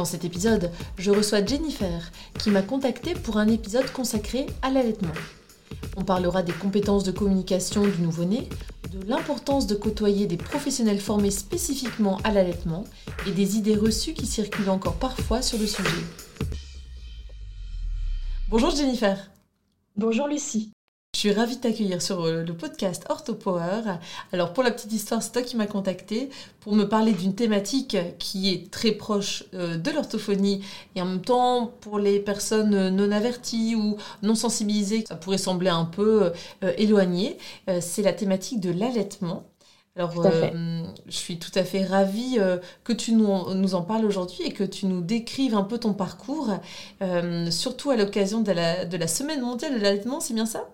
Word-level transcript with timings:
Dans 0.00 0.06
cet 0.06 0.24
épisode, 0.24 0.70
je 0.96 1.10
reçois 1.10 1.44
Jennifer, 1.44 2.10
qui 2.38 2.50
m'a 2.50 2.62
contactée 2.62 3.12
pour 3.12 3.36
un 3.36 3.48
épisode 3.48 3.92
consacré 3.92 4.46
à 4.62 4.70
l'allaitement. 4.70 5.12
On 5.94 6.04
parlera 6.04 6.42
des 6.42 6.54
compétences 6.54 7.04
de 7.04 7.12
communication 7.12 7.82
du 7.82 8.00
nouveau-né, 8.00 8.48
de 8.92 9.06
l'importance 9.06 9.66
de 9.66 9.74
côtoyer 9.74 10.26
des 10.26 10.38
professionnels 10.38 11.00
formés 11.00 11.30
spécifiquement 11.30 12.16
à 12.24 12.32
l'allaitement 12.32 12.84
et 13.26 13.32
des 13.32 13.58
idées 13.58 13.76
reçues 13.76 14.14
qui 14.14 14.24
circulent 14.24 14.70
encore 14.70 14.96
parfois 14.96 15.42
sur 15.42 15.58
le 15.58 15.66
sujet. 15.66 15.90
Bonjour 18.48 18.70
Jennifer. 18.70 19.30
Bonjour 19.96 20.28
Lucie. 20.28 20.72
Je 21.20 21.28
suis 21.28 21.32
ravie 21.38 21.56
de 21.56 21.60
t'accueillir 21.60 22.00
sur 22.00 22.22
euh, 22.22 22.44
le 22.44 22.54
podcast 22.54 23.04
OrthoPower. 23.10 23.98
Alors 24.32 24.54
pour 24.54 24.62
la 24.62 24.70
petite 24.70 24.90
histoire, 24.90 25.22
c'est 25.22 25.32
toi 25.32 25.42
qui 25.42 25.54
m'as 25.54 25.66
contacté 25.66 26.30
pour 26.60 26.74
me 26.74 26.84
parler 26.84 27.12
d'une 27.12 27.34
thématique 27.34 27.94
qui 28.18 28.50
est 28.50 28.70
très 28.70 28.92
proche 28.92 29.44
euh, 29.52 29.76
de 29.76 29.90
l'orthophonie 29.90 30.64
et 30.94 31.02
en 31.02 31.04
même 31.04 31.20
temps 31.20 31.74
pour 31.82 31.98
les 31.98 32.20
personnes 32.20 32.88
non 32.88 33.10
averties 33.10 33.74
ou 33.74 33.98
non 34.22 34.34
sensibilisées, 34.34 35.04
ça 35.06 35.14
pourrait 35.14 35.36
sembler 35.36 35.68
un 35.68 35.84
peu 35.84 36.32
euh, 36.64 36.72
éloigné. 36.78 37.36
c'est 37.80 38.00
la 38.00 38.14
thématique 38.14 38.60
de 38.60 38.70
l'allaitement. 38.70 39.44
Alors, 39.96 40.14
je 40.22 41.16
suis 41.16 41.38
tout 41.38 41.50
à 41.54 41.64
fait 41.64 41.84
ravie 41.84 42.38
que 42.84 42.92
tu 42.94 43.12
nous, 43.12 43.74
en 43.74 43.82
parles 43.82 44.06
aujourd'hui 44.06 44.42
et 44.44 44.52
que 44.52 44.64
tu 44.64 44.86
nous 44.86 45.02
décrives 45.02 45.54
un 45.54 45.64
peu 45.64 45.76
ton 45.76 45.92
parcours, 45.92 46.48
surtout 47.50 47.90
à 47.90 47.96
l'occasion 47.96 48.40
de 48.40 48.52
la, 48.52 48.86
de 48.86 48.96
la 48.96 49.08
Semaine 49.08 49.42
mondiale 49.42 49.74
de 49.74 49.82
l'allaitement, 49.82 50.20
c'est 50.20 50.32
bien 50.32 50.46
ça? 50.46 50.66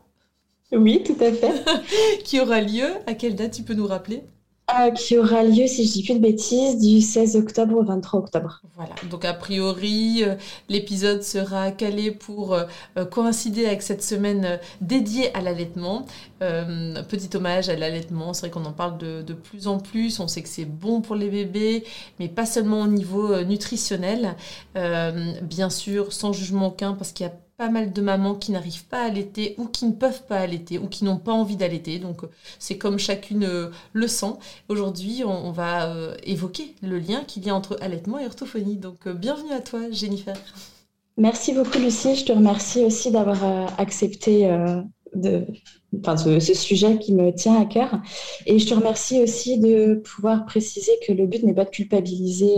Oui, 0.73 1.03
tout 1.05 1.17
à 1.21 1.33
fait. 1.33 1.53
qui 2.25 2.41
aura 2.41 2.61
lieu 2.61 2.87
à 3.07 3.15
quelle 3.15 3.37
date 3.37 3.53
tu 3.55 3.63
peux 3.63 3.75
nous 3.75 3.87
rappeler? 3.87 4.25
Euh, 4.69 4.91
Qui 4.91 5.17
aura 5.17 5.45
lieu, 5.45 5.69
si 5.69 5.87
je 5.87 5.93
dis 5.93 6.03
plus 6.03 6.15
de 6.15 6.19
bêtises, 6.19 6.79
du 6.81 7.01
16 7.01 7.37
octobre 7.37 7.77
au 7.77 7.85
23 7.85 8.19
octobre. 8.19 8.63
Voilà, 8.75 8.97
donc 9.09 9.25
a 9.25 9.33
priori, 9.33 10.25
euh, 10.25 10.35
l'épisode 10.69 11.23
sera 11.23 11.71
calé 11.71 12.11
pour 12.11 12.53
euh, 12.53 12.65
coïncider 13.09 13.67
avec 13.67 13.81
cette 13.81 14.03
semaine 14.03 14.59
dédiée 14.81 15.33
à 15.37 15.41
l'allaitement. 15.41 16.05
petit 16.41 17.37
hommage 17.37 17.69
à 17.69 17.77
l'allaitement, 17.77 18.33
c'est 18.35 18.41
vrai 18.41 18.51
qu'on 18.51 18.65
en 18.65 18.73
parle 18.73 18.99
de, 18.99 19.23
de, 19.23 19.35
plus 19.35 19.69
en 19.69 19.79
plus, 19.79 20.19
on 20.19 20.27
sait 20.27 20.43
que 20.43 20.49
c'est 20.49 20.65
bon 20.65 21.01
pour 21.01 21.15
les 21.15 21.31
bébés, 21.31 21.85
mais 22.19 22.29
pas 22.29 22.45
seulement 22.45 22.81
au 22.81 22.89
niveau 22.89 23.41
nutritionnel. 23.45 24.35
bien 24.75 25.71
sûr, 25.71 26.13
sans 26.13 26.33
jugement 26.33 26.69
aucun, 26.69 26.95
parce 26.95 27.13
qu'il 27.13 27.25
y 27.25 27.29
a 27.29 27.33
pas 27.57 27.71
mal 27.71 27.93
de 27.93 28.03
mamans 28.03 28.35
qui 28.35 28.53
n'arrivent 28.53 28.85
pas 28.85 29.01
à 29.03 29.07
allaiter 29.07 29.55
ou 29.57 29.67
qui 29.67 29.87
ne 29.87 29.93
peuvent 29.93 30.25
pas 30.27 30.39
allaiter 30.39 30.79
ou 30.79 30.89
qui 30.89 31.05
n'ont 31.05 31.17
pas 31.17 31.33
envie 31.33 31.57
d'allaiter. 31.57 31.99
Donc 31.99 32.25
euh, 32.25 32.29
c'est 32.59 32.77
comme 32.77 32.99
chacune 32.99 33.45
euh, 33.45 33.71
le 33.93 34.09
sent. 34.09 34.35
Aujourd'hui, 34.69 35.23
on, 35.25 35.53
va 35.53 35.91
euh, 35.91 36.15
évoquer 36.25 36.75
le 36.83 36.99
lien 36.99 37.25
qu'il 37.25 37.47
y 37.47 37.51
a 37.51 37.55
entre 37.55 37.79
allaitement 37.81 38.19
et 38.19 38.27
orthophonie. 38.27 38.77
Donc 38.77 39.09
bienvenue 39.09 39.53
à 39.53 39.61
toi, 39.61 39.81
Jennifer. 39.91 40.37
Merci 41.17 41.55
beaucoup, 41.55 41.79
Lucie. 41.79 42.15
Je 42.15 42.27
te 42.27 42.33
remercie 42.33 42.85
aussi 42.85 43.11
d'avoir 43.11 43.43
accepté 43.81 44.47
de, 45.15 45.47
enfin, 45.99 46.19
ce, 46.19 46.41
ce, 46.41 46.53
sujet 46.53 46.99
qui 46.99 47.15
me 47.15 47.33
tient 47.33 47.59
à 47.59 47.65
cœur. 47.65 48.03
Et 48.45 48.59
je 48.59 48.67
te 48.67 48.75
remercie 48.75 49.23
aussi 49.23 49.59
de 49.59 49.95
pouvoir 49.95 50.45
préciser 50.45 50.93
que 51.07 51.15
le 51.15 51.27
but 51.27 51.43
n'est 51.43 51.55
pas 51.55 51.65
de 51.65 51.71
culpabiliser 51.71 52.57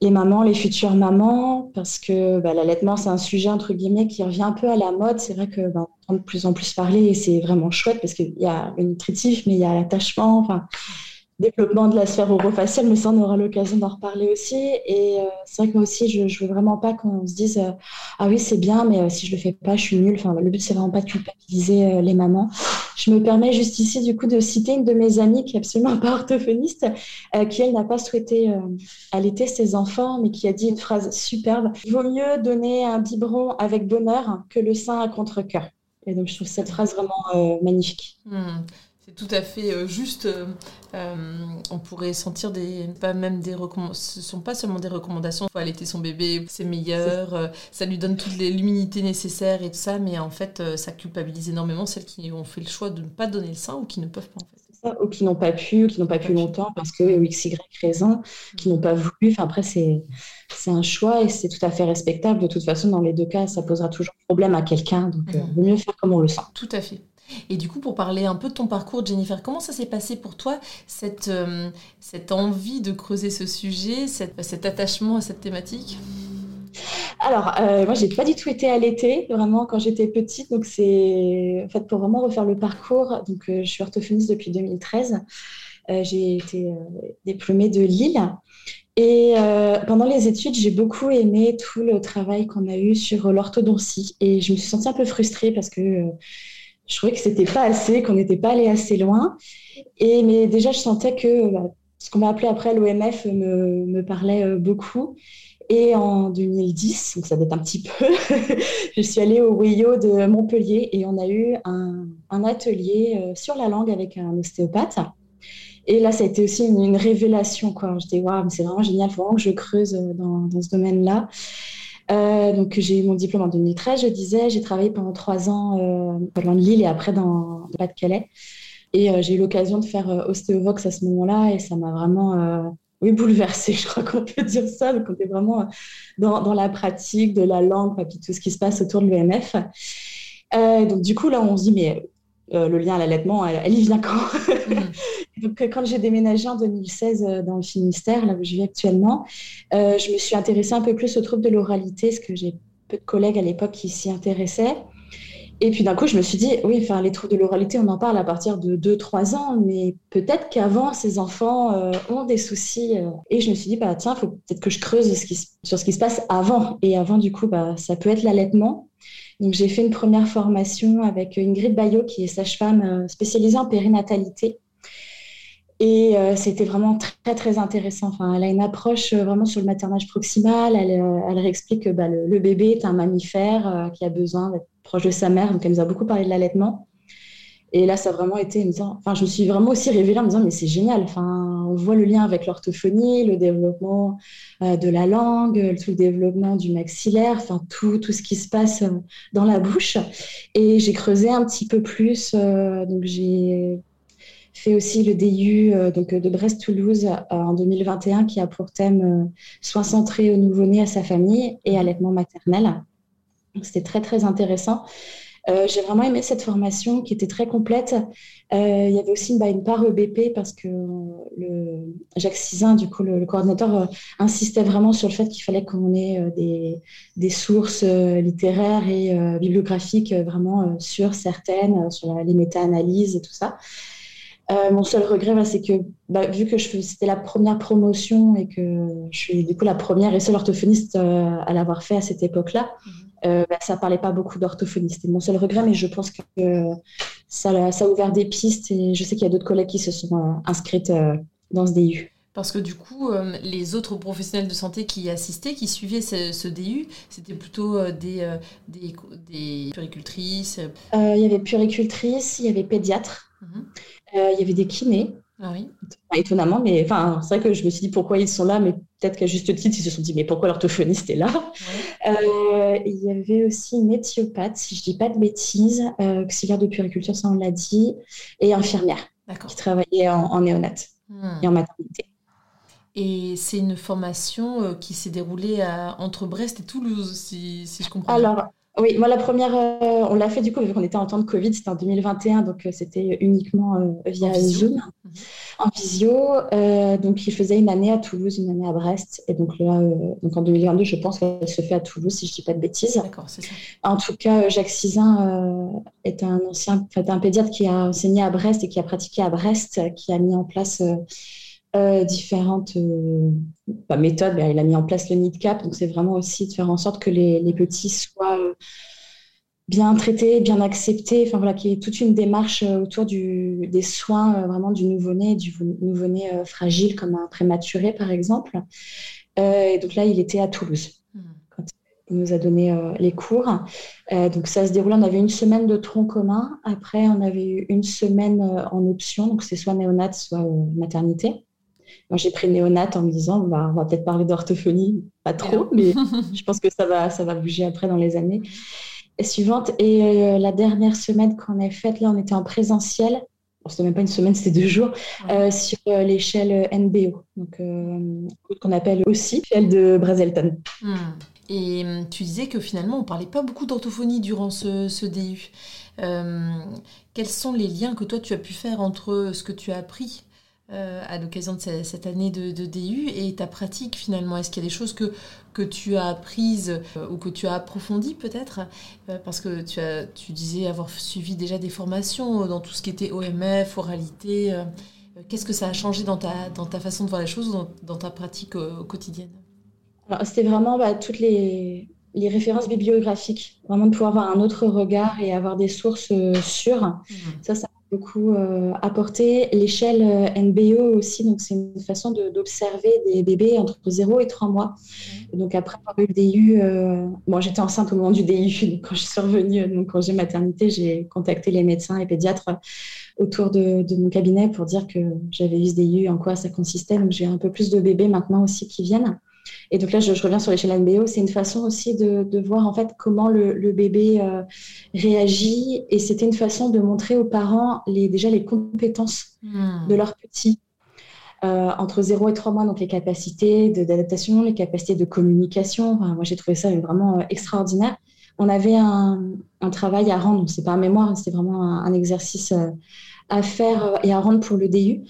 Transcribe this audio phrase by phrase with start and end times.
[0.00, 4.22] les mamans, les futures mamans, parce que bah, l'allaitement, c'est un sujet, entre guillemets, qui
[4.22, 5.20] revient un peu à la mode.
[5.20, 8.14] C'est vrai que bah, entend de plus en plus parler et c'est vraiment chouette parce
[8.14, 10.46] qu'il y a le nutritif, mais il y a l'attachement.
[11.40, 14.56] Développement de la sphère orofaciale, mais ça, on aura l'occasion d'en reparler aussi.
[14.86, 17.58] Et euh, c'est vrai que moi aussi, je ne veux vraiment pas qu'on se dise
[17.58, 17.72] euh,
[18.18, 20.14] Ah oui, c'est bien, mais euh, si je ne le fais pas, je suis nulle.
[20.18, 22.50] Enfin, le but, c'est vraiment pas de culpabiliser les mamans.
[22.96, 25.58] Je me permets juste ici, du coup, de citer une de mes amies qui est
[25.58, 26.86] absolument pas orthophoniste,
[27.50, 28.52] qui, elle, n'a pas souhaité
[29.10, 33.00] allaiter ses enfants, mais qui a dit une phrase superbe Il vaut mieux donner un
[33.00, 35.68] biberon avec bonheur que le sein à contre-cœur.
[36.06, 38.18] Et donc, je trouve cette phrase vraiment magnifique.
[38.24, 38.60] Hmm.
[39.04, 40.28] C'est tout à fait juste.
[40.94, 41.14] Euh, euh,
[41.70, 43.94] on pourrait sentir des, pas même des recommandations.
[44.14, 45.48] Ce sont pas seulement des recommandations.
[45.52, 47.50] Faut allaiter son bébé, c'est meilleur.
[47.72, 49.98] ça lui donne toute l'immunité nécessaire et tout ça.
[49.98, 53.26] Mais en fait, ça culpabilise énormément celles qui ont fait le choix de ne pas
[53.26, 55.02] donner le sein ou qui ne peuvent pas en fait.
[55.02, 57.58] Ou qui n'ont pas pu, ou qui n'ont pas, pu longtemps parce que X, Y
[57.80, 58.20] raison,
[58.58, 59.30] qui n'ont pas voulu.
[59.30, 60.04] Enfin, après, c'est
[60.66, 62.40] un choix et c'est tout à fait respectable.
[62.40, 65.08] De toute façon, dans les deux cas, ça posera toujours problème à quelqu'un.
[65.08, 66.42] Donc, il vaut mieux faire comme on le sent.
[66.52, 67.00] Tout à fait.
[67.50, 70.16] Et du coup, pour parler un peu de ton parcours, Jennifer, comment ça s'est passé
[70.16, 71.70] pour toi, cette, euh,
[72.00, 75.98] cette envie de creuser ce sujet, cet attachement à cette thématique?
[77.20, 80.50] Alors, euh, moi, j'ai pas du tout été allaitée, vraiment, quand j'étais petite.
[80.50, 84.50] Donc, c'est, en fait, pour vraiment refaire le parcours, donc, euh, je suis orthophoniste depuis
[84.50, 85.20] 2013.
[85.90, 86.66] Euh, j'ai été
[87.26, 88.20] diplômée de Lille.
[88.96, 89.34] Et
[89.88, 94.16] pendant les études, j'ai beaucoup aimé tout le travail qu'on a eu sur l'orthodontie.
[94.20, 96.10] Et je me suis sentie un peu frustrée parce que
[96.86, 99.36] je trouvais que c'était pas assez, qu'on n'était pas allé assez loin.
[99.98, 104.44] Et mais déjà, je sentais que bah, ce qu'on m'a appelé après l'OMF me, parlait
[104.44, 105.16] euh, beaucoup.
[105.70, 108.04] Et en 2010, donc ça date un petit peu,
[108.96, 113.54] je suis allée au WIO de Montpellier et on a eu un, atelier euh, sur
[113.54, 114.98] la langue avec un ostéopathe.
[115.86, 117.72] Et là, ça a été aussi une, révélation.
[117.72, 117.96] Quoi.
[117.98, 121.28] J'étais, waouh, c'est vraiment génial, il faut vraiment que je creuse euh, dans ce domaine-là.
[122.10, 124.50] Euh, donc j'ai eu mon diplôme en 2013, je disais.
[124.50, 128.28] J'ai travaillé pendant trois ans euh, de Lille et après dans le Pas-de-Calais.
[128.92, 132.76] Et euh, j'ai eu l'occasion de faire Ostéovox à ce moment-là et ça m'a vraiment
[133.00, 134.92] oui, bouleversée, je crois qu'on peut dire ça.
[134.92, 135.68] Donc on est vraiment
[136.18, 139.02] dans, dans, la pratique de la langue, et puis tout ce qui se passe autour
[139.02, 139.56] de l'EMF.
[140.52, 142.08] donc du coup, là, on se dit, mais
[142.52, 144.14] le lien à l'allaitement, elle, y vient quand
[144.68, 144.92] mm.
[145.44, 148.62] Donc, euh, quand j'ai déménagé en 2016 euh, dans le Finistère, là où je vis
[148.62, 149.26] actuellement,
[149.72, 152.54] euh, je me suis intéressée un peu plus aux troubles de l'oralité, parce que j'ai
[152.88, 154.76] peu de collègues à l'époque qui s'y intéressaient.
[155.60, 157.88] Et puis d'un coup, je me suis dit, oui, enfin, les troubles de l'oralité, on
[157.88, 162.36] en parle à partir de 2-3 ans, mais peut-être qu'avant, ces enfants euh, ont des
[162.36, 162.98] soucis.
[162.98, 163.10] Euh.
[163.30, 165.12] et je me suis dit, bah, tiens, il faut peut-être que je creuse
[165.62, 166.78] sur ce qui se passe avant.
[166.82, 168.88] Et avant, du coup, bah, ça peut être l'allaitement.
[169.52, 174.58] J'ai fait une première formation avec Ingrid Bayot, qui est sage-femme euh, spécialisée en périnatalité.
[175.80, 178.12] Et c'était vraiment très, très intéressant.
[178.34, 180.76] Elle a une approche vraiment sur le maternage proximal.
[180.76, 184.68] Elle, elle réexplique que bah, le, le, bébé est un mammifère qui a besoin d'être
[184.84, 186.86] proche de sa mère, donc elle nous a beaucoup parlé de l'allaitement.
[187.76, 190.28] Et là, ça a vraiment été, enfin, je me suis vraiment aussi révélée en me
[190.28, 191.02] disant, mais c'est génial.
[191.02, 194.16] Enfin, on voit le lien avec l'orthophonie, le développement
[194.62, 198.48] euh, de la langue, tout le développement du maxillaire, enfin, tout, tout ce qui se
[198.48, 198.90] passe euh,
[199.32, 199.98] dans la bouche.
[200.54, 202.30] Et j'ai creusé un petit peu plus.
[202.34, 203.80] Euh, donc, j'ai
[204.52, 210.32] fait aussi le DU donc, de Brest-Toulouse en 2021, qui a pour thème soins centrés
[210.32, 212.84] au nouveau-né, à sa famille et allaitement maternel.
[213.62, 214.84] C'était très, très intéressant.
[215.50, 217.94] Euh, j'ai vraiment aimé cette formation qui était très complète.
[218.54, 222.88] Euh, il y avait aussi bah, une part EBP parce que le, Jacques Cizin, du
[222.88, 223.86] coup, le, coordinateur, euh,
[224.18, 226.22] insistait vraiment sur le fait qu'il fallait qu'on ait
[227.16, 233.58] des, sources littéraires et bibliographiques vraiment sûres, certaines, sur les méta-analyses et tout ça.
[234.70, 235.72] mon seul regret, bah, c'est que
[236.08, 240.14] bah, vu que c'était la première promotion et que je suis du coup la première
[240.14, 244.12] et seule orthophoniste à l'avoir fait à cette époque-là, mhm euh, bah, ça parlait pas
[244.12, 244.90] beaucoup d'orthophonie.
[244.90, 246.22] C'était mon seul regret, mais je pense que
[247.28, 249.78] ça, ça, a ouvert des pistes et je sais qu'il y a d'autres collègues qui
[249.78, 251.16] se sont euh, inscrites euh,
[251.50, 252.10] dans ce DU.
[252.32, 256.48] Parce que du coup, euh, les autres professionnels de santé qui assistaient, qui suivaient ce,
[256.48, 258.38] DU, c'était plutôt des,
[258.68, 258.94] des,
[259.30, 260.60] des, puricultrices
[260.92, 263.66] Il y avait puricultrices, il y avait pédiatres, mhm.
[264.14, 265.14] il y avait des kinés.
[265.46, 265.68] Ah oui.
[266.14, 268.72] Étonnamment, mais enfin, c'est vrai que je me suis dit pourquoi ils sont là, mais
[268.72, 271.28] peut-être qu'à juste titre, ils se sont dit mais pourquoi l'orthophoniste est là?
[272.06, 276.58] Euh, Il y avait aussi une éthiopathe, si je dis pas de bêtises, euh, auxiliaire
[276.58, 277.94] de puriculture, ça on l'a dit,
[278.40, 278.98] et infirmière
[279.48, 281.40] qui travaillait en, en néonate hmm.
[281.42, 282.04] et en maternité.
[282.94, 287.82] Et c'est une formation euh, qui s'est déroulée à, entre Brest et Toulouse, si, si
[287.82, 288.44] je comprends Alors,
[288.76, 291.18] oui, moi la première, euh, on l'a fait du coup, vu qu'on était en temps
[291.18, 295.12] de Covid, c'était en 2021, donc euh, c'était uniquement euh, via Zoom, mhm.
[295.60, 296.12] en visio.
[297.00, 299.22] donc il faisait une année à Toulouse, une année à Brest.
[299.28, 299.80] Et donc là,
[300.22, 302.52] donc en 2022, je pense qu'elle se fait à Toulouse, si je ne dis pas
[302.52, 302.96] de bêtises.
[302.96, 303.54] D'accord, c'est ça.
[303.84, 305.70] En tout cas, Jacques Cizin
[306.02, 309.30] est un ancien, un pédiatre qui a enseigné à Brest et qui a pratiqué à
[309.30, 310.82] Brest, qui a mis en place
[311.74, 313.32] euh, différentes euh,
[313.98, 314.36] méthodes.
[314.38, 317.02] il a mis en place le NIDCAP, donc c'est vraiment aussi de faire en sorte
[317.02, 318.54] que les, petits soient euh,
[319.66, 321.24] bien traités, bien acceptés.
[321.26, 325.34] Enfin voilà, qu'il y ait toute une démarche autour du, des soins vraiment du nouveau-né,
[325.34, 328.56] du nouveau-né fragile comme un prématuré par exemple.
[329.36, 331.02] et donc là, il était à Toulouse.
[331.12, 331.22] Hmm.
[331.50, 331.64] Quand
[332.08, 333.50] il nous a donné les cours.
[334.12, 336.60] donc ça se déroulait, on avait une semaine de tronc commun.
[336.62, 338.40] Après, on avait eu une semaine
[338.70, 341.44] en option, donc c'est soit néonat, soit maternité.
[342.10, 345.68] Moi, j'ai pris néonat en me disant, bah, on va peut-être parler d'orthophonie, pas trop,
[345.72, 345.92] mais
[346.34, 348.42] je pense que ça va, ça va bouger après dans les années
[349.22, 349.70] suivantes.
[349.78, 353.12] Et euh, la dernière semaine qu'on a faite, là, on était en présentiel.
[353.62, 354.90] Bon, c'était même pas une semaine, c'était deux jours,
[355.30, 357.56] euh, sur euh, l'échelle NBO, donc
[358.60, 360.58] qu'on appelle aussi l'échelle de Brazelton.
[360.82, 360.96] Hmm.
[361.48, 365.50] Et tu disais que finalement, on parlait pas beaucoup d'orthophonie durant ce, ce DU.
[365.98, 369.76] quels sont les liens que toi tu as pu faire entre ce que tu as
[369.76, 370.23] appris
[370.72, 374.66] euh, à l'occasion de cette année de, DU et ta pratique finalement Est-ce qu'il y
[374.66, 375.12] a des choses que,
[375.52, 378.60] que tu as apprises euh, ou que tu as approfondies peut-être?
[379.10, 382.80] Euh, Parce que tu, as, tu disais avoir suivi déjà des formations dans tout ce
[382.80, 384.58] qui était OMF, oralité.
[385.28, 387.66] Qu'est-ce que ça a changé dans ta, dans ta façon de voir les choses ou
[387.82, 388.54] dans, ta pratique
[388.88, 389.30] quotidienne?
[390.22, 395.20] C'était vraiment bah, toutes les, les références bibliographiques, vraiment de pouvoir avoir un autre regard
[395.20, 396.10] et avoir des sources
[396.42, 396.82] sûres.
[396.82, 397.14] Mmh.
[397.42, 399.48] Ça, ça beaucoup euh, apporté.
[399.52, 404.48] L'échelle euh, NBO aussi, donc c'est une façon d'observer des bébés entre 0 et 3
[404.48, 404.74] mois.
[405.32, 408.80] donc après avoir eu le DU, euh, bon, j'étais enceinte au moment du DU, donc
[408.82, 412.50] quand je suis revenue de mon congé maternité, j'ai contacté les médecins et pédiatres
[413.18, 414.98] autour de, de, mon cabinet pour dire que
[415.30, 416.98] j'avais eu ce DU, en quoi ça consistait.
[416.98, 419.18] Donc j'ai un peu plus de bébés maintenant aussi qui viennent.
[419.70, 421.06] Et donc là, je, reviens sur l'échelle NBO.
[421.06, 424.42] C'est une façon aussi de, voir en fait comment le, bébé euh,
[424.94, 425.84] réagit.
[425.90, 429.88] Et c'était une façon de montrer aux parents les, déjà les compétences hmm.
[429.88, 430.60] de leur petit.
[431.44, 435.96] Euh, entre 0 et 3 mois, donc les capacités d'adaptation, les capacités de communication.
[435.96, 437.96] moi, j'ai trouvé ça vraiment euh, extraordinaire.
[438.38, 439.20] On avait un,
[439.70, 442.52] travail à rendre, c'est pas un mémoire, c'était vraiment un, un exercice
[443.28, 445.02] à faire et à rendre pour le DU.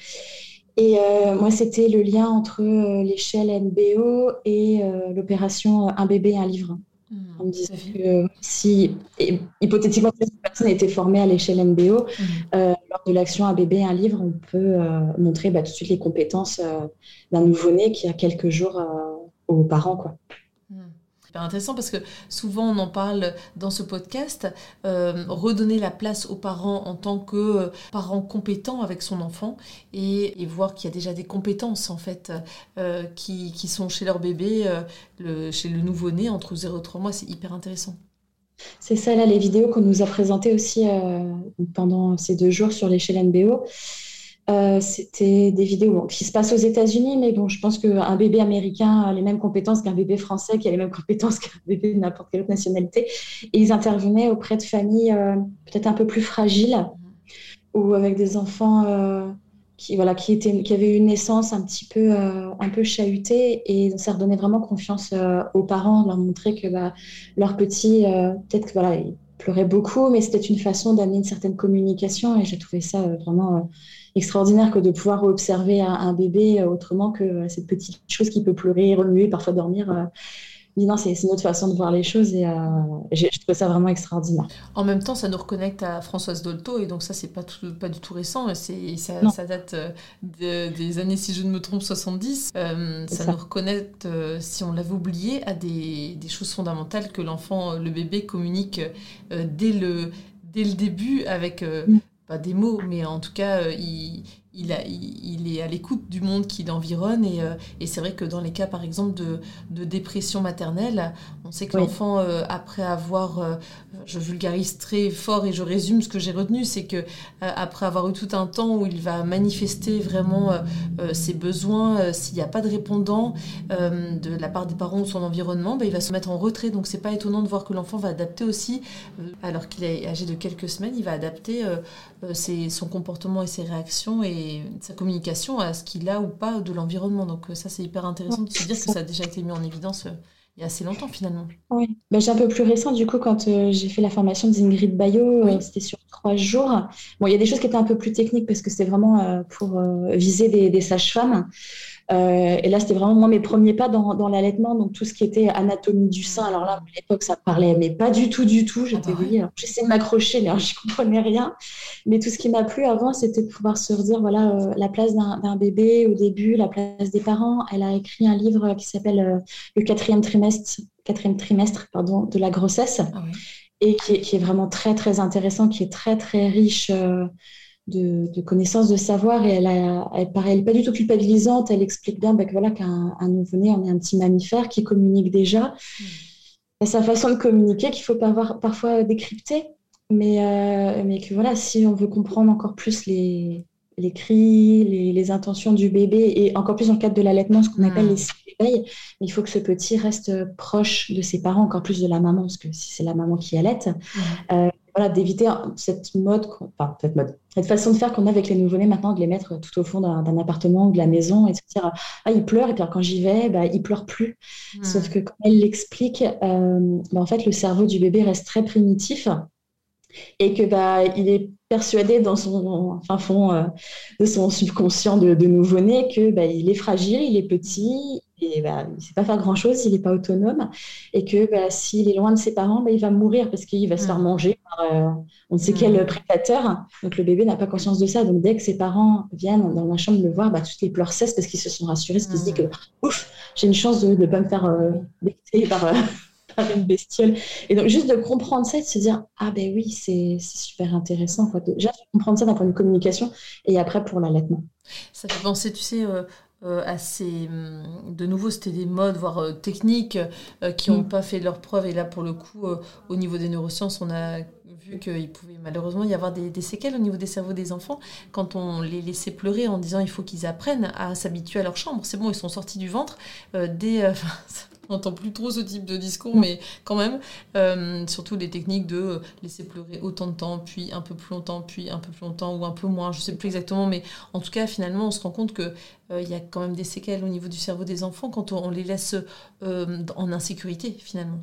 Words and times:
Et 0.77 0.99
euh, 0.99 1.37
moi, 1.37 1.51
c'était 1.51 1.89
le 1.89 2.03
lien 2.03 2.27
entre 2.27 2.63
euh, 2.63 3.03
l'échelle 3.05 3.49
NBO 3.49 4.33
et 4.45 4.83
euh, 4.83 5.13
l'opération 5.15 5.89
Un 5.97 6.07
bébé, 6.07 6.37
un 6.37 6.47
livre. 6.47 6.79
Hmm, 7.11 7.17
on 7.39 7.45
me 7.45 7.51
disait 7.51 7.75
que 7.93 8.27
si, 8.41 8.97
hypothétiquement, 9.61 10.11
cette 10.19 10.41
personne 10.43 10.69
était 10.69 10.89
formée 10.89 11.21
à 11.21 11.27
l'échelle 11.27 11.65
MBO, 11.65 12.01
hmm. 12.01 12.23
euh, 12.57 12.75
lors 12.91 13.03
de 13.07 13.13
l'action 13.13 13.47
Un 13.47 13.55
bébé, 13.55 13.85
un 13.85 13.93
livre, 13.93 14.21
on 14.21 14.33
peut 14.51 14.59
euh, 14.59 15.01
montrer 15.17 15.51
bah, 15.51 15.63
tout 15.63 15.71
de 15.71 15.77
suite 15.77 15.91
les 15.91 15.99
compétences 15.99 16.59
euh, 16.59 16.81
d'un 17.31 17.43
nouveau-né 17.43 17.93
qui 17.93 18.09
a 18.09 18.13
quelques 18.13 18.49
jours 18.49 18.83
aux 19.47 19.63
parents. 19.63 19.97
Quoi 19.97 20.17
intéressant 21.43 21.75
parce 21.75 21.91
que 21.91 21.99
souvent 22.29 22.71
on 22.71 22.79
en 22.79 22.89
parle 22.89 23.35
dans 23.57 23.71
ce 23.71 23.83
podcast, 23.83 24.47
euh, 24.85 25.25
redonner 25.29 25.79
la 25.79 25.91
place 25.91 26.27
aux 26.27 26.37
parents 26.37 26.85
en 26.87 26.95
tant 26.95 27.19
que 27.19 27.37
euh, 27.37 27.69
parents 27.93 28.21
compétents 28.21 28.83
avec 28.83 29.03
son 29.03 29.21
enfant 29.21 29.57
et, 29.93 30.33
voir 30.47 30.75
qu'il 30.75 30.89
y 30.89 30.93
a 30.93 30.95
déjà 30.95 31.15
des 31.15 31.25
compétences 31.25 31.91
en 31.91 31.97
fait 31.97 32.33
euh, 32.79 33.05
qui, 33.17 33.51
qui, 33.53 33.67
sont 33.67 33.89
chez 33.89 34.05
leur 34.05 34.21
bébé, 34.21 34.71
le, 35.19 35.51
chez 35.51 35.69
le 35.69 35.81
nouveau-né 35.81 36.29
entre 36.29 36.55
0 36.55 36.79
et 36.79 36.83
3 36.83 37.01
mois, 37.01 37.13
c'est 37.13 37.29
hyper 37.29 37.53
intéressant. 37.53 37.97
C'est 38.79 38.95
ça 38.95 39.17
là 39.17 39.27
les 39.27 39.39
vidéos 39.39 39.69
qu'on 39.69 39.81
nous 39.81 40.03
a 40.03 40.07
présentées 40.07 40.53
aussi 40.53 40.87
pendant 41.75 42.17
ces 42.17 42.37
deux 42.37 42.51
jours 42.51 42.71
sur 42.73 42.89
l'échelle 42.89 43.27
NBO. 43.27 43.65
Euh, 44.51 44.79
c'était 44.81 45.53
des 45.53 45.65
vidéos 45.65 46.03
qui 46.03 46.25
se 46.25 46.33
passent 46.33 46.53
aux 46.53 46.57
États-Unis, 46.57 47.17
mais 47.17 47.33
bon, 47.33 47.49
je 47.49 47.59
pense 47.61 47.79
qu'un 47.79 48.17
bébé 48.17 48.41
américain 48.41 49.01
a 49.01 49.13
les 49.13 49.23
mêmes 49.23 49.39
compétences 49.39 49.81
qu'un 49.81 49.95
bébé 49.95 50.19
français, 50.19 50.59
qui 50.59 50.69
a 50.69 50.71
les 50.71 50.77
mêmes 50.77 50.91
compétences 50.91 51.39
qu'un 51.41 51.59
bébé 51.67 51.95
de 51.95 52.01
n'importe 52.01 52.29
quelle 52.31 52.43
autre 52.43 52.51
nationalité. 52.51 53.07
Et 53.53 53.59
ils 53.59 53.73
intervenaient 53.73 54.29
auprès 54.29 54.57
de 54.57 54.63
familles 54.63 55.13
euh, 55.13 55.37
peut-être 55.65 55.87
un 55.87 55.95
peu 55.95 56.07
plus 56.07 56.21
fragiles 56.21 56.87
ou 57.73 57.95
avec 57.95 58.17
des 58.17 58.37
enfants 58.37 58.85
euh, 58.87 59.27
qui, 59.79 59.97
voilà, 59.97 60.15
qui, 60.15 60.33
étaient, 60.33 60.63
qui 60.63 60.75
avaient 60.75 60.95
eu 60.95 60.99
une 60.99 61.07
naissance 61.07 61.53
un 61.53 61.63
petit 61.63 61.87
peu, 61.87 62.13
un 62.13 62.69
peu 62.69 62.85
chahutée. 62.85 63.63
Et 63.67 63.97
ça 63.99 64.13
redonnait 64.13 64.37
vraiment 64.37 64.61
confiance 64.61 65.13
aux 65.55 65.65
parents, 65.65 66.05
leur 66.07 66.17
montrer 66.17 66.55
que 66.55 66.69
bah, 66.69 66.95
leur 67.37 67.57
petit, 67.57 68.05
peut-être 68.49 68.67
que 68.67 68.73
voilà, 68.75 68.95
il 68.95 69.17
pleurait 69.39 69.65
beaucoup, 69.65 70.11
mais 70.11 70.21
c'était 70.21 70.39
une 70.41 70.59
façon 70.59 70.95
d'amener 70.95 71.19
une 71.19 71.25
certaine 71.25 71.57
communication. 71.57 72.41
Et 72.41 72.45
j'ai 72.45 72.59
trouvé 72.59 72.81
ça 72.81 73.01
vraiment 73.25 73.69
extraordinaire 74.15 74.71
que 74.71 74.79
de 74.79 74.91
pouvoir 74.91 75.25
observer 75.25 75.81
un, 75.81 76.13
bébé 76.13 76.61
euh, 76.61 76.67
autrement 76.67 77.11
que 77.11 77.25
euh, 77.25 77.49
cette 77.49 77.67
petite 77.67 78.01
chose 78.09 78.31
qui 78.31 78.43
peut 78.43 78.55
pleurer, 78.55 78.95
remuer, 78.95 79.29
parfois 79.29 79.53
dormir. 79.53 80.09
Euh. 80.79 80.87
non, 80.87 80.97
c'est 80.97 81.13
une 81.23 81.31
autre 81.31 81.43
façon 81.43 81.69
de 81.69 81.75
voir 81.75 81.91
les 81.91 82.03
choses 82.03 82.35
et 82.35 82.45
je 83.13 83.41
trouve 83.41 83.55
ça 83.55 83.69
vraiment 83.69 83.89
extraordinaire. 83.89 84.47
En 84.75 84.85
même 84.85 85.03
temps, 85.03 85.15
ça 85.15 85.29
nous 85.29 85.39
reconnecte 85.39 85.83
à 85.83 86.01
Françoise 86.01 86.43
Dolto 86.43 86.79
et 86.79 86.87
donc 86.87 87.03
ça, 87.03 87.15
c'est 87.15 87.33
pas, 87.33 87.43
pas 87.79 87.89
du 87.89 88.01
tout 88.01 88.15
récent, 88.15 88.55
c'est 88.55 88.97
ça, 88.97 89.15
ça, 89.31 89.45
date 89.45 89.75
des 90.23 90.99
années, 90.99 91.17
si 91.17 91.33
je 91.35 91.43
ne 91.43 91.51
me 91.51 91.61
trompe, 91.61 91.83
70. 91.83 92.53
ça, 92.55 92.75
nous 93.27 93.37
reconnecte, 93.37 94.09
si 94.41 94.65
on 94.65 94.73
l'avait 94.73 94.93
oublié, 94.93 95.47
à 95.47 95.55
des, 95.55 96.15
des, 96.15 96.29
choses 96.29 96.53
fondamentales 96.53 97.13
que 97.13 97.23
l'enfant, 97.23 97.75
le 97.75 97.91
bébé 97.91 98.27
communique 98.27 98.81
dès, 99.31 99.73
le, 99.73 100.11
dès 100.53 100.65
le 100.65 100.75
début 100.75 101.25
avec... 101.25 101.63
Mm 101.63 101.99
pas 102.27 102.39
des 102.39 102.55
mots, 102.55 102.81
mais 102.87 103.05
en 103.05 103.21
tout 103.21 103.33
cas, 103.33 103.63
euh, 103.63 103.73
il, 103.73 104.25
il, 104.57 104.73
a, 104.73 104.85
il, 104.87 105.53
est 105.53 105.63
à 105.63 105.67
l'écoute 105.67 106.09
du 106.09 106.21
monde 106.21 106.47
qui 106.47 106.63
l'environne. 106.63 107.25
Et, 107.25 107.43
euh, 107.43 107.55
et 107.81 107.87
c'est 107.87 108.01
vrai 108.01 108.13
que 108.13 108.25
dans 108.25 108.41
les 108.41 108.53
cas, 108.53 108.67
par 108.67 108.85
exemple, 108.85 109.15
de, 109.15 109.41
de 109.71 109.85
dépression 109.85 110.41
maternelle, 110.41 111.13
on 111.45 111.51
sait 111.51 111.67
que 111.67 111.77
l'enfant, 111.77 112.19
euh, 112.19 112.43
après 112.49 112.83
avoir, 112.83 113.39
euh, 113.39 113.55
je 114.07 114.19
vulgarise 114.19 114.79
très 114.79 115.11
fort 115.11 115.45
et 115.45 115.53
je 115.53 115.63
résume 115.63 116.03
ce 116.03 116.09
que 116.09 116.19
j'ai 116.19 116.33
retenu, 116.33 116.65
c'est 116.65 116.85
que 116.85 117.05
après 117.41 117.87
avoir 117.87 118.09
eu 118.09 118.13
tout 118.13 118.29
un 118.33 118.47
temps 118.47 118.77
où 118.77 118.87
il 118.87 119.01
va 119.01 119.25
manifester 119.25 119.99
vraiment 120.01 120.53
ses 121.13 121.35
besoins, 121.35 122.13
s'il 122.13 122.35
n'y 122.35 122.41
a 122.41 122.47
pas 122.47 122.61
de 122.61 122.69
répondant 122.69 123.35
de 123.71 124.37
la 124.37 124.49
part 124.49 124.67
des 124.67 124.75
parents 124.75 125.01
ou 125.01 125.07
son 125.07 125.23
environnement, 125.23 125.77
bah, 125.77 125.85
il 125.85 125.93
va 125.93 126.01
se 126.01 126.13
mettre 126.13 126.31
en 126.31 126.39
retrait. 126.39 126.71
Donc 126.71 126.87
c'est 126.87 127.01
pas 127.01 127.13
étonnant 127.13 127.43
de 127.43 127.49
voir 127.49 127.65
que 127.65 127.73
l'enfant 127.73 127.97
va 127.99 128.09
adapter 128.09 128.45
aussi, 128.45 128.83
alors 129.43 129.69
qu'il 129.69 129.85
est 129.85 130.07
âgé 130.07 130.27
de 130.27 130.35
quelques 130.35 130.69
semaines, 130.69 130.95
il 130.97 131.05
va 131.05 131.13
adapter 131.13 131.65
ses, 132.33 132.69
son 132.69 132.87
comportement 132.87 133.43
et 133.43 133.47
ses 133.47 133.63
réactions 133.63 134.23
et 134.23 134.44
sa 134.81 134.95
communication 134.95 135.59
à 135.59 135.75
ce 135.75 135.85
qu'il 135.85 136.09
a 136.09 136.21
ou 136.21 136.29
pas 136.29 136.61
de 136.61 136.73
l'environnement. 136.73 137.27
Donc 137.27 137.51
euh, 137.51 137.55
ça, 137.55 137.69
c'est 137.69 137.83
hyper 137.83 138.05
intéressant 138.05 138.43
de 138.43 138.51
se 138.51 138.65
dire 138.67 138.77
que 138.77 138.93
ça 138.93 139.01
a 139.01 139.03
déjà 139.03 139.25
été 139.25 139.43
mis 139.43 139.53
en 139.53 139.63
évidence 139.63 140.07
euh, 140.07 140.11
il 140.57 140.61
y 140.61 140.63
a 140.63 140.67
assez 140.67 140.85
longtemps 140.85 141.09
finalement. 141.09 141.49
Oui, 141.71 141.99
ben, 142.13 142.21
j'ai 142.21 142.31
un 142.31 142.37
peu 142.37 142.47
plus 142.47 142.63
récent 142.63 142.93
du 142.93 143.07
coup 143.07 143.19
quand 143.19 143.49
euh, 143.49 143.73
j'ai 143.73 143.89
fait 143.89 144.01
la 144.01 144.11
formation 144.11 144.49
d'Ingrid 144.49 144.97
Bayo, 144.97 145.61
c'était 145.61 145.81
sur 145.81 145.99
trois 146.07 146.37
jours. 146.37 146.71
Bon, 147.19 147.27
il 147.27 147.33
y 147.33 147.35
a 147.35 147.39
des 147.39 147.47
choses 147.47 147.59
qui 147.59 147.67
étaient 147.67 147.75
un 147.75 147.83
peu 147.83 147.99
plus 147.99 148.13
techniques 148.13 148.47
parce 148.47 148.63
que 148.63 148.71
c'était 148.71 148.85
vraiment 148.85 149.43
pour 149.51 149.83
viser 150.13 150.49
des, 150.49 150.71
des 150.71 150.81
sages-femmes. 150.81 151.49
Euh, 152.13 152.59
et 152.63 152.69
là, 152.69 152.81
c'était 152.81 152.95
vraiment 152.95 153.15
moi 153.15 153.29
mes 153.29 153.41
premiers 153.41 153.73
pas 153.73 153.89
dans, 153.89 154.15
dans 154.15 154.29
l'allaitement, 154.29 154.75
donc 154.75 154.93
tout 154.93 155.05
ce 155.05 155.15
qui 155.15 155.25
était 155.25 155.49
anatomie 155.49 156.09
du 156.09 156.23
sein. 156.23 156.45
Alors 156.45 156.65
là, 156.65 156.73
à 156.73 156.83
l'époque, 156.97 157.23
ça 157.23 157.37
parlait, 157.37 157.75
mais 157.79 157.91
pas 157.91 158.11
du 158.11 158.29
tout, 158.29 158.45
du 158.45 158.67
tout. 158.67 158.85
J'étais, 158.87 159.13
ah 159.13 159.51
j'essayais 159.57 159.85
de 159.85 159.89
m'accrocher, 159.89 160.43
mais 160.43 160.59
je 160.59 160.75
comprenais 160.75 161.21
rien. 161.21 161.55
Mais 162.05 162.19
tout 162.19 162.29
ce 162.29 162.37
qui 162.37 162.51
m'a 162.51 162.65
plu 162.65 162.85
avant, 162.85 163.13
c'était 163.15 163.43
de 163.43 163.49
pouvoir 163.49 163.79
se 163.79 163.93
redire, 163.95 164.21
voilà, 164.21 164.51
euh, 164.51 164.75
la 164.77 164.89
place 164.89 165.15
d'un 165.15 165.57
bébé 165.57 166.07
au 166.07 166.15
début, 166.15 166.57
la 166.57 166.69
place 166.69 167.11
des 167.11 167.21
parents. 167.21 167.65
Elle 167.73 167.83
a 167.83 167.93
écrit 167.93 168.27
un 168.27 168.37
livre 168.37 168.75
qui 168.75 168.87
s'appelle 168.87 169.21
euh, 169.21 169.39
Le 169.75 169.83
quatrième 169.83 170.21
trimestre, 170.21 170.83
quatrième 171.05 171.37
trimestre, 171.37 171.89
pardon, 171.91 172.25
de 172.25 172.39
la 172.39 172.51
grossesse. 172.51 173.01
Ah 173.01 173.23
et 173.81 173.97
qui 173.97 174.15
est, 174.15 174.21
qui 174.21 174.37
est, 174.37 174.39
vraiment 174.39 174.69
très, 174.69 174.95
très 174.95 175.21
intéressant, 175.21 175.69
qui 175.69 175.83
est 175.83 175.93
très, 175.93 176.17
très 176.17 176.49
riche 176.49 176.91
de, 177.87 178.41
connaissances, 178.41 178.89
de 178.89 178.97
savoir, 178.97 179.45
et 179.45 179.51
elle, 179.51 179.67
a, 179.67 180.11
elle 180.15 180.33
paraît 180.33 180.61
pas 180.63 180.73
du 180.73 180.83
tout 180.83 180.93
culpabilisante. 180.93 181.71
Elle 181.71 181.83
explique 181.83 182.21
bien 182.21 182.35
bah, 182.35 182.45
que 182.45 182.53
voilà 182.53 182.71
qu'un 182.71 183.17
nouveau-né, 183.29 183.71
on 183.71 183.85
est 183.85 183.91
un 183.91 183.99
petit 183.99 184.17
mammifère 184.17 184.69
qui 184.69 184.85
communique 184.85 185.31
déjà. 185.31 185.69
Mmh. 185.69 186.05
Et 186.81 186.87
sa 186.87 187.03
façon 187.03 187.31
de 187.31 187.37
communiquer 187.37 187.91
qu'il 187.91 188.05
faut 188.05 188.23
avoir, 188.23 188.61
parfois 188.61 189.05
décrypter, 189.05 189.65
mais, 190.11 190.45
euh, 190.45 191.03
mais 191.05 191.21
que 191.21 191.35
voilà, 191.35 191.57
si 191.57 191.87
on 191.87 191.95
veut 191.95 192.09
comprendre 192.09 192.51
encore 192.51 192.75
plus 192.75 193.07
les, 193.07 193.65
les 193.97 194.13
cris, 194.13 194.85
les, 194.85 195.31
intentions 195.31 195.73
du 195.73 195.89
bébé, 195.89 196.33
et 196.37 196.57
encore 196.57 196.77
plus 196.77 196.89
dans 196.89 196.95
le 196.95 196.99
cadre 196.99 197.15
de 197.15 197.23
l'allaitement, 197.23 197.63
ce 197.63 197.71
qu'on 197.71 197.85
appelle 197.85 198.07
mmh. 198.07 198.15
les 198.15 198.27
éveils, 198.61 198.85
il 199.21 199.33
faut 199.33 199.43
que 199.43 199.49
ce 199.51 199.59
petit 199.59 199.97
reste 199.97 200.57
proche 200.57 201.11
de 201.11 201.23
ses 201.23 201.43
parents, 201.43 201.63
encore 201.63 201.83
plus 201.83 202.03
de 202.03 202.09
la 202.09 202.21
maman, 202.21 202.43
parce 202.43 202.57
que 202.57 202.73
si 202.73 202.93
c'est 202.93 203.05
la 203.05 203.15
maman 203.15 203.37
qui 203.37 203.57
allaite, 203.57 203.87
mmh. 203.87 204.21
euh, 204.53 204.71
voilà, 204.97 205.13
d'éviter 205.13 205.49
cette 205.77 206.15
mode, 206.15 206.47
enfin, 206.79 206.97
cette 207.01 207.17
mode, 207.17 207.37
cette 207.53 207.67
façon 207.67 207.93
de 207.93 207.97
faire 207.97 208.13
qu'on 208.13 208.27
a 208.27 208.31
avec 208.31 208.49
les 208.49 208.55
nouveau-nés 208.55 208.87
maintenant, 208.87 209.13
de 209.13 209.21
les 209.21 209.27
mettre 209.27 209.59
tout 209.61 209.81
au 209.81 209.85
fond 209.85 210.01
d'un 210.01 210.39
appartement 210.39 210.89
ou 210.89 210.93
de 210.93 210.99
la 210.99 211.07
maison 211.07 211.47
et 211.47 211.53
de 211.53 211.57
se 211.57 211.63
dire 211.75 211.93
Ah, 212.25 212.31
il 212.31 212.45
pleure, 212.45 212.69
et 212.71 212.75
puis 212.75 212.85
quand 212.93 213.03
j'y 213.03 213.23
vais, 213.23 213.49
bah, 213.49 213.67
il 213.67 213.83
pleure 213.83 214.07
plus. 214.07 214.39
Hmm. 214.77 214.85
Sauf 214.85 215.09
que 215.09 215.19
comme 215.19 215.37
elle 215.43 215.59
l'explique, 215.59 216.23
euh, 216.43 216.99
bah, 217.13 217.21
en 217.21 217.27
fait, 217.27 217.45
le 217.45 217.53
cerveau 217.53 217.87
du 217.87 217.99
bébé 217.99 218.23
reste 218.23 218.47
très 218.47 218.65
primitif 218.65 219.29
et 220.39 220.55
que 220.55 220.63
bah, 220.65 221.05
il 221.17 221.29
est 221.29 221.51
persuadé 221.69 222.21
dans 222.21 222.37
son 222.37 223.01
fin 223.07 223.19
fond 223.19 223.53
euh, 223.53 223.65
de 224.21 224.27
son 224.27 224.51
subconscient 224.51 225.19
de, 225.19 225.35
nouveau-né 225.47 226.09
que 226.15 226.31
bah, 226.31 226.45
il 226.45 226.71
est 226.71 226.75
fragile, 226.75 227.23
il 227.23 227.37
est 227.37 227.49
petit, 227.49 228.21
et 228.53 228.61
bah, 228.61 228.87
il 228.89 228.97
ne 228.97 229.01
sait 229.01 229.15
pas 229.15 229.25
faire 229.25 229.39
grand-chose, 229.39 229.85
il 229.85 229.93
n'est 229.93 229.99
pas 229.99 230.13
autonome, 230.13 230.71
et 231.13 231.25
que 231.25 231.51
bah, 231.51 231.71
s'il 231.71 232.09
est 232.09 232.15
loin 232.15 232.33
de 232.33 232.39
ses 232.39 232.55
parents, 232.55 232.83
bah, 232.83 232.91
il 232.91 233.01
va 233.01 233.11
mourir 233.11 233.51
parce 233.51 233.65
qu'il 233.65 233.89
va 233.89 233.97
se 233.97 234.07
faire 234.07 234.19
mm. 234.19 234.23
manger 234.23 234.61
par 234.65 234.75
euh, 234.93 235.11
on 235.51 235.55
ne 235.55 235.61
sait 235.61 235.73
quel 235.73 236.03
mm. 236.03 236.07
prédateur. 236.07 236.85
Donc 237.03 237.17
le 237.17 237.25
bébé 237.25 237.45
n'a 237.45 237.57
pas 237.57 237.67
conscience 237.67 237.99
de 237.99 238.07
ça. 238.07 238.25
Donc 238.25 238.43
dès 238.43 238.57
que 238.57 238.63
ses 238.63 238.77
parents 238.77 239.27
viennent 239.33 239.75
dans 239.75 239.87
la 239.87 239.97
chambre 239.97 240.23
le 240.23 240.31
voir, 240.31 240.51
bah, 240.51 240.61
toutes 240.61 240.81
les 240.81 240.91
pleurs 240.91 241.13
cessent 241.13 241.35
parce 241.35 241.47
qu'ils 241.47 241.61
se 241.61 241.71
sont 241.71 241.87
rassurés, 241.87 242.19
parce 242.19 242.27
qu'ils 242.27 242.39
se 242.39 242.45
disent 242.45 242.65
mm. 242.65 242.69
que 242.69 242.77
ouf, 243.03 243.31
j'ai 243.55 243.67
une 243.67 243.75
chance 243.75 244.03
de 244.03 244.15
ne 244.15 244.27
pas 244.27 244.41
me 244.41 244.49
faire 244.49 244.65
euh, 244.65 244.91
par, 245.69 245.85
euh, 245.85 245.93
par, 246.57 246.71
une 246.71 246.85
bestiole. 246.85 247.35
Et 247.69 247.75
donc 247.75 247.89
juste 247.89 248.09
de 248.09 248.17
comprendre 248.17 248.67
ça 248.67 248.79
et 248.79 248.83
de 248.83 248.87
se 248.87 248.99
dire 248.99 249.25
ah 249.39 249.51
ben 249.51 249.73
oui, 249.75 249.91
c'est 249.91 250.39
super 250.41 250.95
intéressant. 250.95 251.51
Quoi. 251.51 251.61
Déjà 251.61 251.91
de 251.91 252.13
comprendre 252.13 252.39
ça 252.39 252.47
d'un 252.47 252.55
point 252.55 252.67
de 252.67 252.73
communication 252.73 253.31
et 253.65 253.79
après 253.79 254.05
pour 254.05 254.21
l'allaitement. 254.21 254.65
Ça 255.13 255.29
fait 255.29 255.43
penser, 255.43 255.73
tu 255.73 255.83
sais, 255.83 256.05
euh, 256.05 256.25
euh, 256.65 256.83
assez. 256.87 257.49
Hum, 257.49 258.15
de 258.15 258.27
nouveau, 258.27 258.49
c'était 258.51 258.71
des 258.71 258.87
modes, 258.87 259.17
voire 259.17 259.39
euh, 259.39 259.53
techniques, 259.53 260.19
euh, 260.63 260.73
qui 260.73 260.91
n'ont 260.91 261.03
mm. 261.03 261.09
pas 261.09 261.21
fait 261.23 261.39
leur 261.39 261.61
preuve. 261.61 261.87
Et 261.87 261.93
là, 261.93 262.05
pour 262.05 262.23
le 262.23 262.33
coup, 262.33 262.67
au 263.09 263.17
niveau 263.17 263.37
des 263.37 263.49
neurosciences, 263.49 264.01
on 264.01 264.11
a 264.11 264.39
vu 264.87 264.99
qu'il 264.99 265.31
pouvait 265.31 265.59
malheureusement 265.63 266.05
y 266.05 266.15
avoir 266.15 266.33
des, 266.33 266.51
des, 266.51 266.61
séquelles 266.61 266.95
au 266.95 266.99
niveau 266.99 267.17
des 267.17 267.27
cerveaux 267.27 267.53
des 267.53 267.73
enfants 267.73 268.01
quand 268.33 268.55
on 268.55 268.83
les 268.83 269.01
laissait 269.01 269.31
pleurer 269.31 269.67
en 269.67 269.79
disant 269.79 269.99
il 270.01 270.11
faut 270.11 270.23
qu'ils 270.23 270.45
apprennent 270.47 270.93
à 270.95 271.15
s'habituer 271.15 271.61
à 271.61 271.63
leur 271.63 271.77
chambre. 271.77 272.01
C'est 272.05 272.17
bon, 272.17 272.31
ils 272.31 272.35
sont 272.35 272.49
sortis 272.49 272.79
du 272.79 272.89
ventre. 272.89 273.19
dès, 273.55 274.13
on 274.89 274.95
n'entend 274.95 275.13
plus 275.13 275.33
trop 275.33 275.51
ce 275.51 275.61
type 275.61 275.85
de 275.85 275.97
discours, 275.97 276.37
mais 276.37 276.61
quand 276.85 276.97
même, 276.97 277.21
euh, 277.57 278.07
surtout 278.07 278.37
les 278.37 278.51
techniques 278.51 278.87
de 278.87 279.21
laisser 279.43 279.65
pleurer 279.65 280.01
autant 280.03 280.27
de 280.27 280.33
temps, 280.33 280.59
puis 280.59 280.93
un 280.93 281.01
peu 281.01 281.15
plus 281.15 281.35
longtemps, 281.35 281.63
puis 281.63 281.91
un 281.91 281.99
peu 281.99 282.11
plus 282.11 282.27
longtemps, 282.27 282.57
ou 282.57 282.65
un 282.65 282.73
peu 282.73 282.87
moins, 282.87 283.13
je 283.13 283.19
ne 283.19 283.23
sais 283.23 283.37
plus 283.37 283.49
exactement, 283.49 283.87
mais 283.87 284.03
en 284.33 284.41
tout 284.41 284.51
cas, 284.51 284.67
finalement, 284.67 285.09
on 285.09 285.11
se 285.11 285.21
rend 285.21 285.31
compte 285.31 285.55
qu'il 285.55 285.75
euh, 286.11 286.23
il 286.23 286.29
y 286.29 286.35
a 286.35 286.41
quand 286.41 286.61
même 286.61 286.77
des 286.77 286.85
séquelles 286.85 287.25
au 287.25 287.29
niveau 287.29 287.49
du 287.49 287.57
cerveau 287.57 287.85
des 287.85 288.05
enfants 288.05 288.31
quand 288.31 288.53
on, 288.53 288.71
les 288.71 288.85
laisse 288.85 289.17
euh, 289.63 290.05
en 290.17 290.33
insécurité, 290.33 290.97
finalement. 290.99 291.41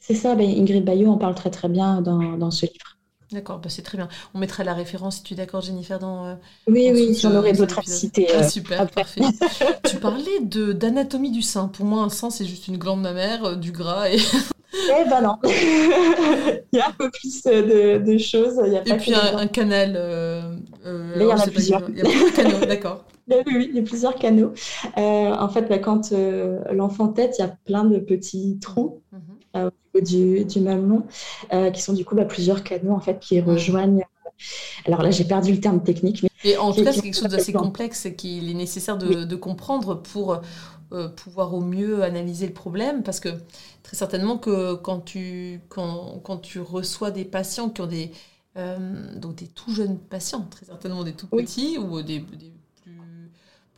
C'est 0.00 0.14
ça, 0.14 0.34
ben, 0.34 0.48
Ingrid 0.48 0.84
Bayot 0.84 1.10
en 1.10 1.18
parle 1.18 1.34
très 1.34 1.50
très 1.50 1.68
bien 1.68 2.00
dans, 2.00 2.36
dans 2.38 2.50
ce 2.50 2.66
livre. 2.66 2.99
D'accord, 3.32 3.58
bah 3.58 3.68
c'est 3.68 3.82
très 3.82 3.96
bien. 3.96 4.08
On 4.34 4.38
mettra 4.38 4.64
la 4.64 4.74
référence 4.74 5.16
si 5.16 5.22
tu 5.22 5.34
es 5.34 5.36
d'accord, 5.36 5.60
Jennifer, 5.60 5.98
dans. 5.98 6.26
Euh, 6.26 6.34
oui, 6.66 6.90
oui, 6.92 7.16
j'en 7.20 7.34
aurai 7.34 7.52
d'autres 7.52 7.78
à 7.78 7.82
citer. 7.82 8.26
Ah, 8.34 8.48
super, 8.48 8.88
parfait. 8.88 9.20
tu 9.88 9.96
parlais 9.96 10.40
de 10.42 10.72
d'anatomie 10.72 11.30
du 11.30 11.42
sein. 11.42 11.68
Pour 11.68 11.84
moi, 11.84 12.02
un 12.02 12.08
sein, 12.08 12.30
c'est 12.30 12.44
juste 12.44 12.66
une 12.66 12.76
glande 12.76 13.02
mammaire, 13.02 13.44
euh, 13.44 13.54
du 13.56 13.72
gras 13.72 14.10
et. 14.10 14.18
Eh 14.72 15.08
ben 15.08 15.20
non. 15.20 15.36
il 15.44 16.78
y 16.78 16.80
a 16.80 16.88
un 16.88 16.92
peu 16.92 17.10
plus 17.10 17.42
de, 17.42 18.18
choses. 18.18 18.58
Et 18.86 18.94
puis 18.94 19.12
un, 19.14 19.46
canal. 19.48 19.94
Euh, 19.96 20.54
euh, 20.86 21.12
il 21.16 21.22
y 21.22 21.26
en 21.26 21.36
a 21.36 21.46
plusieurs. 21.46 21.88
Il 21.90 21.98
y 21.98 22.00
a 22.00 22.04
plusieurs 22.04 22.32
canaux, 22.32 22.66
d'accord. 22.66 23.04
Oui, 23.28 23.68
il 23.70 23.76
y 23.76 23.78
a 23.80 23.82
plusieurs 23.82 24.14
canaux. 24.14 24.52
Euh, 24.96 25.34
en 25.34 25.48
fait, 25.48 25.62
bah, 25.62 25.78
quand 25.78 26.12
l'enfant 26.72 27.08
tête, 27.08 27.36
il 27.38 27.42
y 27.42 27.44
a 27.44 27.56
plein 27.64 27.84
de 27.84 27.98
petits 27.98 28.58
trous 28.60 29.02
mhm. 29.12 29.29
Au 29.54 29.58
niveau 29.94 30.06
du, 30.06 30.44
du 30.44 30.60
mamelon, 30.60 31.04
qui 31.72 31.80
sont 31.82 31.92
du 31.92 32.04
coup 32.04 32.14
bah, 32.14 32.24
plusieurs 32.24 32.62
canaux 32.64 32.92
en 32.92 33.00
fait 33.00 33.18
qui 33.20 33.40
rejoignent. 33.40 34.04
Alors 34.86 35.02
là, 35.02 35.10
j'ai 35.10 35.24
perdu 35.24 35.52
le 35.52 35.60
terme 35.60 35.82
technique. 35.82 36.22
Mais 36.22 36.30
et 36.52 36.56
en 36.56 36.72
tout 36.72 36.82
cas, 36.82 36.92
c'est 36.92 37.02
quelque 37.02 37.14
chose 37.18 37.28
d'assez 37.28 37.52
complexe 37.52 38.08
qu'il 38.16 38.48
est 38.48 38.54
nécessaire 38.54 38.96
de, 38.96 39.24
de 39.24 39.36
comprendre 39.36 39.96
pour 39.96 40.40
euh, 40.92 41.08
pouvoir 41.08 41.54
au 41.54 41.60
mieux 41.60 42.02
analyser 42.02 42.46
le 42.46 42.52
problème 42.54 43.02
parce 43.02 43.20
que 43.20 43.28
très 43.82 43.96
certainement 43.96 44.38
que 44.38 44.74
quand 44.74 45.00
tu, 45.00 45.60
quand, 45.68 46.20
quand 46.24 46.38
tu 46.38 46.60
reçois 46.60 47.10
des 47.10 47.24
patients 47.24 47.68
qui 47.68 47.80
ont 47.82 47.86
des, 47.86 48.12
euh, 48.56 49.14
donc 49.16 49.36
des 49.36 49.46
tout 49.48 49.72
jeunes 49.74 49.98
patients, 49.98 50.46
très 50.50 50.66
certainement 50.66 51.04
des 51.04 51.12
tout 51.12 51.28
petits 51.28 51.78
ou 51.78 52.02
des, 52.02 52.20
des 52.20 52.52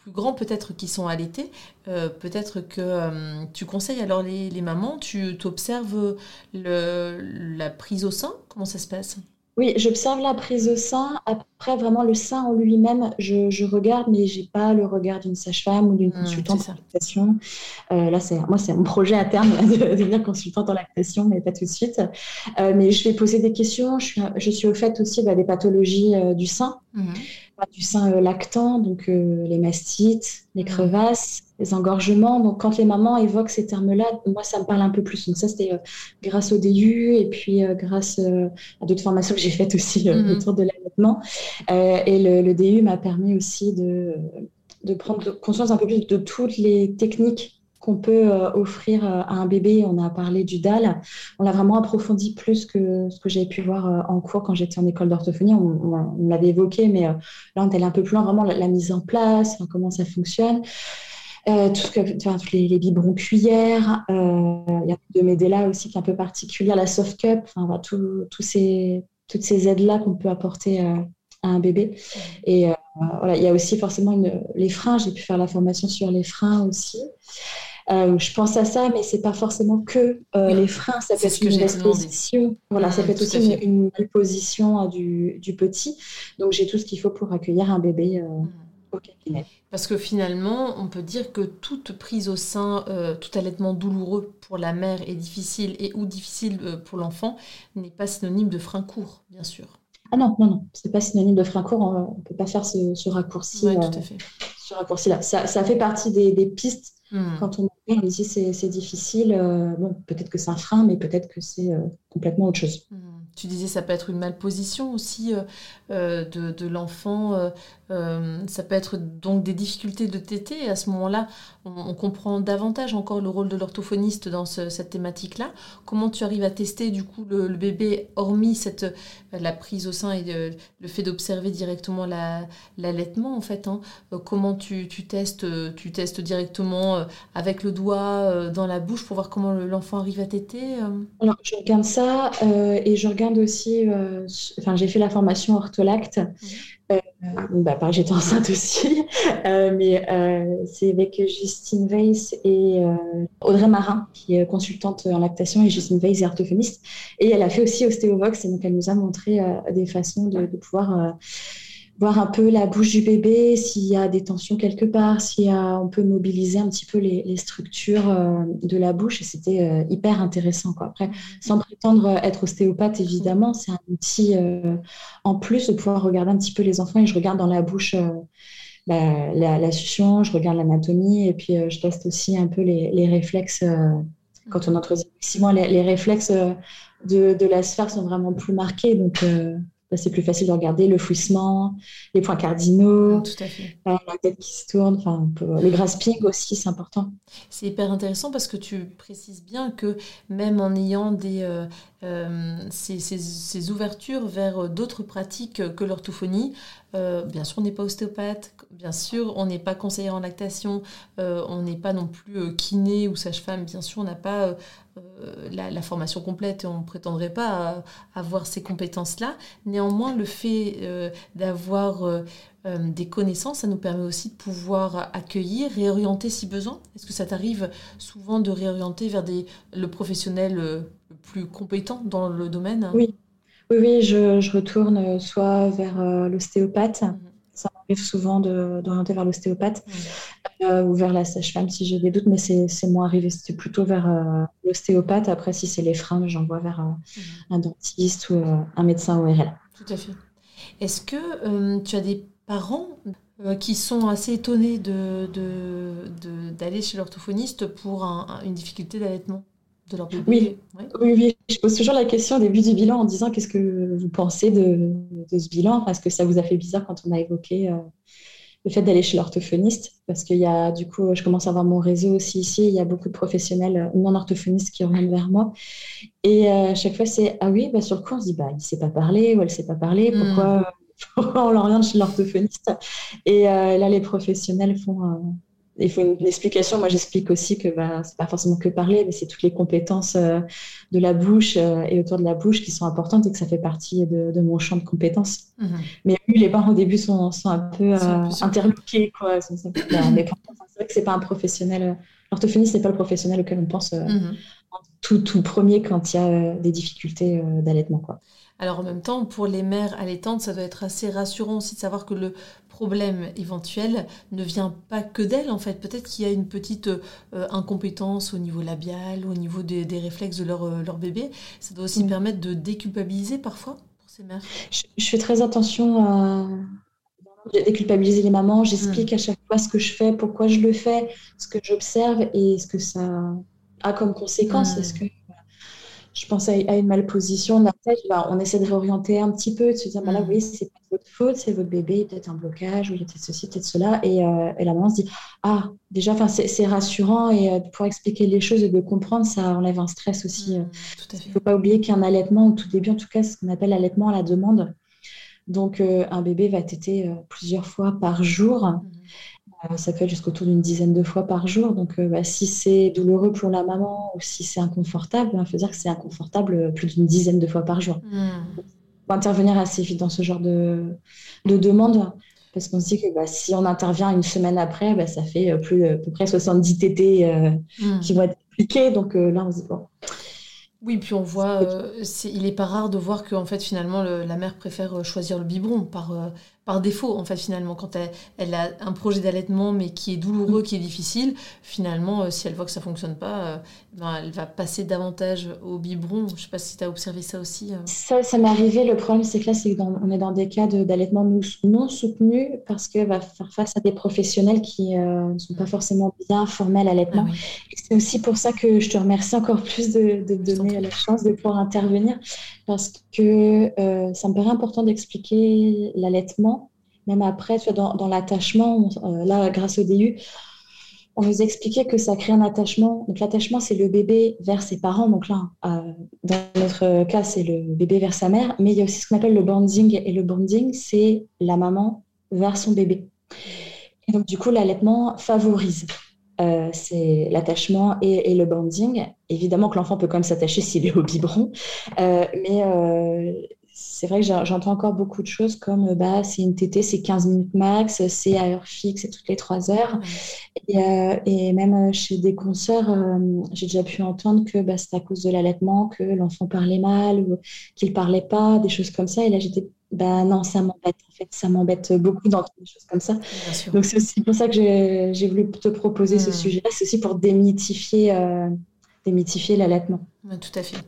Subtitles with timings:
[0.03, 1.51] plus, grands peut-être qui sont allaités,
[1.89, 6.17] euh, peut-être que tu conseilles alors les, les mamans, tu observes
[6.53, 9.19] la prise au sein, comment ça se passe?
[9.59, 11.21] Oui, j'observe la prise au sein.
[11.27, 15.35] Après, vraiment, le sein en lui-même, je, regarde, mais je n'ai pas le regard d'une
[15.35, 17.37] sage-femme ou d'une mmh, consultante en lactation.
[17.93, 21.43] Euh, là, c'est, moi, c'est mon projet à terme de devenir consultante en lactation, mais
[21.43, 22.01] pas tout de suite.
[22.59, 23.99] Euh, mais je vais poser des questions.
[23.99, 26.79] Je suis, je suis au fait aussi bah, des pathologies euh, du sein.
[26.95, 27.13] Mmh
[27.73, 30.67] du sein euh, lactant, donc euh, les mastites, les mmh.
[30.67, 32.41] crevasses, les engorgements.
[32.41, 35.27] Donc quand les mamans évoquent ces termes-là, moi ça me parle un peu plus.
[35.27, 35.79] Donc ça c'était euh,
[36.23, 40.31] grâce au DU et puis grâce à d'autres formations que j'ai faites aussi mmh.
[40.31, 41.21] autour de l'allaitement.
[41.69, 44.15] et le, le DU m'a permis aussi de,
[44.85, 49.23] de prendre conscience un peu plus de toutes les techniques qu'on peut euh, offrir euh,
[49.27, 49.85] à un bébé.
[49.85, 51.03] On a parlé du DAL.
[51.39, 54.55] On l'a vraiment approfondi plus que ce que j'ai pu voir euh, en cours quand
[54.55, 55.53] j'étais en école d'orthophonie.
[55.53, 57.19] On, l'avait évoqué, mais là,
[57.57, 60.63] on est allé un peu plus loin, vraiment la, mise en place, comment ça fonctionne.
[60.63, 65.99] tout ce que, enfin, les, les, biberons cuillères, il y a de Medela aussi qui
[65.99, 70.31] est un peu particulière, la soft cup, enfin, tout, ces, toutes ces aides-là qu'on peut
[70.31, 71.97] apporter à un bébé.
[72.45, 72.67] Et
[73.19, 74.23] voilà, il y a aussi forcément
[74.55, 77.03] les freins, j'ai pu faire la formation sur les freins aussi.
[77.91, 81.01] Euh, je pense à ça, mais c'est pas forcément que euh, les freins.
[81.01, 82.57] Ça peut être une exposition.
[82.71, 83.91] Voilà, ça peut être aussi une, une
[84.61, 85.99] hein, du, du, petit.
[86.39, 88.49] Donc j'ai tout ce qu'il faut pour accueillir un bébé euh, mm.
[88.93, 89.47] au cabinet.
[89.71, 92.85] Parce que finalement, on peut dire que toute prise au sein,
[93.23, 97.37] tout allaitement douloureux pour la mère est difficile et ou difficile pour l'enfant
[97.75, 99.65] n'est pas synonyme de frein court, bien sûr.
[100.11, 101.81] Ah non, non, non, c'est pas synonyme de frein court.
[101.81, 103.67] On ne peut pas faire ce, ce raccourci.
[103.67, 104.19] Oui, tout à fait.
[104.59, 105.23] Ce raccourci-là.
[105.23, 107.37] Ça, ça, fait partie des, des pistes Hmm.
[107.39, 111.29] Quand on me dit c'est difficile, euh, bon, peut-être que c'est un frein, mais peut-être
[111.29, 112.87] que c'est euh, complètement autre chose.
[112.91, 112.97] Hmm.
[113.37, 115.33] Tu disais ça peut être une malposition aussi
[115.93, 117.53] euh, de, l'enfant.
[118.47, 120.65] ça peut être donc des difficultés de téter.
[120.65, 121.29] Et à ce moment-là,
[121.65, 125.53] on, comprend davantage encore le rôle de l'orthophoniste dans cette thématique-là.
[125.85, 128.87] Comment tu arrives à tester du coup le, bébé, hormis cette,
[129.33, 132.07] la prise au sein et le fait d'observer directement
[132.79, 133.81] l'allaitement en fait hein.
[134.25, 139.05] Comment tu, tu, testes, tu testes directement euh, avec le doigt euh, dans la bouche
[139.05, 141.05] pour voir comment l'enfant arrive à téter euh?
[141.21, 143.85] Alors, je regarde ça et je regarde aussi,
[144.59, 146.21] enfin, j'ai fait la formation ortholacte.
[146.91, 147.63] Mhm.
[147.63, 149.05] bah, j'étais enceinte aussi,
[149.45, 150.05] mais
[150.67, 152.83] c'est avec Justine Weiss et
[153.41, 156.85] Audrey Marin, qui est consultante en lactation, et Justine Weiss est orthophoniste.
[157.19, 159.41] Et elle a fait aussi Ostéovox, et donc elle nous a montré
[159.73, 161.17] des façons de, de pouvoir
[161.99, 165.49] voir un peu la bouche du bébé, s'il y a des tensions quelque part, si
[165.51, 169.21] on peut mobiliser un petit peu les, structures euh, de la bouche.
[169.21, 170.75] Et c'était euh, hyper intéressant.
[170.81, 174.77] Après, sans prétendre être ostéopathe, évidemment, c'est un outil euh,
[175.25, 177.01] en plus de pouvoir regarder un petit peu les enfants.
[177.01, 177.95] Et je regarde dans la bouche
[178.89, 183.65] la, la, succion, je regarde l'anatomie, et puis je teste aussi un peu les, réflexes.
[184.51, 188.97] quand on entre six mois, les, réflexes de, de, la sphère sont vraiment plus marqués.
[188.97, 189.23] Donc,
[189.97, 191.77] c'est plus facile de regarder le fouissement,
[192.15, 193.79] les points cardinaux, Tout à fait.
[193.85, 197.13] la tête qui se tourne, enfin, le grasping aussi, c'est important.
[197.51, 199.97] C'est hyper intéressant parce que tu précises bien que
[200.29, 201.67] même en ayant des, euh,
[202.03, 206.55] euh, ces, ces, ouvertures vers d'autres pratiques que l'orthophonie,
[206.95, 210.83] euh, bien sûr, on n'est pas ostéopathe, bien sûr, on n'est pas conseiller en lactation,
[211.19, 214.57] on n'est pas non plus kiné ou sage-femme, bien sûr, on n'a pas
[214.99, 217.83] euh, la, formation complète et on ne prétendrait pas
[218.15, 219.37] avoir ces compétences-là.
[219.65, 222.25] Néanmoins, le fait euh, d'avoir euh,
[222.65, 226.81] des connaissances, ça nous permet aussi de pouvoir accueillir, réorienter si besoin.
[226.95, 232.29] Est-ce que ça t'arrive souvent de réorienter vers des, le professionnel le plus compétent dans
[232.29, 232.91] le domaine?
[232.93, 233.15] Oui,
[233.71, 237.03] oui, oui je, retourne soit vers l'ostéopathe.
[237.03, 237.32] Mhm.
[237.55, 239.85] Ça m'arrive souvent d'orienter vers l'ostéopathe.
[240.63, 243.31] Euh, ou vers la sage-femme si j'ai des doutes, mais c'est moins arrivé.
[243.31, 245.29] C'était plutôt vers euh, l'ostéopathe.
[245.29, 248.43] Après, si c'est les freins, j'envoie vers euh, un dentiste ou
[248.77, 249.53] un médecin ORL.
[249.75, 250.13] Tout à fait.
[250.81, 252.89] Est-ce que tu as des parents
[253.59, 258.05] qui sont assez étonnés d'aller de, de, chez l'orthophoniste pour
[258.45, 259.45] une difficulté d'allaitement?
[259.91, 260.23] De leur bébé.
[260.27, 260.59] Oui.
[261.01, 263.97] oui, oui, je pose toujours la question au début du bilan en disant qu'est-ce que
[263.97, 264.93] vous pensez de,
[265.31, 265.83] ce bilan?
[265.83, 267.71] Parce que ça vous a fait bizarre quand on a évoqué
[268.65, 271.65] le fait d'aller chez l'orthophoniste, parce qu'il y a, du coup, je commence à avoir
[271.65, 275.29] mon réseau aussi ici, il y a beaucoup de professionnels non orthophonistes qui reviennent vers
[275.29, 275.53] moi.
[276.23, 278.35] Et à euh, chaque fois, c'est Ah oui, bah, sur le coup, on se dit
[278.35, 280.21] bah, Il ne sait pas parler ou elle ne sait pas parler, hmm.
[280.21, 280.75] pourquoi,
[281.17, 282.73] pourquoi on l'oriente chez l'orthophoniste?
[283.27, 285.37] Et euh, là, les professionnels font.
[285.83, 286.79] Il faut une, explication.
[286.79, 290.17] Moi, j'explique aussi que bah, c'est pas forcément que parler, mais c'est toutes les compétences
[290.17, 290.41] euh,
[290.93, 293.47] de la bouche euh, et autour de la bouche qui sont importantes et que ça
[293.47, 295.53] fait partie de, mon champ de compétences.
[295.59, 295.69] Mhm.
[296.05, 299.13] Mais oui, les parents au début sont, sont un peu euh, interloqués.
[299.19, 299.39] Quoi.
[299.51, 301.99] mais c'est vrai que c'est pas un professionnel.
[302.31, 304.37] L'orthophoniste, n'est pas le professionnel auquel on pense mhm.
[305.01, 307.99] tout, tout premier quand il y a des difficultés d'allaitement.
[307.99, 308.21] Quoi.
[308.63, 311.81] Alors en même temps, pour les mères allaitantes, ça doit être assez rassurant aussi de
[311.81, 312.33] savoir que le
[312.69, 315.81] problème éventuel ne vient pas que d'elles en fait.
[315.81, 317.01] Peut-être qu'il y a une petite euh,
[317.51, 321.33] incompétence au niveau labial, au niveau des, réflexes de leur, euh, leur, bébé.
[321.59, 322.09] Ça doit aussi mm.
[322.09, 324.41] permettre de déculpabiliser parfois pour ces mères.
[324.71, 326.49] Je, fais très attention à
[327.65, 328.63] déculpabiliser les mamans.
[328.63, 329.17] J'explique mm.
[329.17, 332.59] à chaque fois ce que je fais, pourquoi je le fais, ce que j'observe et
[332.61, 333.35] ce que ça
[333.83, 334.77] a comme conséquence.
[334.77, 334.81] Mm.
[334.81, 335.05] Est-ce que
[336.15, 339.55] je pense à, une malposition de la tête, bah, on essaie de réorienter un petit
[339.55, 340.29] peu, de se dire, bah là, mm.
[340.29, 343.07] oui, c'est pas votre faute, c'est votre bébé, peut-être un blocage, ou il y a
[343.07, 344.01] peut-être ceci, peut-être cela.
[344.05, 345.11] Et, euh, et, la maman se dit,
[345.43, 349.81] ah, déjà, c'est rassurant et euh, pour expliquer les choses et de comprendre, ça enlève
[349.81, 350.59] un stress aussi.
[350.59, 350.69] Mm,
[351.13, 353.49] il ne faut pas oublier qu'un allaitement, au tout début, en tout cas, ce qu'on
[353.49, 354.75] appelle l'allaitement à la demande.
[355.49, 358.67] Donc, euh, un bébé va téter plusieurs fois par jour.
[358.67, 358.83] Mm.
[359.71, 361.73] Euh, ça peut être jusqu'autour d'une dizaine de fois par jour.
[361.73, 365.57] Donc, euh, bah, si c'est douloureux pour la maman ou si c'est inconfortable, il faut
[365.57, 368.01] dire que c'est inconfortable plus d'une dizaine de fois par jour.
[368.11, 368.31] Hmm.
[368.59, 368.63] On
[369.09, 370.97] va intervenir assez vite dans ce genre de,
[371.45, 372.13] de demande.
[372.53, 375.53] Parce qu'on se dit que bah, si on intervient une semaine après, bah, ça fait
[375.53, 377.33] euh, plus, à peu près 70 TT
[377.81, 378.01] hmm.
[378.01, 378.91] qui vont être appliqués.
[378.91, 379.87] Donc là, on se dit, bon.
[380.85, 381.61] Oui, puis on voit,
[382.25, 385.45] il n'est pas rare de voir que en fait, finalement, la mère préfère choisir le
[385.45, 386.33] biberon par,
[386.65, 387.97] par défaut, en fait, finalement, quand
[388.39, 390.63] elle, a un projet d'allaitement, mais qui est douloureux, mm.
[390.63, 393.57] qui est difficile, finalement, euh, si elle voit que ça fonctionne pas, euh,
[393.95, 396.29] ben, elle va passer davantage au biberon.
[396.37, 397.73] Je sais pas si tu as observé ça aussi.
[397.73, 397.79] Euh.
[397.87, 398.85] Ça, ça m'est arrivé.
[398.85, 401.25] Le problème, c'est que là, c'est qu'on est dans des cas d'allaitement
[401.65, 406.15] non soutenus parce qu'elle va faire face à des professionnels qui ne sont pas forcément
[406.29, 407.27] bien formés à l'allaitement.
[407.29, 407.35] Ah
[407.75, 411.25] c'est aussi pour ça que je te remercie encore plus de, de donner la chance
[411.25, 412.19] de pouvoir intervenir
[412.67, 413.73] parce que
[414.15, 416.71] ça me paraît important d'expliquer l'allaitement
[417.07, 420.19] même après, dans, dans l'attachement, euh, là, grâce au DU,
[421.17, 423.05] on nous expliquait que ça crée un attachement.
[423.09, 425.09] Donc l'attachement, c'est le bébé vers ses parents.
[425.09, 425.93] Donc là, euh,
[426.25, 428.55] dans notre cas, c'est le bébé vers sa mère.
[428.59, 430.01] Mais il y a aussi ce qu'on appelle le bonding.
[430.05, 433.09] Et le bonding, c'est la maman vers son bébé.
[434.09, 435.87] Et donc du coup, l'allaitement favorise.
[436.41, 439.07] Euh, c'est l'attachement et, le bonding.
[439.29, 441.53] Évidemment que l'enfant peut quand même s'attacher s'il est au biberon,
[441.99, 442.63] mais
[443.75, 447.27] c'est vrai que j'entends encore beaucoup de choses comme bah, c'est une TT, c'est 15
[447.27, 449.99] minutes max, c'est à heure fixe, c'est toutes les 3 heures.
[450.75, 454.95] Euh, et, même euh, chez des consoeurs, euh, j'ai déjà pu entendre que bah, c'est
[454.95, 457.39] à cause de l'allaitement, que l'enfant parlait mal ou
[457.75, 459.25] qu'il parlait pas, des choses comme ça.
[459.25, 460.97] Et là, j'étais, bah non, ça m'embête.
[461.09, 463.19] En fait, ça m'embête beaucoup d'entendre des choses comme ça.
[463.73, 466.71] Donc, c'est aussi pour ça que j'ai voulu te proposer ce sujet-là.
[466.73, 468.17] C'est aussi pour démythifier,
[469.05, 470.01] démythifier l'allaitement.
[470.41, 470.79] tout à fait.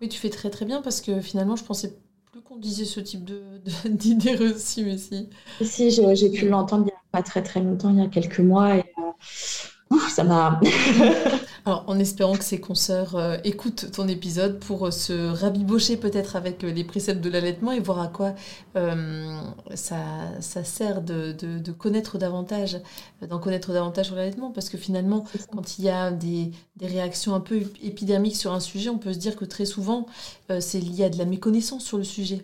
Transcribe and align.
Oui, 0.00 0.08
tu 0.08 0.18
fais 0.18 0.30
très 0.30 0.48
très 0.48 0.64
bien 0.64 0.80
parce 0.80 1.00
que 1.00 1.20
finalement, 1.20 1.56
je 1.56 1.64
pensais 1.64 1.94
plus 2.32 2.40
qu'on 2.40 2.56
disait 2.56 2.84
ce 2.84 3.00
type 3.00 3.24
d'idées 3.84 4.36
de, 4.36 4.52
reçues, 4.52 4.84
mais 4.84 4.96
si. 4.96 5.28
Si, 5.60 5.90
j'ai 5.90 6.30
pu 6.30 6.48
l'entendre 6.48 6.84
il 6.84 6.86
n'y 6.86 6.92
a 6.92 7.02
pas 7.12 7.22
très 7.22 7.42
très 7.42 7.60
longtemps, 7.60 7.90
il 7.90 7.98
y 7.98 8.02
a 8.02 8.08
quelques 8.08 8.40
mois, 8.40 8.76
et 8.76 8.84
euh, 8.98 9.10
ça 10.08 10.24
m'a. 10.24 10.60
Alors, 11.66 11.84
en 11.86 11.98
espérant 11.98 12.36
que 12.36 12.44
ces 12.44 12.60
consoeurs 12.60 13.16
euh, 13.16 13.36
écoutent 13.44 13.90
ton 13.92 14.08
épisode 14.08 14.58
pour 14.60 14.86
euh, 14.86 14.90
se 14.90 15.28
rabibocher 15.28 15.96
peut-être 15.96 16.36
avec 16.36 16.62
les 16.62 16.84
préceptes 16.84 17.20
de 17.20 17.28
l'allaitement 17.28 17.72
et 17.72 17.80
voir 17.80 18.00
à 18.00 18.08
quoi 18.08 18.34
ça, 19.74 19.96
ça, 20.40 20.64
sert 20.64 21.02
de, 21.02 21.32
de, 21.32 21.72
connaître 21.72 22.18
davantage, 22.18 22.78
d'en 23.28 23.38
connaître 23.38 23.72
davantage 23.72 24.06
sur 24.06 24.14
l'allaitement. 24.14 24.50
Parce 24.50 24.68
que 24.68 24.78
finalement, 24.78 25.24
quand 25.52 25.78
il 25.78 25.84
y 25.84 25.90
a 25.90 26.10
des, 26.10 26.50
des, 26.76 26.86
réactions 26.86 27.34
un 27.34 27.40
peu 27.40 27.60
épidermiques 27.82 28.36
sur 28.36 28.52
un 28.52 28.60
sujet, 28.60 28.88
on 28.88 28.98
peut 28.98 29.12
se 29.12 29.18
dire 29.18 29.36
que 29.36 29.44
très 29.44 29.66
souvent, 29.66 30.06
c'est 30.60 30.80
lié 30.80 31.04
à 31.04 31.10
de 31.10 31.18
la 31.18 31.24
méconnaissance 31.24 31.84
sur 31.84 31.98
le 31.98 32.04
sujet. 32.04 32.42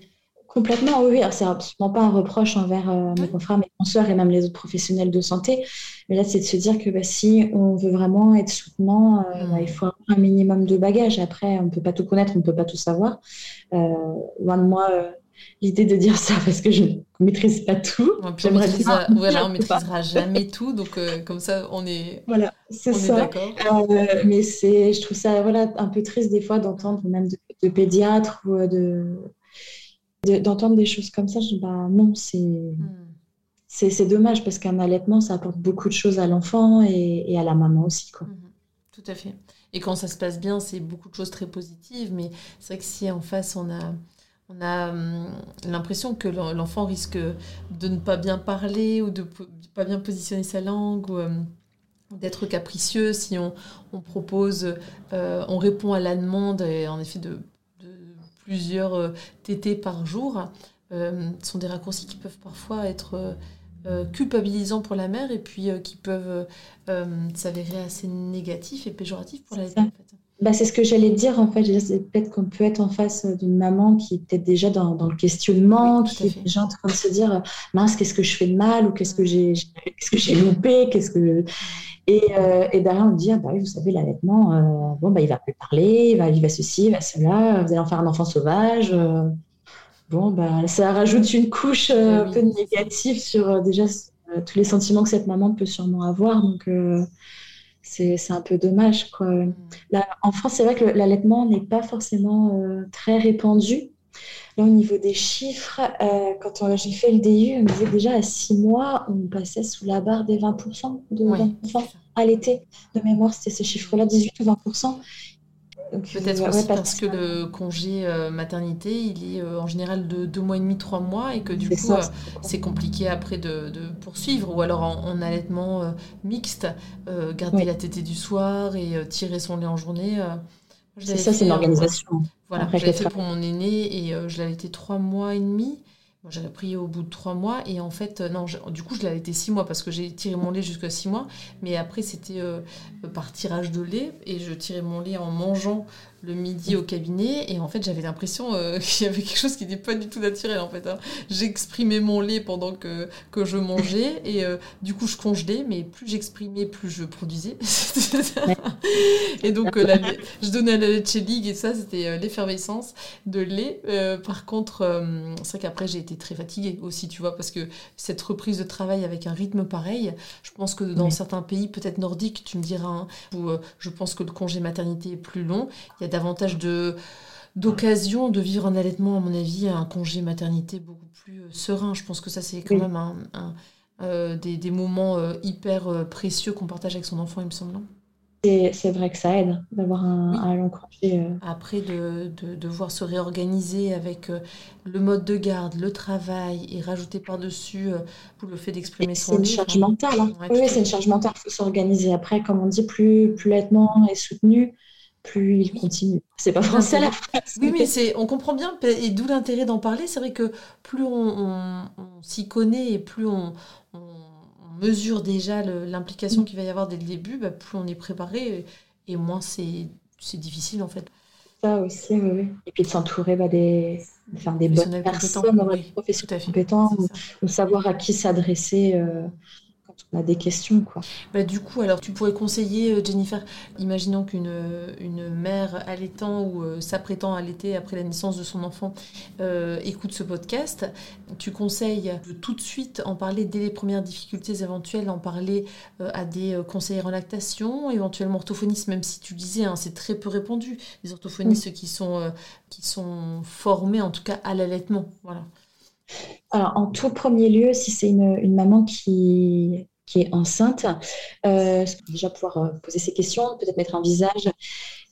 Complètement, 0.56 1.02
oui. 1.02 1.18
Alors, 1.18 1.34
c'est 1.34 1.44
absolument 1.44 1.92
pas 1.92 2.00
un 2.00 2.08
reproche 2.08 2.56
envers 2.56 2.88
euh, 2.88 3.12
mes 3.20 3.28
confrères, 3.28 3.58
mes 3.58 3.70
consoeurs 3.78 4.08
et 4.08 4.14
même 4.14 4.30
les 4.30 4.46
autres 4.46 4.54
professionnels 4.54 5.10
de 5.10 5.20
santé. 5.20 5.66
Mais 6.08 6.16
là, 6.16 6.24
c'est 6.24 6.38
de 6.38 6.44
se 6.44 6.56
dire 6.56 6.78
que 6.78 6.88
bah, 6.88 7.02
si 7.02 7.50
on 7.52 7.76
veut 7.76 7.90
vraiment 7.90 8.34
être 8.34 8.48
soutenant, 8.48 9.18
euh, 9.18 9.46
bah, 9.48 9.58
il 9.60 9.68
faut 9.68 9.84
avoir 9.84 10.00
un 10.08 10.16
minimum 10.16 10.64
de 10.64 10.78
bagages. 10.78 11.18
Après, 11.18 11.58
on 11.58 11.64
ne 11.64 11.68
peut 11.68 11.82
pas 11.82 11.92
tout 11.92 12.06
connaître, 12.06 12.32
on 12.36 12.38
ne 12.38 12.42
peut 12.42 12.54
pas 12.54 12.64
tout 12.64 12.78
savoir. 12.78 13.20
Euh, 13.74 13.92
loin 14.40 14.56
de 14.56 14.62
moi 14.62 14.88
l'idée 15.60 15.84
de 15.84 15.94
dire 15.94 16.16
ça 16.16 16.32
parce 16.46 16.62
que 16.62 16.70
je 16.70 16.84
ne 16.84 17.00
maîtrise 17.20 17.60
pas 17.66 17.74
tout. 17.74 18.10
J'aimerais 18.38 18.68
dire. 18.68 19.08
Voilà, 19.14 19.44
on 19.44 19.48
ne 19.48 19.58
maîtrisera 19.58 20.00
jamais 20.00 20.46
tout. 20.46 20.72
Donc, 20.72 20.98
comme 21.26 21.40
ça, 21.40 21.68
on 21.70 21.84
est, 21.84 22.22
voilà, 22.26 22.54
c'est 22.70 22.94
ça. 22.94 23.28
mais 24.24 24.40
c'est, 24.40 24.94
je 24.94 25.02
trouve 25.02 25.18
ça 25.18 25.42
voilà, 25.42 25.70
un 25.76 25.88
peu 25.88 26.02
triste 26.02 26.30
des 26.30 26.40
fois 26.40 26.58
d'entendre 26.58 27.02
même 27.04 27.28
de, 27.28 27.36
de 27.62 27.68
pédiatres 27.68 28.40
ou 28.46 28.66
de 28.66 29.18
d'entendre 30.40 30.76
des 30.76 30.86
choses 30.86 31.10
comme 31.10 31.28
ça, 31.28 31.40
je 31.40 31.48
dis, 31.48 31.58
bah 31.58 31.88
non, 31.90 32.14
c'est 32.14 32.38
hmm. 32.38 33.06
c'est 33.68 34.06
dommage 34.06 34.44
parce 34.44 34.58
qu'un 34.58 34.78
allaitement, 34.78 35.20
ça 35.20 35.34
apporte 35.34 35.58
beaucoup 35.58 35.88
de 35.88 35.94
choses 35.94 36.18
à 36.18 36.26
l'enfant 36.26 36.82
et, 36.82 37.36
à 37.38 37.44
la 37.44 37.54
maman 37.54 37.84
aussi. 37.84 38.12
Quoi. 38.12 38.26
Hmm. 38.26 38.36
Tout 38.92 39.10
à 39.10 39.14
fait. 39.14 39.34
Et 39.72 39.80
quand 39.80 39.94
ça 39.94 40.08
se 40.08 40.16
passe 40.16 40.40
bien, 40.40 40.60
c'est 40.60 40.80
beaucoup 40.80 41.08
de 41.08 41.14
choses 41.14 41.30
très 41.30 41.46
positives, 41.46 42.12
mais 42.12 42.30
c'est 42.60 42.74
vrai 42.74 42.78
que 42.78 42.84
si 42.84 43.10
en 43.10 43.20
face, 43.20 43.56
on 43.56 43.70
a, 43.70 43.94
on 44.48 44.60
a 44.60 44.90
hum, 44.90 45.26
l'impression 45.68 46.14
que 46.14 46.28
l'enfant 46.28 46.86
risque 46.86 47.18
de 47.18 47.88
ne 47.88 47.98
pas 47.98 48.16
bien 48.16 48.38
parler 48.38 49.02
ou 49.02 49.10
de 49.10 49.22
ne 49.22 49.26
pas 49.74 49.84
bien 49.84 50.00
positionner 50.00 50.44
sa 50.44 50.60
langue 50.60 51.10
ou, 51.10 51.18
hum, 51.18 51.46
d'être 52.10 52.46
capricieux, 52.46 53.12
si 53.12 53.36
on, 53.36 53.52
propose, 54.00 54.76
on 55.12 55.58
répond 55.58 55.92
à 55.92 56.00
la 56.00 56.16
demande, 56.16 56.62
et 56.62 56.86
en 56.86 57.00
effet 57.00 57.18
de, 57.18 57.40
plusieurs 58.46 59.12
TT 59.42 59.74
par 59.74 60.06
jour, 60.06 60.48
ce 60.90 61.34
sont 61.42 61.58
des 61.58 61.66
raccourcis 61.66 62.06
qui 62.06 62.16
peuvent 62.16 62.38
parfois 62.38 62.86
être 62.86 63.36
culpabilisants 64.12 64.82
pour 64.82 64.96
la 64.96 65.08
mère 65.08 65.30
et 65.32 65.38
puis 65.38 65.68
qui 65.82 65.96
peuvent 65.96 66.46
s'avérer 67.34 67.80
assez 67.84 68.06
négatifs 68.06 68.86
et 68.86 68.92
péjoratifs 68.92 69.44
pour 69.44 69.56
la 69.56 69.64
mère. 69.64 69.90
Bah, 70.42 70.52
c'est 70.52 70.66
ce 70.66 70.72
que 70.72 70.84
j'allais 70.84 71.10
dire 71.10 71.40
en 71.40 71.50
fait. 71.50 71.62
Peut-être 71.62 72.30
qu'on 72.30 72.44
peut 72.44 72.64
être 72.64 72.80
en 72.80 72.90
face 72.90 73.24
d'une 73.24 73.56
maman 73.56 73.96
qui 73.96 74.16
est 74.16 74.18
peut-être 74.18 74.44
déjà 74.44 74.68
dans, 74.68 74.94
dans, 74.94 75.08
le 75.08 75.16
questionnement, 75.16 76.02
qui 76.02 76.26
est 76.26 76.42
déjà 76.42 76.62
en 76.62 76.68
train 76.68 76.88
de 76.88 76.92
se 76.92 77.08
dire 77.08 77.42
mince, 77.72 77.96
qu'est-ce 77.96 78.12
que 78.12 78.22
je 78.22 78.36
fais 78.36 78.46
de 78.46 78.54
mal 78.54 78.86
ou 78.86 78.90
qu'est-ce 78.90 79.14
que 79.14 79.24
j'ai 79.24 79.54
qu'est-ce 79.54 80.10
que 80.10 80.18
j'ai 80.18 80.34
loupé, 80.34 80.90
qu'est-ce 80.90 81.10
que 81.10 81.44
et, 82.06 82.22
euh, 82.38 82.68
et, 82.72 82.80
derrière 82.80 83.06
on 83.06 83.10
dit 83.10 83.32
ah, 83.32 83.38
bah 83.38 83.50
oui, 83.52 83.60
vous 83.60 83.66
savez 83.66 83.90
l'allaitement, 83.90 84.52
euh, 84.52 84.94
bon 85.00 85.10
bah 85.10 85.20
il 85.20 85.28
va 85.28 85.38
plus 85.38 85.54
parler, 85.54 86.10
il 86.12 86.18
va, 86.18 86.28
il 86.28 86.40
va 86.40 86.48
ceci, 86.48 86.86
il 86.86 86.92
va 86.92 87.00
cela, 87.00 87.62
vous 87.62 87.68
allez 87.68 87.78
en 87.78 87.86
faire 87.86 88.00
un 88.00 88.06
enfant 88.06 88.24
sauvage. 88.24 88.90
Euh. 88.92 89.28
bon 90.10 90.30
bah 90.30 90.66
ça 90.66 90.92
rajoute 90.92 91.32
une 91.34 91.50
couche 91.50 91.90
un 91.90 92.30
peu 92.30 92.40
négative 92.40 93.18
sur 93.18 93.62
déjà 93.62 93.84
tous 94.46 94.58
les 94.58 94.64
sentiments 94.64 95.02
que 95.02 95.08
cette 95.08 95.26
maman 95.26 95.52
peut 95.54 95.66
sûrement 95.66 96.02
avoir 96.02 96.42
donc 96.42 96.68
c'est 97.86 98.32
un 98.32 98.40
peu 98.40 98.58
dommage. 98.58 99.10
Quoi. 99.10 99.26
Mm. 99.26 99.54
en 100.22 100.32
France, 100.32 100.54
c'est 100.54 100.64
vrai 100.64 100.74
que 100.74 100.84
l'allaitement 100.84 101.46
n'est 101.46 101.60
pas 101.60 101.82
forcément 101.82 102.60
euh, 102.60 102.84
très 102.92 103.18
répandu. 103.18 103.90
Là, 104.56 104.64
au 104.64 104.68
niveau 104.68 104.96
des 104.96 105.12
chiffres, 105.12 105.80
euh, 106.00 106.32
quand 106.40 106.76
j'ai 106.76 106.92
fait 106.92 107.12
le 107.12 107.18
DU, 107.18 107.56
on 107.60 107.64
disait 107.64 107.90
déjà 107.90 108.12
à 108.14 108.22
6 108.22 108.56
mois, 108.56 109.06
on 109.08 109.28
passait 109.28 109.62
sous 109.62 109.84
la 109.84 110.00
barre 110.00 110.24
des 110.24 110.38
20% 110.38 111.02
de 111.10 111.26
à 112.16 112.24
l'été. 112.24 112.62
De 112.94 113.02
mémoire, 113.02 113.34
c'était 113.34 113.50
ces 113.50 113.64
chiffres-là, 113.64 114.06
18 114.06 114.40
ou 114.40 114.44
20%. 114.44 114.96
Peut-être 115.90 116.48
aussi 116.48 116.66
parce 116.66 116.94
que 116.94 117.06
le 117.06 117.46
congé 117.46 118.06
euh, 118.06 118.30
maternité, 118.30 118.92
il 118.92 119.36
est 119.36 119.40
euh, 119.40 119.60
en 119.60 119.66
général 119.66 120.08
de 120.08 120.26
deux 120.26 120.40
mois 120.40 120.56
et 120.56 120.60
demi, 120.60 120.76
trois 120.76 121.00
mois, 121.00 121.34
et 121.34 121.42
que 121.42 121.52
du 121.52 121.68
coup, 121.68 121.92
euh, 121.92 122.02
c'est 122.42 122.60
compliqué 122.60 123.08
après 123.08 123.38
de, 123.38 123.70
poursuivre. 124.00 124.54
Ou 124.56 124.62
alors 124.62 124.82
en, 124.82 125.22
allaitement 125.22 125.94
mixte, 126.24 126.66
garder 127.36 127.64
la 127.64 127.74
tétée 127.74 128.02
du 128.02 128.14
soir 128.14 128.74
et 128.76 129.06
tirer 129.08 129.38
son 129.38 129.56
lait 129.56 129.66
en 129.66 129.76
journée. 129.76 130.18
c'est 130.98 131.16
ça, 131.16 131.32
c'est 131.32 131.44
une 131.44 131.52
organisation. 131.52 132.22
Voilà, 132.48 132.68
je 132.72 132.78
l'avais 132.78 132.92
fait 132.92 133.08
pour 133.08 133.22
mon 133.22 133.40
aîné 133.42 134.08
et 134.08 134.14
je 134.28 134.38
l'avais 134.38 134.52
été 134.52 134.70
trois 134.70 134.98
mois 134.98 135.34
et 135.34 135.40
demi. 135.40 135.82
J'avais 136.28 136.48
pris 136.48 136.74
au 136.74 136.88
bout 136.88 137.04
de 137.04 137.08
trois 137.08 137.34
mois 137.34 137.62
et 137.66 137.78
en 137.78 137.90
fait, 137.90 138.20
non, 138.20 138.46
du 138.70 138.82
coup, 138.82 138.96
je 138.96 139.04
l'avais 139.04 139.18
été 139.18 139.32
six 139.32 139.52
mois 139.52 139.64
parce 139.64 139.84
que 139.84 139.92
j'ai 139.92 140.10
tiré 140.10 140.34
mon 140.34 140.50
lait 140.50 140.62
jusqu'à 140.62 140.90
six 140.90 141.08
mois. 141.08 141.28
Mais 141.62 141.76
après, 141.76 142.02
c'était 142.02 142.40
par 143.14 143.30
tirage 143.30 143.70
de 143.70 143.80
lait 143.80 144.12
et 144.26 144.40
je 144.40 144.52
tirais 144.52 144.82
mon 144.82 144.98
lait 144.98 145.16
en 145.16 145.30
mangeant 145.30 145.86
le 146.26 146.34
midi 146.34 146.76
au 146.76 146.82
cabinet 146.82 147.50
et 147.50 147.60
en 147.60 147.68
fait 147.68 147.82
j'avais 147.84 148.02
l'impression 148.02 148.54
euh, 148.54 148.78
qu'il 148.80 149.06
y 149.06 149.08
avait 149.10 149.22
quelque 149.22 149.38
chose 149.38 149.56
qui 149.56 149.64
n'était 149.64 149.76
pas 149.80 149.94
du 149.94 150.08
tout 150.08 150.20
naturel 150.20 150.58
en 150.58 150.68
fait. 150.68 150.86
Hein. 150.86 150.98
J'exprimais 151.30 152.00
mon 152.00 152.20
lait 152.20 152.40
pendant 152.40 152.74
que, 152.74 153.08
que 153.30 153.44
je 153.44 153.56
mangeais 153.56 154.20
et 154.24 154.44
euh, 154.44 154.56
du 154.82 154.94
coup 154.94 155.06
je 155.06 155.16
congelais 155.16 155.64
mais 155.68 155.82
plus 155.82 156.06
j'exprimais 156.08 156.66
plus 156.66 156.90
je 156.90 157.04
produisais. 157.04 157.56
et 159.42 159.52
donc 159.52 159.76
euh, 159.76 159.86
je 160.42 160.50
donnais 160.50 160.74
à 160.74 160.78
la 160.78 160.88
lait 160.88 161.04
chez 161.04 161.20
Ligue 161.20 161.46
et 161.46 161.54
ça 161.54 161.74
c'était 161.74 162.18
l'effervescence 162.18 162.94
de 163.26 163.40
lait. 163.40 163.80
par 164.24 164.44
contre 164.44 165.04
c'est 165.42 165.52
vrai 165.52 165.58
qu'après 165.60 165.88
j'ai 165.88 165.98
été 165.98 166.16
très 166.16 166.34
fatiguée 166.34 166.78
aussi 166.82 167.08
tu 167.08 167.22
vois 167.22 167.36
parce 167.36 167.50
que 167.50 167.68
cette 167.96 168.20
reprise 168.22 168.58
de 168.58 168.64
travail 168.64 169.04
avec 169.04 169.26
un 169.26 169.32
rythme 169.32 169.64
pareil 169.64 170.14
je 170.42 170.50
pense 170.50 170.74
que 170.74 170.84
dans 170.84 171.10
certains 171.10 171.42
pays 171.42 171.68
peut-être 171.68 171.98
nordiques 171.98 172.44
tu 172.44 172.58
me 172.58 172.62
diras 172.62 172.88
hein, 172.88 173.08
où 173.34 173.50
je 173.78 173.90
pense 173.90 174.14
que 174.14 174.22
le 174.22 174.32
congé 174.32 174.60
maternité 174.60 175.12
est 175.12 175.16
plus 175.16 175.44
long. 175.44 175.68
Il 176.00 176.04
y 176.04 176.06
a 176.06 176.08
davantage 176.16 176.58
de 176.58 176.96
d'occasion 177.56 178.28
de 178.28 178.40
vivre 178.40 178.66
un 178.66 178.76
allaitement, 178.76 179.16
à 179.16 179.20
mon 179.20 179.34
avis, 179.34 179.68
un 179.68 179.86
congé 179.86 180.22
maternité 180.22 180.78
beaucoup 180.78 181.06
plus 181.24 181.40
euh, 181.40 181.48
serein. 181.50 181.94
Je 181.94 182.04
pense 182.04 182.20
que 182.20 182.30
ça, 182.30 182.42
c'est 182.42 182.60
quand 182.60 182.78
même 182.78 182.96
un, 182.96 183.54
euh, 184.02 184.36
des, 184.36 184.58
des, 184.58 184.70
moments 184.70 185.16
euh, 185.16 185.34
hyper 185.42 186.06
précieux 186.08 186.52
qu'on 186.52 186.66
partage 186.66 186.94
avec 186.94 187.06
son 187.06 187.18
enfant, 187.18 187.40
il 187.40 187.46
me 187.46 187.50
semble. 187.50 187.80
C'est 188.44 188.92
vrai 188.92 189.10
que 189.10 189.16
ça 189.16 189.36
aide 189.38 189.60
d'avoir 189.72 190.04
un, 190.04 190.54
long 190.54 190.68
congé. 190.68 191.26
Après, 191.42 191.80
de, 191.80 192.30
de, 192.40 192.54
devoir 192.54 192.92
se 192.92 193.02
réorganiser 193.02 193.92
avec 193.92 194.30
le 194.84 195.00
mode 195.00 195.24
de 195.24 195.36
garde, 195.36 195.74
le 195.74 195.92
travail 195.92 196.64
et 196.70 196.80
rajouter 196.80 197.18
par-dessus 197.18 197.88
pour 198.38 198.48
le 198.48 198.54
fait 198.54 198.70
d'exprimer 198.70 199.16
son 199.16 199.32
C'est 199.32 199.38
une 199.38 199.44
charge 199.44 199.78
mentale. 199.78 200.20
Hein. 200.20 200.32
oui, 200.50 200.60
c'est 200.68 200.78
une 200.78 200.86
charge 200.86 201.08
mentale. 201.08 201.32
Il 201.34 201.40
faut 201.40 201.50
s'organiser. 201.50 202.12
Après, 202.12 202.40
comme 202.40 202.60
on 202.60 202.66
dit, 202.66 202.86
plus, 202.86 203.34
plus 203.34 203.50
l'allaitement 203.50 204.06
est 204.08 204.14
soutenu, 204.14 204.76
plus 205.26 205.58
il 205.58 205.72
continue. 205.72 206.22
C'est 206.36 206.52
pas 206.52 206.62
français 206.62 207.00
la 207.00 207.10
phrase. 207.10 207.58
Oui, 207.60 207.72
mais 207.76 207.86
c'est, 207.86 208.16
on 208.16 208.26
comprend 208.26 208.54
bien, 208.54 208.78
et 208.82 209.10
d'où 209.10 209.26
l'intérêt 209.26 209.64
d'en 209.64 209.78
parler. 209.78 210.06
C'est 210.06 210.20
vrai 210.20 210.32
que 210.32 210.52
plus 210.82 211.04
on, 211.04 211.84
s'y 212.22 212.48
connaît 212.48 212.92
et 212.92 212.98
plus 212.98 213.26
on, 213.26 213.52
mesure 214.80 215.22
déjà 215.22 215.62
l'implication 215.62 216.44
qu'il 216.44 216.56
va 216.56 216.62
y 216.62 216.68
avoir 216.68 216.86
dès 216.86 216.98
le 216.98 217.02
début, 217.02 217.38
bah, 217.38 217.50
plus 217.50 217.78
on 217.78 217.86
est 217.86 217.94
préparé 217.94 218.66
et, 219.08 219.16
moins 219.16 219.40
c'est, 219.40 219.88
difficile 220.34 220.82
en 220.82 220.88
fait. 220.88 221.06
Ça 221.62 221.78
aussi, 221.80 222.12
oui, 222.12 222.30
oui. 222.32 222.48
Et 222.66 222.72
puis 222.72 222.82
de 222.82 222.88
s'entourer 222.88 223.36
bah, 223.36 223.48
des, 223.48 224.02
des 224.28 224.68
bonnes 224.68 225.02
personnes, 225.02 225.66
oui, 225.72 225.92
professionnels 225.92 226.44
compétents, 226.44 226.90
ou, 227.40 227.48
savoir 227.48 227.86
à 227.86 227.94
qui 227.94 228.12
s'adresser. 228.12 228.94
Euh, 228.94 229.26
on 230.12 230.20
a 230.20 230.22
des 230.22 230.36
questions. 230.36 230.80
Quoi. 230.80 231.02
Bah, 231.32 231.42
du 231.42 231.60
coup, 231.60 231.80
alors 231.80 232.00
tu 232.00 232.12
pourrais 232.12 232.32
conseiller, 232.32 232.92
euh, 232.92 233.04
Jennifer, 233.04 233.44
imaginons 233.78 234.24
qu'une 234.24 234.46
une 235.00 235.28
mère 235.28 235.82
allaitant 235.88 236.42
ou 236.42 236.62
euh, 236.62 236.80
s'apprêtant 236.80 237.34
à 237.34 237.38
allaiter 237.38 237.76
après 237.76 237.96
la 237.96 238.02
naissance 238.02 238.36
de 238.36 238.44
son 238.44 238.62
enfant 238.62 238.94
euh, 239.40 239.80
écoute 239.84 240.12
ce 240.12 240.22
podcast, 240.22 240.86
tu 241.38 241.50
conseilles 241.50 242.20
de 242.26 242.32
tout 242.32 242.54
de 242.54 242.60
suite 242.60 243.02
en 243.04 243.16
parler 243.16 243.44
dès 243.44 243.58
les 243.58 243.70
premières 243.70 244.02
difficultés 244.02 244.62
éventuelles, 244.62 245.10
en 245.10 245.18
parler 245.18 245.66
à 246.00 246.24
des 246.24 246.60
conseillers 246.68 247.02
en 247.02 247.10
lactation, 247.10 247.90
éventuellement 247.90 248.36
orthophonistes, 248.36 248.88
même 248.88 249.02
si 249.02 249.20
tu 249.20 249.34
disais, 249.34 249.64
hein, 249.64 249.76
c'est 249.76 249.94
très 249.94 250.14
peu 250.14 250.28
répandu, 250.28 250.78
les 251.04 251.12
orthophonistes 251.12 251.72
qui, 251.72 251.86
sont, 251.86 252.32
qui 252.70 252.86
sont 252.86 253.42
formés 253.42 254.00
en 254.00 254.10
tout 254.10 254.22
cas 254.22 254.40
à 254.44 254.54
l'allaitement. 254.54 255.06
Voilà. 255.24 255.42
Alors, 256.50 256.72
en 256.76 256.86
tout 256.86 257.10
premier 257.10 257.48
lieu, 257.48 257.72
si 257.72 257.90
c'est 257.90 258.08
une, 258.08 258.54
maman 258.54 258.84
qui, 258.84 259.88
qui 260.06 260.20
est 260.20 260.28
enceinte, 260.32 260.86
euh, 261.44 261.84
déjà 262.08 262.30
pouvoir 262.30 262.58
euh, 262.58 262.68
poser 262.82 262.98
ces 262.98 263.12
questions, 263.12 263.44
peut-être 263.58 263.76
mettre 263.76 263.94
un 263.94 264.02
visage 264.02 264.48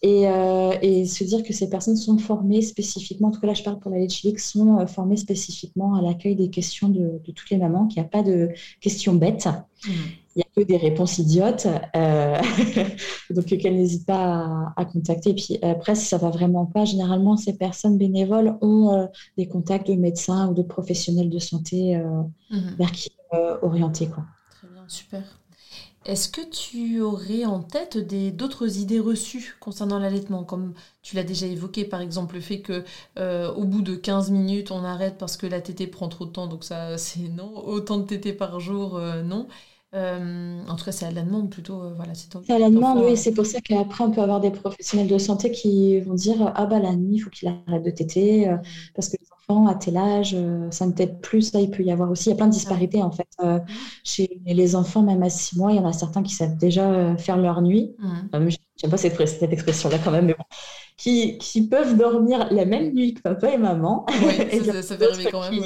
et, 0.02 0.28
euh, 0.28 0.72
et, 0.82 1.06
se 1.06 1.24
dire 1.24 1.42
que 1.42 1.52
ces 1.52 1.68
personnes 1.68 1.96
sont 1.96 2.18
formées 2.18 2.62
spécifiquement, 2.62 3.28
en 3.28 3.30
tout 3.30 3.40
cas 3.40 3.48
là 3.48 3.54
je 3.54 3.62
parle 3.62 3.78
pour 3.78 3.90
la 3.90 3.98
Lechilique, 3.98 4.38
sont 4.38 4.86
formées 4.86 5.16
spécifiquement 5.16 5.96
à 5.96 6.02
l'accueil 6.02 6.36
des 6.36 6.50
questions 6.50 6.88
de, 6.88 7.20
de, 7.24 7.32
toutes 7.32 7.50
les 7.50 7.56
mamans, 7.56 7.86
qu'il 7.86 8.00
n'y 8.00 8.06
a 8.06 8.10
pas 8.10 8.22
de 8.22 8.50
questions 8.80 9.14
bêtes. 9.14 9.48
Mmh. 9.86 9.90
Il 10.36 10.40
n'y 10.40 10.42
a 10.42 10.46
que 10.56 10.66
des 10.66 10.76
réponses 10.76 11.18
idiotes, 11.18 11.66
euh, 11.96 12.40
donc 13.30 13.46
qu'elles 13.46 13.76
n'hésitent 13.76 14.06
pas 14.06 14.72
à, 14.76 14.84
contacter. 14.84 15.30
Et 15.30 15.34
puis 15.34 15.58
après, 15.62 15.94
si 15.94 16.06
ça 16.06 16.18
va 16.18 16.30
vraiment 16.30 16.66
pas, 16.66 16.84
généralement, 16.84 17.36
ces 17.36 17.56
personnes 17.56 17.98
bénévoles 17.98 18.56
ont 18.60 19.08
des 19.38 19.46
contacts 19.46 19.88
de 19.88 19.94
médecins 19.94 20.48
ou 20.48 20.54
de 20.54 20.62
professionnels 20.62 21.30
de 21.30 21.38
santé 21.38 21.96
mmh. 22.50 22.58
vers 22.78 22.90
qui 22.90 23.10
orienter. 23.62 24.08
Quoi 24.08 24.24
super. 24.88 25.22
Est-ce 26.04 26.28
que 26.28 26.42
tu 26.42 27.00
aurais 27.00 27.46
en 27.46 27.62
tête 27.62 27.96
d'autres 28.36 28.78
idées 28.78 29.00
reçues 29.00 29.56
concernant 29.58 29.98
l'allaitement, 29.98 30.44
comme 30.44 30.74
tu 31.02 31.16
l'as 31.16 31.24
déjà 31.24 31.46
évoqué, 31.46 31.86
par 31.86 32.02
exemple 32.02 32.34
le 32.34 32.42
fait 32.42 32.60
que 32.60 32.84
euh, 33.18 33.50
au 33.54 33.64
bout 33.64 33.80
de 33.80 33.94
15 33.94 34.30
minutes 34.30 34.70
on 34.70 34.84
arrête 34.84 35.16
parce 35.16 35.38
que 35.38 35.46
la 35.46 35.62
tétée 35.62 35.86
prend 35.86 36.08
trop 36.10 36.26
de 36.26 36.30
temps, 36.30 36.46
donc 36.46 36.64
ça 36.64 36.98
c'est 36.98 37.28
non. 37.28 37.56
Autant 37.56 37.96
de 37.98 38.04
tétées 38.04 38.34
par 38.34 38.60
jour, 38.60 38.96
euh, 38.98 39.22
non. 39.22 39.48
Euh, 39.94 40.60
en 40.68 40.76
tout 40.76 40.84
cas, 40.84 40.92
c'est 40.92 41.06
à 41.06 41.10
la 41.10 41.22
demande 41.22 41.50
plutôt. 41.50 41.94
voilà, 41.94 42.12
c'est 42.14 42.50
à 42.50 42.58
la 42.58 42.70
demande, 42.70 42.98
oui. 43.04 43.16
C'est 43.16 43.32
pour 43.32 43.46
ça 43.46 43.60
qu'après, 43.60 44.04
on 44.04 44.10
peut 44.10 44.22
avoir 44.22 44.40
des 44.40 44.50
professionnels 44.50 45.08
de 45.08 45.18
santé 45.18 45.50
qui 45.50 46.00
vont 46.00 46.14
dire 46.14 46.52
Ah, 46.54 46.66
bah, 46.66 46.80
la 46.80 46.94
nuit, 46.96 47.16
il 47.16 47.20
faut 47.20 47.30
qu'il 47.30 47.48
arrête 47.48 47.84
de 47.84 47.90
téter, 47.90 48.48
mmh. 48.48 48.60
parce 48.94 49.08
que 49.08 49.16
à 49.68 49.74
tel 49.74 49.96
âge, 49.96 50.34
euh, 50.34 50.70
ça 50.70 50.86
ne 50.86 50.92
t'aide 50.92 51.20
plus. 51.20 51.42
Ça, 51.42 51.60
il 51.60 51.70
peut 51.70 51.82
y 51.82 51.90
avoir 51.90 52.10
aussi, 52.10 52.28
il 52.28 52.30
y 52.30 52.32
a 52.32 52.36
plein 52.36 52.46
de 52.46 52.52
disparités 52.52 53.02
en 53.02 53.10
fait. 53.10 53.28
Euh, 53.42 53.58
chez 54.02 54.40
les 54.46 54.76
enfants, 54.76 55.02
même 55.02 55.22
à 55.22 55.30
6 55.30 55.58
mois, 55.58 55.72
il 55.72 55.76
y 55.76 55.78
en 55.78 55.86
a 55.86 55.92
certains 55.92 56.22
qui 56.22 56.34
savent 56.34 56.56
déjà 56.56 56.90
euh, 56.90 57.16
faire 57.16 57.36
leur 57.36 57.60
nuit. 57.60 57.94
Mmh. 57.98 58.48
J'aime 58.76 58.90
pas 58.90 58.96
cette, 58.96 59.28
cette 59.28 59.52
expression-là 59.52 59.98
quand 60.02 60.10
même, 60.10 60.26
mais 60.26 60.34
bon. 60.34 60.44
Qui, 60.96 61.38
qui, 61.38 61.66
peuvent 61.66 61.96
dormir 61.96 62.48
la 62.50 62.64
même 62.64 62.92
nuit 62.92 63.14
que 63.14 63.20
papa 63.20 63.50
et 63.50 63.58
maman. 63.58 64.06
et 64.50 64.60
ça, 64.60 64.82
ça, 64.82 64.96
fait 64.96 65.06
rêver 65.06 65.30
quand 65.30 65.50
même. 65.50 65.62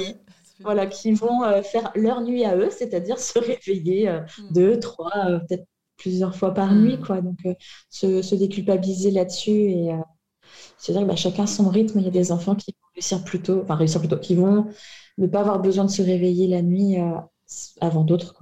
Voilà, 0.61 0.87
qui 0.87 1.13
vont 1.13 1.41
faire 1.63 1.91
leur 1.95 2.21
nuit 2.21 2.43
à 2.43 2.55
eux, 2.55 2.69
c'est-à-dire 2.69 3.17
se 3.19 3.39
réveiller 3.39 4.09
mmh. 4.09 4.53
deux, 4.53 4.79
trois, 4.79 5.11
peut-être 5.47 5.65
plusieurs 5.97 6.35
fois 6.35 6.53
par 6.53 6.73
nuit. 6.75 6.97
Mmh. 6.97 7.05
Quoi. 7.05 7.21
Donc, 7.21 7.37
se, 7.89 8.21
se, 8.21 8.35
déculpabiliser 8.35 9.11
là-dessus 9.11 9.51
et 9.51 9.91
c'est-à-dire 10.77 11.03
que 11.03 11.11
bah, 11.11 11.15
chacun 11.15 11.45
son 11.45 11.69
rythme. 11.69 11.99
Il 11.99 12.05
y 12.05 12.07
a 12.07 12.11
des 12.11 12.31
enfants 12.31 12.55
qui 12.55 12.71
vont 12.71 12.87
réussir 12.95 13.23
plus 13.23 13.41
tôt, 13.41 13.61
enfin 13.63 13.75
réussir 13.75 13.99
plus 13.99 14.07
tôt, 14.07 14.17
qui 14.17 14.35
vont 14.35 14.67
ne 15.17 15.27
pas 15.27 15.41
avoir 15.41 15.59
besoin 15.59 15.85
de 15.85 15.89
se 15.89 16.01
réveiller 16.01 16.47
la 16.47 16.61
nuit 16.61 16.99
euh, 16.99 17.11
avant 17.81 18.03
d'autres. 18.03 18.35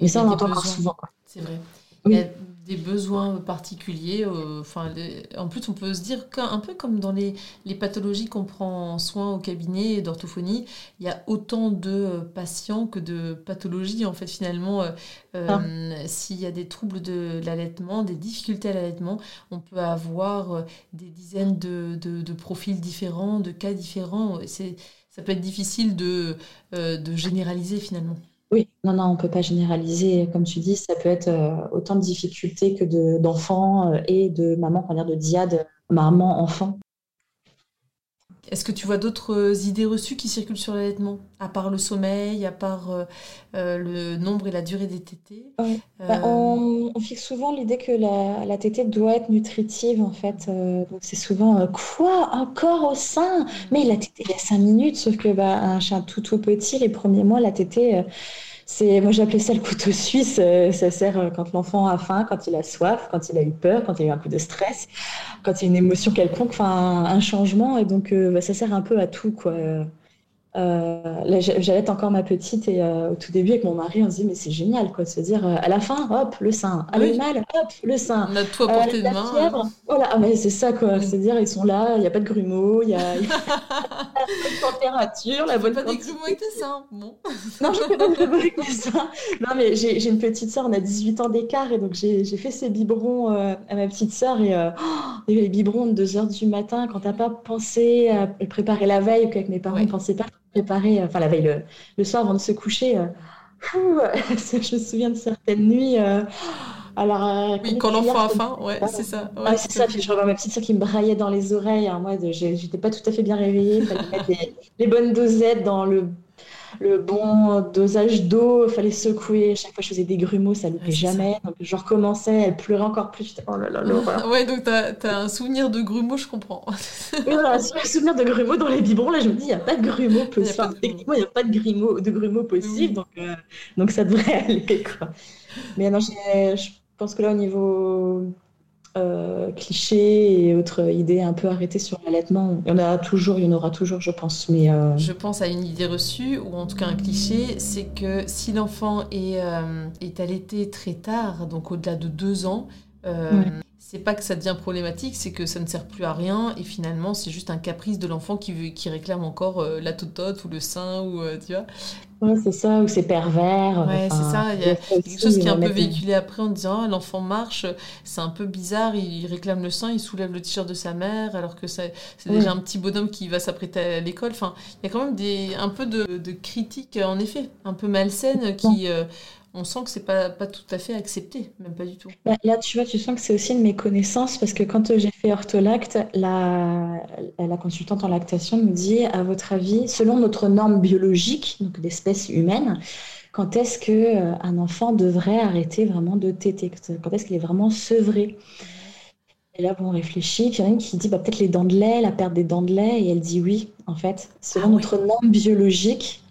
Mais 0.00 0.08
ça, 0.08 0.24
on 0.24 0.28
entend 0.28 0.46
encore 0.46 0.66
souvent. 0.66 0.96
C'est 1.26 1.40
vrai. 1.40 2.32
Des 2.64 2.76
besoins 2.76 3.36
particuliers. 3.36 4.24
Euh, 4.24 4.60
enfin, 4.60 4.92
en 5.36 5.48
plus, 5.48 5.68
on 5.68 5.72
peut 5.72 5.92
se 5.94 6.02
dire 6.02 6.30
qu'un 6.30 6.58
peu 6.58 6.74
comme 6.74 7.00
dans 7.00 7.12
les, 7.12 7.34
les 7.64 7.74
pathologies 7.74 8.26
qu'on 8.26 8.44
prend 8.44 8.94
en 8.94 8.98
soin 8.98 9.32
au 9.32 9.38
cabinet 9.38 10.00
d'orthophonie, 10.02 10.64
il 11.00 11.06
y 11.06 11.08
a 11.08 11.22
autant 11.26 11.70
de 11.70 12.20
patients 12.34 12.86
que 12.86 12.98
de 12.98 13.34
pathologies. 13.34 14.06
En 14.06 14.12
fait, 14.12 14.26
finalement, 14.28 14.82
euh, 14.82 15.48
ah. 15.48 15.60
s'il 16.06 16.40
y 16.40 16.46
a 16.46 16.50
des 16.50 16.68
troubles 16.68 17.02
de 17.02 17.40
l'allaitement, 17.44 18.02
des 18.02 18.14
difficultés 18.14 18.70
à 18.70 18.72
l'allaitement, 18.72 19.20
on 19.50 19.60
peut 19.60 19.78
avoir 19.78 20.64
des 20.92 21.10
dizaines 21.10 21.58
de, 21.58 21.98
de, 22.00 22.22
de 22.22 22.32
profils 22.32 22.80
différents, 22.80 23.40
de 23.40 23.50
cas 23.50 23.74
différents. 23.74 24.38
C'est 24.46 24.76
ça 25.14 25.22
peut 25.22 25.30
être 25.32 25.40
difficile 25.40 25.94
de, 25.94 26.36
euh, 26.74 26.96
de 26.96 27.14
généraliser 27.14 27.78
finalement. 27.78 28.16
Oui, 28.54 28.70
non, 28.84 28.92
non, 28.92 29.02
on 29.06 29.12
ne 29.14 29.18
peut 29.18 29.28
pas 29.28 29.42
généraliser. 29.42 30.28
Comme 30.32 30.44
tu 30.44 30.60
dis, 30.60 30.76
ça 30.76 30.94
peut 30.94 31.08
être 31.08 31.26
euh, 31.26 31.56
autant 31.72 31.96
de 31.96 32.00
difficultés 32.00 32.76
que 32.76 33.18
d'enfants 33.18 33.92
euh, 33.92 33.98
et 34.06 34.30
de 34.30 34.54
maman, 34.54 34.86
on 34.88 34.94
dire 34.94 35.06
de 35.06 35.16
diade, 35.16 35.66
maman-enfant. 35.90 36.78
Est-ce 38.50 38.64
que 38.64 38.72
tu 38.72 38.86
vois 38.86 38.98
d'autres 38.98 39.66
idées 39.66 39.86
reçues 39.86 40.16
qui 40.16 40.28
circulent 40.28 40.56
sur 40.56 40.74
l'allaitement 40.74 41.18
À 41.40 41.48
part 41.48 41.70
le 41.70 41.78
sommeil, 41.78 42.44
à 42.44 42.52
part 42.52 42.90
euh, 42.90 43.04
euh, 43.54 43.78
le 43.78 44.16
nombre 44.16 44.46
et 44.46 44.50
la 44.50 44.62
durée 44.62 44.86
des 44.86 45.00
tétées 45.00 45.46
bah, 45.56 45.66
euh, 46.10 46.90
on, 46.94 47.00
fixe 47.00 47.24
souvent 47.24 47.52
l'idée 47.52 47.78
que 47.78 47.92
la, 47.92 48.44
la, 48.44 48.58
tétée 48.58 48.84
doit 48.84 49.16
être 49.16 49.30
nutritive, 49.30 50.02
en 50.02 50.10
fait. 50.10 50.46
donc 50.46 50.98
c'est 51.00 51.16
souvent 51.16 51.66
quoi 51.68 52.30
Encore 52.32 52.92
au 52.92 52.94
sein? 52.94 53.46
Mais 53.70 53.84
la 53.84 53.96
tétée, 53.96 54.24
il 54.24 54.30
y 54.30 54.34
a 54.34 54.38
5 54.38 54.58
minutes, 54.58 54.96
sauf 54.96 55.16
que 55.16 55.32
bah, 55.32 55.58
un 55.58 55.80
chien 55.80 56.00
tout 56.02 56.20
tout 56.20 56.38
petit, 56.38 56.78
les 56.78 56.88
premiers 56.88 57.24
mois, 57.24 57.40
la 57.40 57.52
tétée 57.52 58.04
c'est, 58.66 59.00
moi 59.00 59.12
j'appelais 59.12 59.38
ça 59.38 59.52
le 59.52 59.60
couteau 59.60 59.92
suisse. 59.92 60.38
Euh, 60.42 60.72
ça 60.72 60.90
sert 60.90 61.18
euh, 61.18 61.30
quand 61.30 61.52
l'enfant 61.52 61.86
a 61.86 61.98
faim, 61.98 62.26
quand 62.28 62.46
il 62.46 62.54
a 62.54 62.62
soif, 62.62 63.08
quand 63.10 63.28
il 63.28 63.38
a 63.38 63.42
eu 63.42 63.52
peur, 63.52 63.84
quand 63.84 63.98
il 63.98 64.04
a 64.04 64.06
eu 64.06 64.10
un 64.10 64.18
coup 64.18 64.28
de 64.28 64.38
stress, 64.38 64.88
quand 65.42 65.60
il 65.60 65.64
y 65.64 65.68
a 65.68 65.70
une 65.70 65.76
émotion 65.76 66.12
quelconque, 66.12 66.50
enfin 66.50 67.04
un 67.04 67.20
changement. 67.20 67.78
Et 67.78 67.84
donc 67.84 68.12
euh, 68.12 68.30
bah, 68.30 68.40
ça 68.40 68.54
sert 68.54 68.72
un 68.72 68.82
peu 68.82 68.98
à 68.98 69.06
tout 69.06 69.32
quoi. 69.32 69.54
Euh, 70.56 71.40
j'allais 71.40 71.90
encore 71.90 72.12
ma 72.12 72.22
petite 72.22 72.68
et 72.68 72.80
euh, 72.80 73.10
au 73.10 73.14
tout 73.16 73.32
début 73.32 73.50
avec 73.50 73.64
mon 73.64 73.74
mari, 73.74 74.04
on 74.04 74.10
se 74.10 74.16
dit 74.16 74.24
mais 74.24 74.36
c'est 74.36 74.52
génial 74.52 74.92
quoi 74.92 75.02
de 75.02 75.08
se 75.08 75.18
dire 75.18 75.44
euh, 75.44 75.56
à 75.60 75.68
la 75.68 75.80
fin, 75.80 76.08
hop, 76.12 76.36
le 76.38 76.52
sein, 76.52 76.86
à 76.92 76.98
oui. 77.00 77.18
mal, 77.18 77.38
hop, 77.38 77.72
le 77.82 77.96
sein. 77.96 78.28
On 78.30 78.36
a 78.36 78.44
tout 78.44 78.62
à 78.62 78.68
portée 78.68 79.02
de 79.02 79.08
main. 79.08 79.32
Fièvre, 79.34 79.66
voilà, 79.88 80.10
ah, 80.12 80.18
mais 80.20 80.36
c'est 80.36 80.50
ça 80.50 80.72
quoi, 80.72 81.00
c'est 81.00 81.18
dire 81.18 81.40
ils 81.40 81.48
sont 81.48 81.64
là, 81.64 81.94
il 81.96 82.02
n'y 82.02 82.06
a 82.06 82.10
pas 82.10 82.20
de 82.20 82.24
grumeaux, 82.24 82.84
il 82.84 82.90
y 82.90 82.94
a, 82.94 83.00
la 84.26 84.48
bonne 84.48 84.72
température, 84.72 85.46
la 85.46 85.58
bonne. 85.58 85.72
pas 85.74 85.82
des 85.82 85.96
grumeaux 85.96 86.26
seins, 86.58 86.86
bon. 86.90 87.16
non, 87.60 87.72
je 87.72 87.80
fais 87.80 87.96
pas 87.96 88.08
de 88.08 88.14
grumeaux. 88.14 88.42
Non 89.40 89.54
mais 89.56 89.74
j'ai 89.74 90.08
une 90.08 90.18
petite 90.18 90.50
sœur, 90.50 90.66
on 90.68 90.72
a 90.72 90.80
18 90.80 91.20
ans 91.20 91.28
d'écart 91.28 91.72
et 91.72 91.78
donc 91.78 91.94
j'ai 91.94 92.24
fait 92.36 92.50
ces 92.50 92.70
biberons 92.70 93.28
à 93.28 93.74
ma 93.74 93.86
petite 93.86 94.12
sœur 94.12 94.40
et 94.40 94.54
oh, 94.54 95.22
les 95.28 95.48
biberons 95.48 95.86
de 95.86 95.92
2 95.92 96.16
heures 96.16 96.26
du 96.26 96.46
matin 96.46 96.88
quand 96.90 97.00
t'as 97.00 97.12
pas 97.12 97.30
pensé 97.30 98.08
à 98.10 98.26
préparer 98.46 98.86
la 98.86 99.00
veille 99.00 99.26
ou 99.26 99.28
qu'avec 99.28 99.48
mes 99.48 99.58
parents 99.58 99.78
ne 99.78 99.86
pensaient 99.86 100.14
pas 100.14 100.26
préparer, 100.54 101.02
enfin 101.02 101.18
la 101.18 101.28
veille, 101.28 101.62
le, 101.98 102.04
soir 102.04 102.22
avant 102.22 102.34
de 102.34 102.38
se 102.38 102.52
coucher. 102.52 102.96
Euh, 102.96 103.06
je 103.74 104.74
me 104.74 104.80
souviens 104.80 105.10
de 105.10 105.16
certaines 105.16 105.66
nuits. 105.68 105.98
Euh, 105.98 106.22
alors, 106.96 107.26
euh, 107.26 107.56
oui, 107.62 107.76
quand 107.78 107.90
l'enfant 107.90 108.26
a 108.26 108.28
faim, 108.28 108.56
ouais, 108.60 108.80
c'est 108.88 109.02
ça. 109.02 109.30
Ouais, 109.36 109.56
c'est 109.56 109.72
ça. 109.72 109.86
Puis 109.86 110.00
je 110.00 110.08
revois 110.10 110.24
ma 110.24 110.34
petite 110.34 110.52
soeur 110.52 110.62
qui 110.62 110.74
me 110.74 110.78
braillait 110.78 111.16
dans 111.16 111.30
les 111.30 111.52
oreilles. 111.52 111.90
Moi, 112.00 112.16
j'étais 112.30 112.78
pas 112.78 112.90
tout 112.90 113.08
à 113.08 113.12
fait 113.12 113.22
bien 113.22 113.36
réveillée. 113.36 113.78
Il 113.78 113.86
fallait 113.86 114.00
mettre 114.28 114.52
les 114.78 114.86
bonnes 114.86 115.12
dosettes 115.12 115.64
dans 115.64 115.84
le 115.84 116.08
le 116.80 116.98
bon 116.98 117.60
dosage 117.60 118.24
d'eau, 118.24 118.66
il 118.66 118.72
fallait 118.72 118.90
secouer. 118.90 119.54
Chaque 119.54 119.74
fois, 119.74 119.82
je 119.82 119.88
faisais 119.88 120.04
des 120.04 120.16
grumeaux, 120.16 120.54
ça 120.54 120.68
ne 120.68 120.74
loupait 120.74 120.90
jamais. 120.90 121.36
Donc, 121.44 121.54
je 121.60 121.76
recommençais, 121.76 122.32
elle 122.32 122.56
pleurait 122.56 122.82
encore 122.82 123.10
plus. 123.10 123.36
Oh 123.46 123.56
là 123.56 123.70
là, 123.70 123.82
l'horreur. 123.82 124.28
ouais, 124.30 124.44
donc 124.44 124.64
tu 124.64 124.70
as, 124.70 125.18
un 125.18 125.28
souvenir 125.28 125.70
de 125.70 125.80
grumeaux, 125.80 126.16
je 126.16 126.26
comprends. 126.26 126.64
voilà, 127.24 127.54
un 127.54 127.58
souvenir 127.58 128.14
de 128.14 128.24
grumeaux 128.24 128.56
dans 128.56 128.68
les 128.68 128.80
biberons. 128.80 129.10
Là, 129.10 129.20
je 129.20 129.28
me 129.28 129.34
dis, 129.34 129.44
il 129.44 129.48
n'y 129.48 129.52
a 129.52 129.58
pas 129.58 129.76
de 129.76 129.86
grumeaux 129.86 130.24
possible. 130.26 130.74
Techniquement, 130.80 131.14
il 131.14 131.20
n'y 131.20 131.24
a 131.24 131.30
pas 131.30 131.42
de 131.42 131.58
grumeaux, 131.58 132.00
de 132.00 132.10
grumeaux 132.10 132.44
possible. 132.44 132.94
Donc, 132.94 133.06
euh, 133.18 133.34
donc, 133.76 133.90
ça 133.90 134.04
devrait 134.04 134.44
aller. 134.44 134.82
Quoi. 134.82 135.08
Mais 135.76 135.90
non, 135.90 136.00
je 136.00 136.83
pense 136.96 137.14
que 137.14 137.22
là, 137.22 137.32
au 137.32 137.36
niveau 137.36 138.24
euh, 138.96 139.50
clichés 139.50 140.46
et 140.46 140.54
autres 140.54 140.88
idées 140.88 141.20
un 141.20 141.32
peu 141.32 141.48
arrêtées 141.48 141.80
sur 141.80 141.98
l'allaitement. 142.04 142.62
Il 142.64 142.68
y 142.68 142.72
en 142.72 142.78
a 142.78 142.96
toujours, 142.96 143.38
il 143.38 143.44
y 143.44 143.48
en 143.48 143.52
aura 143.52 143.70
toujours, 143.70 144.00
je 144.00 144.12
pense. 144.12 144.48
Mais 144.48 144.70
euh, 144.70 144.96
Je 144.96 145.12
pense 145.12 145.42
à 145.42 145.48
une 145.48 145.64
idée 145.64 145.86
reçue, 145.86 146.38
ou 146.38 146.54
en 146.54 146.66
tout 146.66 146.76
cas 146.76 146.86
un 146.86 146.94
cliché, 146.94 147.58
c'est 147.58 147.86
que 147.86 148.22
si 148.26 148.52
l'enfant 148.52 149.04
est, 149.10 149.40
euh, 149.40 149.88
est 150.00 150.20
allaité 150.20 150.70
très 150.70 150.94
tard, 150.94 151.48
donc 151.48 151.72
au-delà 151.72 151.96
de 151.96 152.06
deux 152.06 152.46
ans, 152.46 152.68
c'est 153.86 153.98
pas 153.98 154.14
que 154.14 154.22
ça 154.22 154.34
devient 154.34 154.56
problématique, 154.58 155.14
c'est 155.14 155.32
que 155.32 155.46
ça 155.46 155.60
ne 155.60 155.66
sert 155.66 155.86
plus 155.86 156.04
à 156.04 156.12
rien 156.12 156.54
et 156.56 156.64
finalement 156.64 157.12
c'est 157.14 157.30
juste 157.30 157.50
un 157.50 157.58
caprice 157.58 157.98
de 157.98 158.06
l'enfant 158.06 158.36
qui, 158.36 158.72
qui 158.72 158.88
réclame 158.88 159.22
encore 159.24 159.62
la 159.62 159.92
totote 159.92 160.44
ou 160.44 160.48
le 160.48 160.58
sein 160.58 161.02
ou 161.02 161.20
tu 161.44 161.52
vois 161.52 161.66
c'est 162.42 162.52
ça, 162.52 162.80
ou 162.80 162.88
c'est 162.88 163.02
pervers. 163.02 163.86
Ouais, 163.86 164.08
c'est 164.10 164.30
ça. 164.30 164.54
Il 164.54 164.60
y 164.60 164.70
a 164.70 164.76
quelque 164.76 165.20
chose 165.20 165.38
qui 165.38 165.46
est 165.46 165.50
un 165.50 165.58
peu 165.58 165.68
véhiculé 165.68 166.14
après 166.14 166.42
en 166.42 166.48
disant 166.48 166.82
ah, 166.84 166.88
l'enfant 166.88 167.20
marche, 167.20 167.66
c'est 168.04 168.20
un 168.20 168.28
peu 168.28 168.46
bizarre, 168.46 168.94
il 168.94 169.26
réclame 169.26 169.62
le 169.62 169.70
sein, 169.70 169.90
il 169.90 170.00
soulève 170.00 170.32
le 170.32 170.40
t-shirt 170.40 170.68
de 170.68 170.74
sa 170.74 170.94
mère, 170.94 171.36
alors 171.36 171.56
que 171.56 171.66
c'est 171.66 171.92
déjà 172.26 172.52
un 172.52 172.58
petit 172.58 172.78
bonhomme 172.78 173.10
qui 173.10 173.28
va 173.28 173.40
s'apprêter 173.40 173.80
à 173.80 174.00
l'école. 174.00 174.30
Enfin, 174.30 174.54
il 174.82 174.86
y 174.86 174.90
a 174.90 174.92
quand 174.92 175.04
même 175.04 175.16
des, 175.16 175.54
un 175.58 175.68
peu 175.68 175.86
de, 175.86 176.18
de 176.18 176.32
critiques, 176.32 176.98
en 177.02 177.18
effet, 177.18 177.50
un 177.64 177.74
peu 177.74 177.88
malsaines 177.88 178.56
qui 178.56 178.88
on 179.54 179.62
sent 179.62 179.84
que 179.84 179.90
c'est 179.90 180.04
pas, 180.04 180.30
pas 180.30 180.48
tout 180.48 180.64
à 180.70 180.78
fait 180.78 180.94
accepté, 180.94 181.52
même 181.60 181.74
pas 181.74 181.86
du 181.86 181.96
tout. 181.96 182.10
Bah, 182.24 182.36
là, 182.42 182.58
tu 182.58 182.76
vois, 182.76 182.84
tu 182.84 182.98
sens 182.98 183.14
que 183.14 183.20
c'est 183.20 183.34
aussi 183.34 183.52
une 183.52 183.62
méconnaissance 183.62 184.36
parce 184.36 184.52
que 184.52 184.64
quand 184.64 184.98
j'ai 184.98 185.12
fait 185.12 185.32
ortholacte, 185.32 185.98
la, 186.12 187.02
la 187.38 187.56
consultante 187.56 188.02
en 188.02 188.08
lactation 188.08 188.56
me 188.56 188.72
dit, 188.72 189.04
à 189.06 189.22
votre 189.22 189.52
avis, 189.52 189.88
selon 189.88 190.18
notre 190.18 190.48
norme 190.48 190.80
biologique, 190.80 191.58
donc 191.60 191.78
l'espèce 191.78 192.28
humaine, 192.28 192.80
quand 193.30 193.54
est-ce 193.56 193.78
que 193.78 193.92
euh, 193.92 194.34
un 194.42 194.58
enfant 194.58 194.92
devrait 194.92 195.40
arrêter 195.40 195.84
vraiment 195.84 196.16
de 196.16 196.32
téter? 196.32 196.72
Quand 197.02 197.12
est-ce 197.12 197.24
qu'il 197.24 197.36
est 197.36 197.40
vraiment 197.40 197.70
sevré? 197.70 198.36
Et 199.56 199.62
là, 199.62 199.74
bon, 199.74 199.86
on 199.86 199.90
réfléchit, 199.90 200.50
puis 200.50 200.58
il 200.58 200.60
y 200.60 200.62
en 200.62 200.66
a 200.66 200.72
une 200.72 200.78
qui 200.78 200.96
dit 200.96 201.08
bah, 201.08 201.18
peut-être 201.18 201.38
les 201.38 201.48
dents 201.48 201.64
de 201.64 201.76
lait, 201.76 202.00
la 202.00 202.10
perte 202.10 202.34
des 202.34 202.42
dents 202.42 202.62
de 202.62 202.72
lait, 202.72 203.02
et 203.02 203.10
elle 203.10 203.20
dit 203.20 203.40
oui, 203.40 203.68
en 203.86 203.94
fait. 203.94 204.30
Selon 204.40 204.66
ah 204.66 204.70
notre 204.70 204.98
norme 204.98 205.30
biologique, 205.30 206.23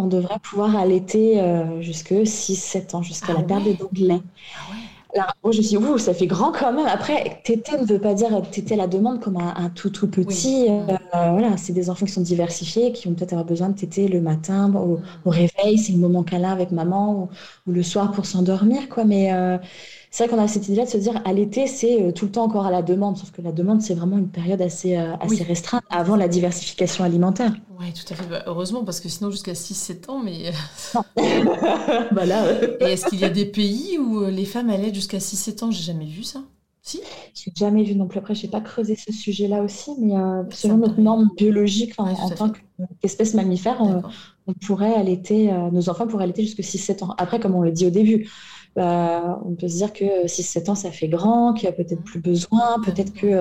on 0.00 0.06
devrait 0.06 0.38
pouvoir 0.42 0.76
allaiter 0.76 1.40
euh, 1.40 1.80
jusque 1.80 2.12
6-7 2.12 2.96
ans, 2.96 3.02
jusqu'à 3.02 3.32
la 3.32 3.40
ah 3.40 3.42
perte 3.42 3.64
des 3.64 4.04
lait. 4.04 4.20
Ah 4.54 4.72
Alors, 5.14 5.34
moi, 5.42 5.52
je 5.52 5.58
me 5.58 5.62
suis 5.62 5.78
dit, 5.78 5.98
ça 5.98 6.14
fait 6.14 6.26
grand 6.26 6.52
quand 6.52 6.72
même. 6.72 6.86
Après, 6.86 7.40
téter 7.44 7.78
ne 7.78 7.84
veut 7.84 7.98
pas 7.98 8.14
dire 8.14 8.42
téter 8.50 8.76
la 8.76 8.86
demande 8.86 9.20
comme 9.20 9.36
un, 9.36 9.70
tout 9.70 9.90
tout 9.90 10.08
petit. 10.08 10.66
Euh, 10.68 10.96
voilà, 11.12 11.56
c'est 11.56 11.72
des 11.72 11.90
enfants 11.90 12.06
qui 12.06 12.12
sont 12.12 12.20
diversifiés, 12.20 12.92
qui 12.92 13.08
vont 13.08 13.14
peut-être 13.14 13.32
avoir 13.32 13.46
besoin 13.46 13.68
de 13.68 13.74
téter 13.74 14.08
le 14.08 14.20
matin, 14.20 14.72
au, 14.74 15.00
réveil, 15.30 15.78
c'est 15.78 15.92
le 15.92 15.98
moment 15.98 16.22
câlin 16.22 16.52
avec 16.52 16.70
maman, 16.70 17.28
ou, 17.66 17.72
le 17.72 17.82
soir 17.82 18.12
pour 18.12 18.26
s'endormir, 18.26 18.88
quoi. 18.88 19.04
Mais 19.04 19.32
euh, 19.32 19.58
c'est 20.12 20.26
vrai 20.26 20.36
qu'on 20.36 20.42
a 20.42 20.48
cette 20.48 20.66
idée-là 20.66 20.86
de 20.86 20.90
se 20.90 20.96
dire 20.96 21.22
à 21.24 21.32
l'été, 21.32 21.68
c'est 21.68 22.02
euh, 22.02 22.10
tout 22.10 22.24
le 22.24 22.32
temps 22.32 22.42
encore 22.42 22.66
à 22.66 22.72
la 22.72 22.82
demande, 22.82 23.16
sauf 23.16 23.30
que 23.30 23.42
la 23.42 23.52
demande, 23.52 23.80
c'est 23.80 23.94
vraiment 23.94 24.18
une 24.18 24.28
période 24.28 24.60
assez, 24.60 24.96
euh, 24.96 25.14
restreinte 25.46 25.84
avant 25.88 26.16
la 26.16 26.26
diversification 26.26 27.04
alimentaire. 27.04 27.54
Oui, 27.78 27.92
tout 27.92 28.12
à 28.12 28.16
fait. 28.16 28.26
Bah, 28.26 28.42
heureusement, 28.46 28.84
parce 28.84 28.98
que 28.98 29.08
sinon, 29.08 29.30
jusqu'à 29.30 29.52
6-7 29.52 30.10
ans, 30.10 30.18
mais. 30.18 30.50
bah 32.12 32.26
là, 32.26 32.44
Et 32.80 32.92
est-ce 32.92 33.06
qu'il 33.06 33.20
y 33.20 33.24
a 33.24 33.30
des 33.30 33.46
pays 33.46 33.98
où 33.98 34.22
euh, 34.22 34.30
les 34.30 34.46
femmes 34.46 34.68
allaient 34.68 34.92
jusqu'à 34.92 35.18
6-7 35.18 35.64
ans? 35.64 35.70
J'ai 35.70 35.84
jamais 35.84 36.06
vu 36.06 36.24
ça. 36.24 36.42
Si? 36.82 37.00
J'ai 37.34 37.52
jamais 37.54 37.84
vu 37.84 37.94
non 37.94 38.08
plus. 38.08 38.18
Après, 38.18 38.34
je 38.34 38.42
n'ai 38.42 38.50
pas 38.50 38.60
creusé 38.60 38.96
ce 38.96 39.12
sujet-là 39.12 39.62
aussi, 39.62 39.92
mais 40.00 40.14
selon 40.50 40.78
notre 40.78 40.98
norme 40.98 41.28
biologique, 41.36 41.92
en 41.98 42.30
tant 42.30 42.50
qu'espèce 43.00 43.34
mammifère, 43.34 43.80
on, 44.46 44.54
pourrait 44.66 44.94
allaiter, 44.94 45.52
nos 45.72 45.90
enfants 45.90 46.06
pourraient 46.06 46.24
allaiter 46.24 46.42
jusqu'à 46.42 46.62
6-7 46.62 47.04
ans. 47.04 47.14
Après, 47.18 47.38
comme 47.38 47.54
on 47.54 47.60
le 47.60 47.70
dit 47.70 47.86
au 47.86 47.90
début, 47.90 48.30
bah, 48.76 49.40
on 49.44 49.54
peut 49.54 49.68
se 49.68 49.76
dire 49.76 49.92
que 49.92 50.26
6-7 50.26 50.70
ans, 50.70 50.74
ça 50.74 50.90
fait 50.90 51.08
grand, 51.08 51.54
qu'il 51.54 51.68
n'y 51.68 51.74
a 51.74 51.76
peut-être 51.76 52.02
plus 52.02 52.20
besoin, 52.20 52.80
peut-être 52.84 53.12
que... 53.12 53.26
Euh, 53.26 53.40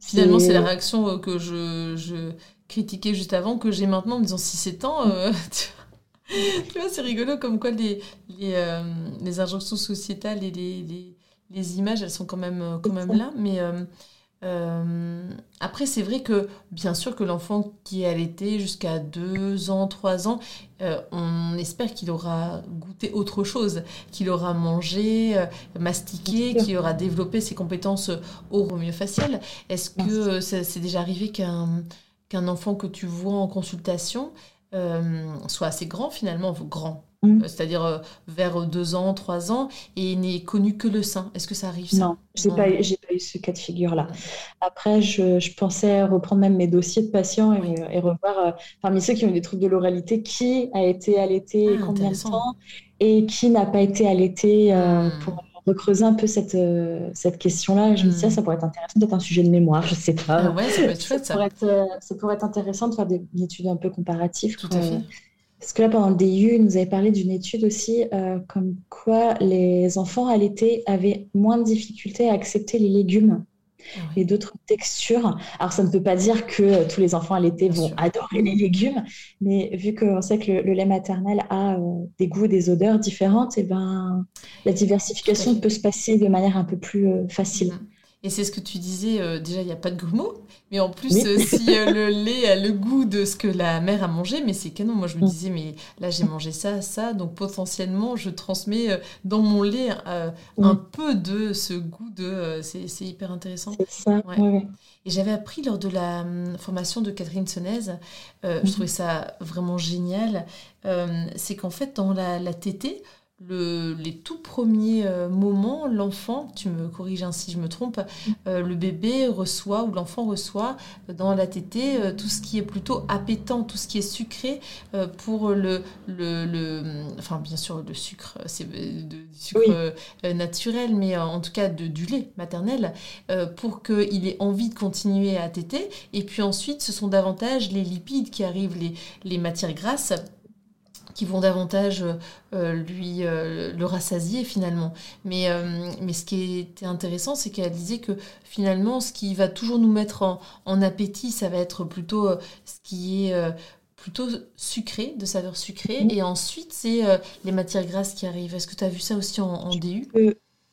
Finalement, 0.00 0.38
c'est 0.38 0.52
la 0.52 0.62
réaction 0.62 1.08
euh, 1.08 1.18
que 1.18 1.38
je, 1.38 2.32
critiquais 2.68 3.14
juste 3.14 3.32
avant, 3.32 3.58
que 3.58 3.70
j'ai 3.70 3.86
maintenant 3.86 4.16
en 4.16 4.18
me 4.20 4.24
disant 4.24 4.36
6-7 4.36 4.86
ans... 4.86 5.06
Euh, 5.08 5.32
tu 6.72 6.78
vois, 6.78 6.88
c'est 6.88 7.00
rigolo 7.00 7.38
comme 7.38 7.58
quoi 7.58 7.70
les, 7.70 8.02
les, 8.28 9.40
injonctions 9.40 9.76
sociétales 9.76 10.42
et 10.44 10.50
les, 10.50 11.14
les, 11.50 11.78
images, 11.78 12.02
elles 12.02 12.10
sont 12.10 12.26
quand 12.26 12.36
même, 12.36 12.80
quand 12.82 12.92
même 12.92 13.12
là. 13.12 13.30
Mais 13.36 13.60
euh, 14.44 15.30
après, 15.58 15.86
c'est 15.86 16.02
vrai 16.02 16.22
que 16.22 16.48
bien 16.70 16.94
sûr 16.94 17.16
que 17.16 17.24
l'enfant 17.24 17.72
qui 17.84 18.02
est 18.02 18.06
allaité 18.06 18.60
jusqu'à 18.60 18.98
2 18.98 19.70
ans, 19.70 19.88
3 19.88 20.28
ans, 20.28 20.38
euh, 20.80 21.00
on 21.10 21.56
espère 21.58 21.92
qu'il 21.92 22.10
aura 22.10 22.62
goûté 22.68 23.10
autre 23.12 23.42
chose, 23.42 23.82
qu'il 24.12 24.30
aura 24.30 24.54
mangé, 24.54 25.36
euh, 25.36 25.46
mastiqué, 25.78 26.54
qu'il 26.54 26.76
aura 26.76 26.92
développé 26.92 27.40
ses 27.40 27.54
compétences 27.56 28.10
oro-myofasciales. 28.50 29.40
Est-ce 29.68 29.90
que 29.90 30.40
c'est 30.40 30.80
déjà 30.80 31.00
arrivé 31.00 31.30
qu'un 31.30 31.82
qu'un 32.28 32.46
enfant 32.46 32.74
que 32.74 32.86
tu 32.86 33.06
vois 33.06 33.34
en 33.34 33.48
consultation 33.48 34.32
soit 35.48 35.66
assez 35.66 35.86
grand 35.86 36.10
finalement, 36.10 36.52
grand 36.52 37.07
Mm. 37.22 37.40
c'est-à-dire 37.48 38.02
vers 38.28 38.64
deux 38.66 38.94
ans, 38.94 39.12
trois 39.12 39.50
ans, 39.50 39.68
et 39.96 40.14
n'est 40.14 40.42
connu 40.44 40.76
que 40.76 40.86
le 40.86 41.02
sein. 41.02 41.32
Est-ce 41.34 41.48
que 41.48 41.54
ça 41.56 41.66
arrive 41.68 41.90
ça? 41.90 41.96
Non, 42.04 42.16
j'ai 42.36 42.48
pas, 42.50 42.68
eu- 42.70 42.76
j'ai 42.80 42.96
pas 42.96 43.12
eu 43.12 43.18
ce 43.18 43.38
cas 43.38 43.50
de 43.50 43.58
figure-là. 43.58 44.06
Après, 44.60 45.02
je, 45.02 45.40
je 45.40 45.52
pensais 45.54 46.04
reprendre 46.04 46.40
même 46.40 46.54
mes 46.56 46.68
dossiers 46.68 47.02
de 47.02 47.08
patients 47.10 47.52
et, 47.54 47.60
Oui. 47.60 47.74
et 47.90 47.98
revoir 47.98 48.38
euh, 48.38 48.52
parmi 48.82 49.00
ceux 49.02 49.14
qui 49.14 49.24
ont 49.24 49.32
des 49.32 49.40
troubles 49.42 49.62
de 49.62 49.66
l'oralité, 49.68 50.22
qui 50.22 50.70
a 50.74 50.84
été 50.84 51.18
allaité 51.18 51.64
et 51.64 51.78
Ah, 51.80 51.82
combien 51.84 52.10
de 52.10 52.16
intéressant. 52.16 52.30
temps, 52.30 52.56
et 53.00 53.26
qui 53.26 53.50
n'a 53.50 53.66
pas 53.66 53.80
été 53.80 54.06
allaité 54.06 54.72
euh, 54.72 55.08
Mm. 55.08 55.18
pour 55.24 55.44
recreuser 55.66 56.04
un 56.04 56.14
peu 56.14 56.26
cette, 56.28 56.54
euh, 56.54 57.10
cette 57.14 57.38
question-là. 57.38 57.94
Je 57.96 58.06
me 58.06 58.10
disais, 58.10 58.28
Mm. 58.28 58.30
ça 58.30 58.42
pourrait 58.42 58.56
être 58.56 58.64
intéressant 58.64 59.00
d'être 59.00 59.12
un 59.14 59.18
sujet 59.20 59.42
de 59.42 59.50
mémoire, 59.50 59.82
je 59.86 59.94
sais 59.96 60.14
pas. 60.14 60.40
Ah 60.46 60.50
ouais, 60.52 60.68
ça 60.70 60.82
peut 60.82 60.90
être 60.90 61.04
chouette 61.04 61.26
Ça 61.26 61.26
ça. 61.26 61.34
pourrait 61.34 61.46
être, 61.48 61.64
euh, 61.64 61.84
ça 62.00 62.14
pourrait 62.14 62.34
être 62.36 62.44
intéressant 62.44 62.88
de 62.88 62.94
faire 62.94 63.06
des, 63.06 63.20
une 63.34 63.42
étude 63.42 63.66
un 63.66 63.76
peu 63.76 63.90
comparative. 63.90 64.56
Tout 64.56 64.68
à 64.72 64.80
fait. 64.80 65.00
Parce 65.60 65.72
que 65.72 65.82
là, 65.82 65.88
pendant 65.88 66.10
le 66.10 66.16
il 66.22 66.64
nous 66.64 66.76
avait 66.76 66.86
parlé 66.86 67.10
d'une 67.10 67.30
étude 67.30 67.64
aussi, 67.64 68.04
euh, 68.12 68.38
comme 68.46 68.76
quoi 68.88 69.34
les 69.40 69.98
enfants 69.98 70.28
allaités 70.28 70.82
avaient 70.86 71.28
moins 71.34 71.58
de 71.58 71.64
difficultés 71.64 72.28
à 72.28 72.32
accepter 72.32 72.78
les 72.78 72.88
légumes 72.88 73.44
Ah 73.96 74.00
et 74.16 74.24
d'autres 74.24 74.54
textures. 74.66 75.36
Alors, 75.58 75.72
ça 75.72 75.82
ne 75.82 75.90
peut 75.90 76.02
pas 76.02 76.14
dire 76.14 76.46
que 76.46 76.88
tous 76.88 77.00
les 77.00 77.14
enfants 77.14 77.34
allaités 77.34 77.68
Bien 77.70 77.82
vont 77.82 77.92
adorer 77.96 78.42
les 78.42 78.54
légumes, 78.54 79.02
mais 79.40 79.76
vu 79.76 79.94
qu'on 79.94 80.22
sait 80.22 80.38
que 80.38 80.52
le, 80.52 80.62
le 80.62 80.72
lait 80.74 80.86
maternel 80.86 81.40
a 81.50 81.74
euh, 81.74 82.04
des 82.18 82.28
goûts, 82.28 82.46
des 82.46 82.70
odeurs 82.70 83.00
différentes, 83.00 83.58
et 83.58 83.64
ben, 83.64 84.24
la 84.64 84.72
diversification 84.72 85.56
à 85.56 85.60
peut 85.60 85.70
se 85.70 85.80
passer 85.80 86.18
de 86.18 86.28
manière 86.28 86.56
un 86.56 86.64
peu 86.64 86.78
plus 86.78 87.08
euh, 87.08 87.26
facile. 87.28 87.72
Et 88.28 88.30
c'est 88.30 88.44
ce 88.44 88.52
que 88.52 88.60
tu 88.60 88.76
disais, 88.78 89.22
euh, 89.22 89.38
déjà, 89.40 89.62
il 89.62 89.66
n'y 89.66 89.72
a 89.72 89.76
pas 89.76 89.90
de 89.90 89.96
grumeaux, 89.96 90.44
mais 90.70 90.80
en 90.80 90.90
plus, 90.90 91.24
Oui. 91.24 91.24
euh, 91.24 91.38
si 91.38 91.74
euh, 91.74 91.86
le 91.86 92.08
lait 92.10 92.46
a 92.46 92.56
le 92.56 92.72
goût 92.72 93.06
de 93.06 93.24
ce 93.24 93.36
que 93.36 93.48
la 93.48 93.80
mère 93.80 94.02
a 94.04 94.08
mangé, 94.08 94.42
mais 94.44 94.52
c'est 94.52 94.70
canon. 94.70 94.94
Moi, 94.94 95.06
je 95.08 95.16
me 95.16 95.22
Mm. 95.22 95.30
disais, 95.30 95.48
mais 95.48 95.74
là, 95.98 96.10
j'ai 96.10 96.24
mangé 96.24 96.52
ça, 96.52 96.82
ça, 96.82 97.14
donc 97.14 97.34
potentiellement, 97.34 98.16
je 98.16 98.28
transmets 98.28 99.00
dans 99.24 99.40
mon 99.40 99.62
lait 99.62 99.88
un 100.60 100.74
peu 100.74 101.14
de 101.14 101.54
ce 101.54 101.72
goût 101.74 102.10
de... 102.10 102.60
c'est 102.62 102.86
c'est 102.88 103.06
hyper 103.06 103.32
intéressant. 103.32 103.78
C'est 103.78 103.90
ça, 103.90 104.22
Ouais. 104.24 104.36
ouais, 104.36 104.48
ouais. 104.50 104.68
Et 105.06 105.10
j'avais 105.10 105.32
appris 105.32 105.62
lors 105.62 105.78
de 105.78 105.88
la 105.88 106.22
hum, 106.22 106.58
formation 106.58 107.00
de 107.00 107.10
Catherine 107.10 107.46
Senez, 107.46 107.90
euh, 108.44 108.60
je 108.64 108.70
Mhm. 108.70 108.72
trouvais 108.72 108.88
ça 108.88 109.36
vraiment 109.40 109.78
génial, 109.78 110.46
c'est 111.36 111.56
qu'en 111.56 111.70
fait, 111.70 111.96
dans 111.96 112.12
la, 112.14 112.38
la 112.38 112.54
tétée, 112.54 113.02
le, 113.46 113.94
les 113.94 114.16
tout 114.16 114.38
premiers 114.38 115.06
euh, 115.06 115.28
moments, 115.28 115.86
l'enfant, 115.86 116.48
tu 116.56 116.68
me 116.68 116.88
corriges 116.88 117.22
hein, 117.22 117.30
si 117.30 117.52
je 117.52 117.58
me 117.58 117.68
trompe, 117.68 118.00
euh, 118.48 118.62
le 118.62 118.74
bébé 118.74 119.28
reçoit 119.28 119.84
ou 119.84 119.92
l'enfant 119.92 120.24
reçoit 120.24 120.76
euh, 121.08 121.12
dans 121.12 121.34
la 121.36 121.46
tétée 121.46 122.00
euh, 122.02 122.12
tout 122.12 122.26
ce 122.28 122.40
qui 122.42 122.58
est 122.58 122.62
plutôt 122.62 123.04
appétant, 123.08 123.62
tout 123.62 123.76
ce 123.76 123.86
qui 123.86 123.98
est 123.98 124.02
sucré 124.02 124.60
euh, 124.94 125.06
pour 125.06 125.50
le, 125.50 125.82
le, 126.08 126.46
le- 126.46 126.82
Enfin, 127.18 127.38
bien 127.38 127.56
sûr, 127.56 127.82
le 127.86 127.94
sucre, 127.94 128.38
c'est 128.46 128.68
du 128.68 129.28
sucre 129.32 129.92
Oui. 130.24 130.34
naturel, 130.34 130.94
mais 130.96 131.16
en 131.16 131.40
tout 131.40 131.52
cas 131.52 131.68
de, 131.68 131.86
du 131.86 132.06
lait 132.06 132.30
maternel, 132.36 132.92
euh, 133.30 133.46
pour 133.46 133.82
qu'il 133.84 134.26
ait 134.26 134.36
envie 134.40 134.68
de 134.68 134.74
continuer 134.74 135.36
à 135.36 135.48
téter. 135.48 135.88
Et 136.12 136.24
puis 136.24 136.42
ensuite, 136.42 136.82
ce 136.82 136.90
sont 136.92 137.06
davantage 137.08 137.70
les 137.70 137.82
lipides 137.82 138.30
qui 138.30 138.42
arrivent, 138.42 138.76
les, 138.78 138.94
les 139.24 139.38
matières 139.38 139.74
grasses 139.74 140.12
qui 141.18 141.24
vont 141.24 141.40
davantage 141.40 142.04
euh, 142.54 142.74
lui 142.74 143.24
euh, 143.24 143.72
le 143.72 143.84
rassasier 143.84 144.44
finalement. 144.44 144.94
Mais, 145.24 145.50
euh, 145.50 145.90
mais 146.00 146.12
ce 146.12 146.24
qui 146.24 146.60
était 146.60 146.86
intéressant, 146.86 147.34
c'est 147.34 147.50
qu'elle 147.50 147.72
disait 147.72 147.98
que 147.98 148.12
finalement, 148.44 149.00
ce 149.00 149.12
qui 149.12 149.34
va 149.34 149.48
toujours 149.48 149.80
nous 149.80 149.90
mettre 149.90 150.22
en, 150.22 150.40
en 150.64 150.80
appétit, 150.80 151.32
ça 151.32 151.48
va 151.48 151.56
être 151.56 151.82
plutôt 151.82 152.30
ce 152.64 152.76
qui 152.84 153.26
est 153.26 153.52
plutôt 153.96 154.28
sucré, 154.56 155.14
de 155.16 155.26
saveur 155.26 155.56
sucrée. 155.56 156.04
Mhm. 156.04 156.10
Et 156.10 156.22
ensuite, 156.22 156.72
c'est 156.72 157.04
euh, 157.04 157.18
les 157.44 157.52
matières 157.52 157.84
grasses 157.84 158.14
qui 158.14 158.26
arrivent. 158.26 158.54
Est-ce 158.54 158.68
que 158.68 158.76
tu 158.76 158.84
as 158.84 158.88
vu 158.88 159.00
ça 159.00 159.16
aussi 159.16 159.40
en, 159.40 159.48
en 159.48 159.74
DU 159.74 160.06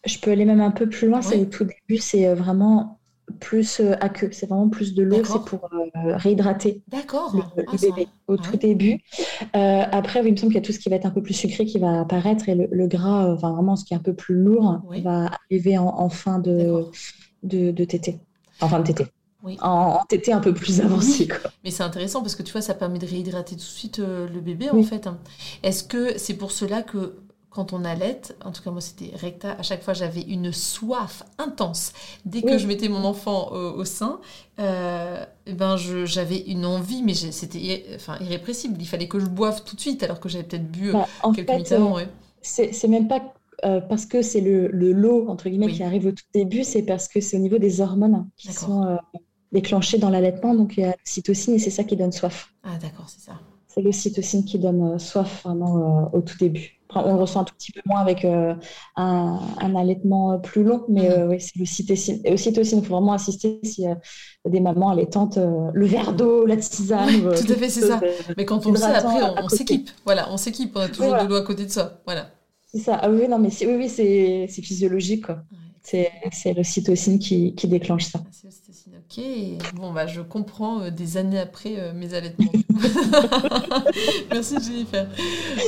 Je 0.06 0.20
peux 0.20 0.30
aller 0.30 0.46
même 0.46 0.62
un 0.62 0.70
peu 0.70 0.88
plus 0.88 1.08
loin, 1.08 1.24
c'est 1.24 1.40
au 1.40 1.46
tout 1.46 1.66
début, 1.66 2.00
c'est 2.00 2.32
vraiment 2.36 3.00
plus 3.40 3.80
euh, 3.80 3.96
à 4.02 4.10
queue, 4.10 4.30
c'est 4.32 4.46
vraiment 4.48 4.70
plus 4.70 4.94
de 4.94 5.04
l'eau, 5.04 5.24
c'est 5.24 5.44
pour 5.46 5.68
euh, 5.74 6.16
réhydrater 6.18 6.82
le, 6.92 6.98
Ah, 7.14 7.72
le 7.72 7.78
ça- 7.78 7.88
bébé 7.88 8.08
au 8.28 8.34
ouais. 8.34 8.40
tout 8.44 8.58
début. 8.58 9.00
Euh, 9.56 9.84
après, 9.92 10.22
oui, 10.22 10.28
il 10.30 10.32
me 10.34 10.38
semble 10.38 10.52
qu'il 10.54 10.62
y 10.62 10.64
a 10.64 10.66
tout 10.66 10.72
ce 10.74 10.80
qui 10.80 10.90
va 10.90 10.96
être 10.96 11.06
un 11.06 11.12
peu 11.12 11.22
plus 11.24 11.34
sucré 11.34 11.66
qui 11.66 11.80
va 11.80 12.02
apparaître 12.02 12.48
et 12.50 12.56
le, 12.56 12.68
le 12.72 12.88
gras, 12.88 13.26
euh, 13.28 13.34
enfin 13.36 13.52
vraiment 13.54 13.76
ce 13.76 13.86
qui 13.86 13.94
est 13.94 13.98
un 13.98 14.02
peu 14.02 14.14
plus 14.14 14.36
lourd, 14.36 14.82
Oui. 14.90 15.02
va 15.02 15.30
arriver 15.50 15.78
en, 15.78 15.88
en 15.88 16.10
fin 16.10 16.40
de, 16.40 16.86
de, 17.44 17.72
de 17.72 17.84
tétée. 17.86 18.20
Enfin, 18.62 18.80
de 18.80 18.86
tétée. 18.86 19.08
Oui. 19.44 19.58
En, 19.62 20.00
en 20.02 20.06
tétée 20.06 20.34
un 20.34 20.40
peu 20.40 20.54
plus 20.54 20.82
avancée, 20.82 21.28
quoi. 21.28 21.52
Mais 21.64 21.70
c'est 21.70 21.84
intéressant 21.84 22.22
parce 22.22 22.36
que 22.36 22.42
tu 22.42 22.52
vois, 22.52 22.62
ça 22.62 22.74
permet 22.74 22.98
de 22.98 23.06
réhydrater 23.06 23.52
tout 23.56 23.58
de 23.58 23.62
suite 23.62 24.00
euh, 24.00 24.28
le 24.34 24.42
bébé 24.42 24.70
en 24.72 24.82
fait. 24.82 25.06
hein. 25.08 25.20
Est-ce 25.62 25.84
que 25.84 26.18
c'est 26.18 26.34
pour 26.36 26.52
cela 26.52 26.82
que 26.82 27.18
quand 27.56 27.74
on 27.74 27.86
allait, 27.86 28.22
en 28.44 28.52
tout 28.52 28.62
cas 28.62 28.72
moi 28.72 28.82
c'était 28.82 29.16
recta, 29.16 29.54
à 29.54 29.64
chaque 29.64 29.82
fois 29.82 29.94
j'avais 29.94 30.22
une 30.22 30.52
soif 30.52 31.24
intense. 31.38 31.94
Dès 32.26 32.42
que 32.42 32.52
Oui. 32.52 32.60
je 32.60 32.68
mettais 32.68 32.90
mon 32.90 33.04
enfant 33.06 33.52
au, 33.52 33.80
au 33.80 33.86
sein, 33.86 34.20
euh, 34.60 35.26
eh 35.48 35.54
ben 35.54 35.78
j'avais 35.78 36.40
une 36.40 36.66
envie, 36.66 37.02
mais 37.02 37.14
c'était 37.14 37.60
irré- 37.60 37.86
enfin, 37.96 38.18
irrépressible. 38.20 38.76
Il 38.80 38.88
fallait 38.88 39.08
que 39.08 39.20
je 39.20 39.28
boive 39.28 39.64
tout 39.64 39.76
de 39.76 39.82
suite 39.82 40.04
alors 40.04 40.20
que 40.20 40.30
j'avais 40.30 40.44
peut-être 40.44 40.70
bu 40.70 40.90
euh, 40.90 40.94
Bah, 40.94 41.08
en 41.24 41.32
quelques 41.32 41.48
fait, 41.48 41.54
minutes 41.54 41.72
avant. 41.72 41.98
euh, 41.98 42.02
ouais. 42.02 42.08
c'est 42.42 42.88
même 42.88 43.08
pas 43.08 43.22
euh, 43.64 43.80
parce 43.80 44.06
que 44.06 44.22
c'est 44.22 44.42
le, 44.42 44.68
le 44.68 44.92
lot, 44.92 45.30
entre 45.30 45.48
guillemets, 45.50 45.68
Oui. 45.68 45.74
qui 45.76 45.84
arrive 45.84 46.06
au 46.08 46.12
tout 46.12 46.26
début, 46.34 46.64
c'est 46.66 46.84
parce 46.84 47.08
que 47.08 47.22
c'est 47.22 47.38
au 47.38 47.40
niveau 47.40 47.58
des 47.58 47.80
hormones 47.80 48.28
qui 48.36 48.52
sont 48.52 48.84
euh, 48.86 48.98
déclenchées 49.54 49.98
dans 49.98 50.10
l'allaitement. 50.10 50.54
Donc, 50.54 50.76
il 50.78 50.82
y 50.82 50.84
a 50.84 50.90
l'ocytocine 51.06 51.54
et 51.56 51.60
c'est 51.60 51.70
ça 51.70 51.86
qui 51.86 51.96
donne 51.96 52.12
soif. 52.12 52.54
Ah 52.64 52.78
d'accord, 52.82 53.08
c'est 53.10 53.22
ça. 53.22 53.34
C'est 53.68 53.82
l'ocytocine 53.82 54.44
qui 54.46 54.60
donne 54.60 55.00
soif 55.00 55.44
vraiment 55.44 56.10
au 56.14 56.22
tout 56.22 56.38
début. 56.38 56.82
On 57.04 57.14
le 57.16 57.20
ressent 57.22 57.42
un 57.42 57.44
tout 57.44 57.54
petit 57.56 57.72
peu 57.72 57.82
moins 57.86 58.00
avec 58.00 58.24
euh, 58.26 58.54
un, 58.96 59.40
un 59.60 59.76
allaitement 59.76 60.34
euh, 60.34 60.38
plus 60.38 60.64
long, 60.64 60.86
mais 60.88 61.10
Mhm. 61.10 61.12
euh, 61.12 61.28
oui, 61.30 61.42
c'est 61.42 61.58
l'ocytocine. 61.58 62.22
Et 62.24 62.34
ocytocine, 62.34 62.80
il 62.80 62.86
faut 62.86 62.94
vraiment 62.96 63.14
insister 63.14 63.60
a 63.86 64.50
des 64.50 64.60
mamans 64.60 64.90
allaitantes, 64.90 65.38
le 65.74 65.86
verre 65.86 66.14
d'eau, 66.14 66.46
la 66.46 66.56
tisane. 66.58 67.26
Ouais, 67.26 67.36
tout 67.36 67.52
à 67.52 67.56
fait, 67.56 67.70
c'est 67.70 67.88
ça. 67.88 68.00
Mais 68.38 68.46
quand 68.46 68.66
on 68.66 68.72
le 68.72 68.78
sait, 68.78 68.86
après 68.86 69.22
on, 69.44 69.50
s'équipe. 69.50 69.90
Voilà, 70.06 70.32
on 70.32 70.38
s'équipe. 70.38 70.72
On 70.76 70.82
a 70.82 70.88
toujours 70.88 71.08
voilà. 71.08 71.24
de 71.26 71.30
l'eau 71.30 71.36
à 71.36 71.42
côté 71.44 71.66
de 71.66 71.72
ça. 71.72 72.02
Voilà. 72.06 72.30
C'est 72.72 72.80
ça. 72.80 73.00
Ah 73.02 73.10
oui, 73.10 73.28
non, 73.28 73.40
mais 73.40 73.50
oui, 73.62 73.76
oui, 73.78 73.90
c'est 73.90 74.48
physiologique. 74.62 75.28
Ouais. 75.30 76.10
C'est 76.32 76.54
l'ocytocine 76.54 77.20
qui, 77.20 77.54
qui 77.56 77.68
déclenche 77.68 78.06
ça. 78.06 78.20
Ah, 78.24 78.30
Bon, 79.76 79.94
bah, 79.94 80.08
je 80.08 80.22
comprends 80.22 80.82
euh, 80.82 80.90
des 80.92 81.18
années 81.18 81.40
après 81.40 81.76
euh, 81.80 81.94
mes 81.94 82.14
allaitements. 82.14 82.52
Merci 84.32 84.56
Jennifer. 84.62 85.08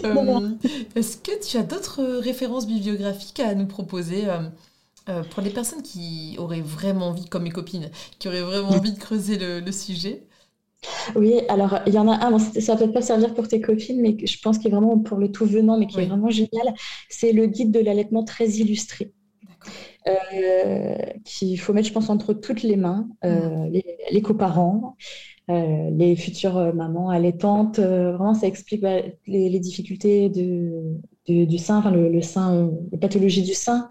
Euh, 0.03 0.49
Est-ce 0.95 1.17
que 1.17 1.31
tu 1.45 1.57
as 1.57 1.63
d'autres 1.63 2.03
références 2.19 2.67
bibliographiques 2.67 3.39
à 3.39 3.55
nous 3.55 3.67
proposer 3.67 4.25
pour 5.31 5.41
les 5.41 5.49
personnes 5.51 5.81
qui 5.83 6.35
auraient 6.37 6.61
vraiment 6.61 7.07
envie, 7.09 7.25
comme 7.29 7.43
mes 7.43 7.51
copines, 7.51 7.89
qui 8.19 8.27
auraient 8.27 8.41
vraiment 8.41 8.71
envie 8.75 8.91
de 8.91 8.99
creuser 8.99 9.37
le, 9.37 9.61
le 9.61 9.71
sujet? 9.71 10.23
Oui, 11.15 11.41
alors 11.49 11.79
il 11.87 11.93
y 11.93 11.97
en 11.99 12.07
a 12.07 12.25
un, 12.25 12.31
bon, 12.31 12.39
ça 12.39 12.73
va 12.73 12.77
peut-être 12.77 12.93
pas 12.93 13.01
servir 13.01 13.33
pour 13.33 13.47
tes 13.47 13.61
copines, 13.61 13.99
mais 14.01 14.17
je 14.25 14.39
pense 14.41 14.57
qu'il 14.57 14.67
est 14.67 14.71
vraiment 14.75 14.97
pour 14.99 15.17
le 15.17 15.31
tout 15.31 15.45
venant, 15.45 15.77
mais 15.77 15.87
qui 15.87 15.97
Oui. 15.97 16.03
est 16.03 16.05
vraiment 16.05 16.29
génial. 16.29 16.73
C'est 17.09 17.31
le 17.31 17.45
guide 17.47 17.71
de 17.71 17.79
l'allaitement 17.79 18.23
très 18.23 18.47
illustré. 18.49 19.13
Euh, 20.07 20.95
qu'il 21.25 21.59
faut 21.59 21.73
mettre, 21.73 21.87
je 21.89 21.93
pense, 21.93 22.09
entre 22.09 22.33
toutes 22.33 22.63
les 22.63 22.77
mains, 22.77 23.09
euh, 23.25 23.67
les, 23.69 23.83
les 24.11 24.21
coparents, 24.21 24.95
euh, 25.49 25.89
les 25.91 26.15
futures 26.15 26.73
mamans 26.75 27.09
allaitantes. 27.09 27.79
vraiment, 27.79 28.33
ça 28.33 28.47
explique 28.47 28.81
bah, 28.81 29.01
les, 29.27 29.49
les 29.49 29.59
difficultés 29.59 30.29
de, 30.29 30.83
de- 31.27 31.45
du 31.45 31.57
sein, 31.57 31.79
enfin, 31.79 31.91
le, 31.91 32.09
le 32.09 32.21
sein, 32.21 32.71
les 32.91 32.97
pathologies 32.97 33.43
du 33.43 33.53
sein, 33.53 33.89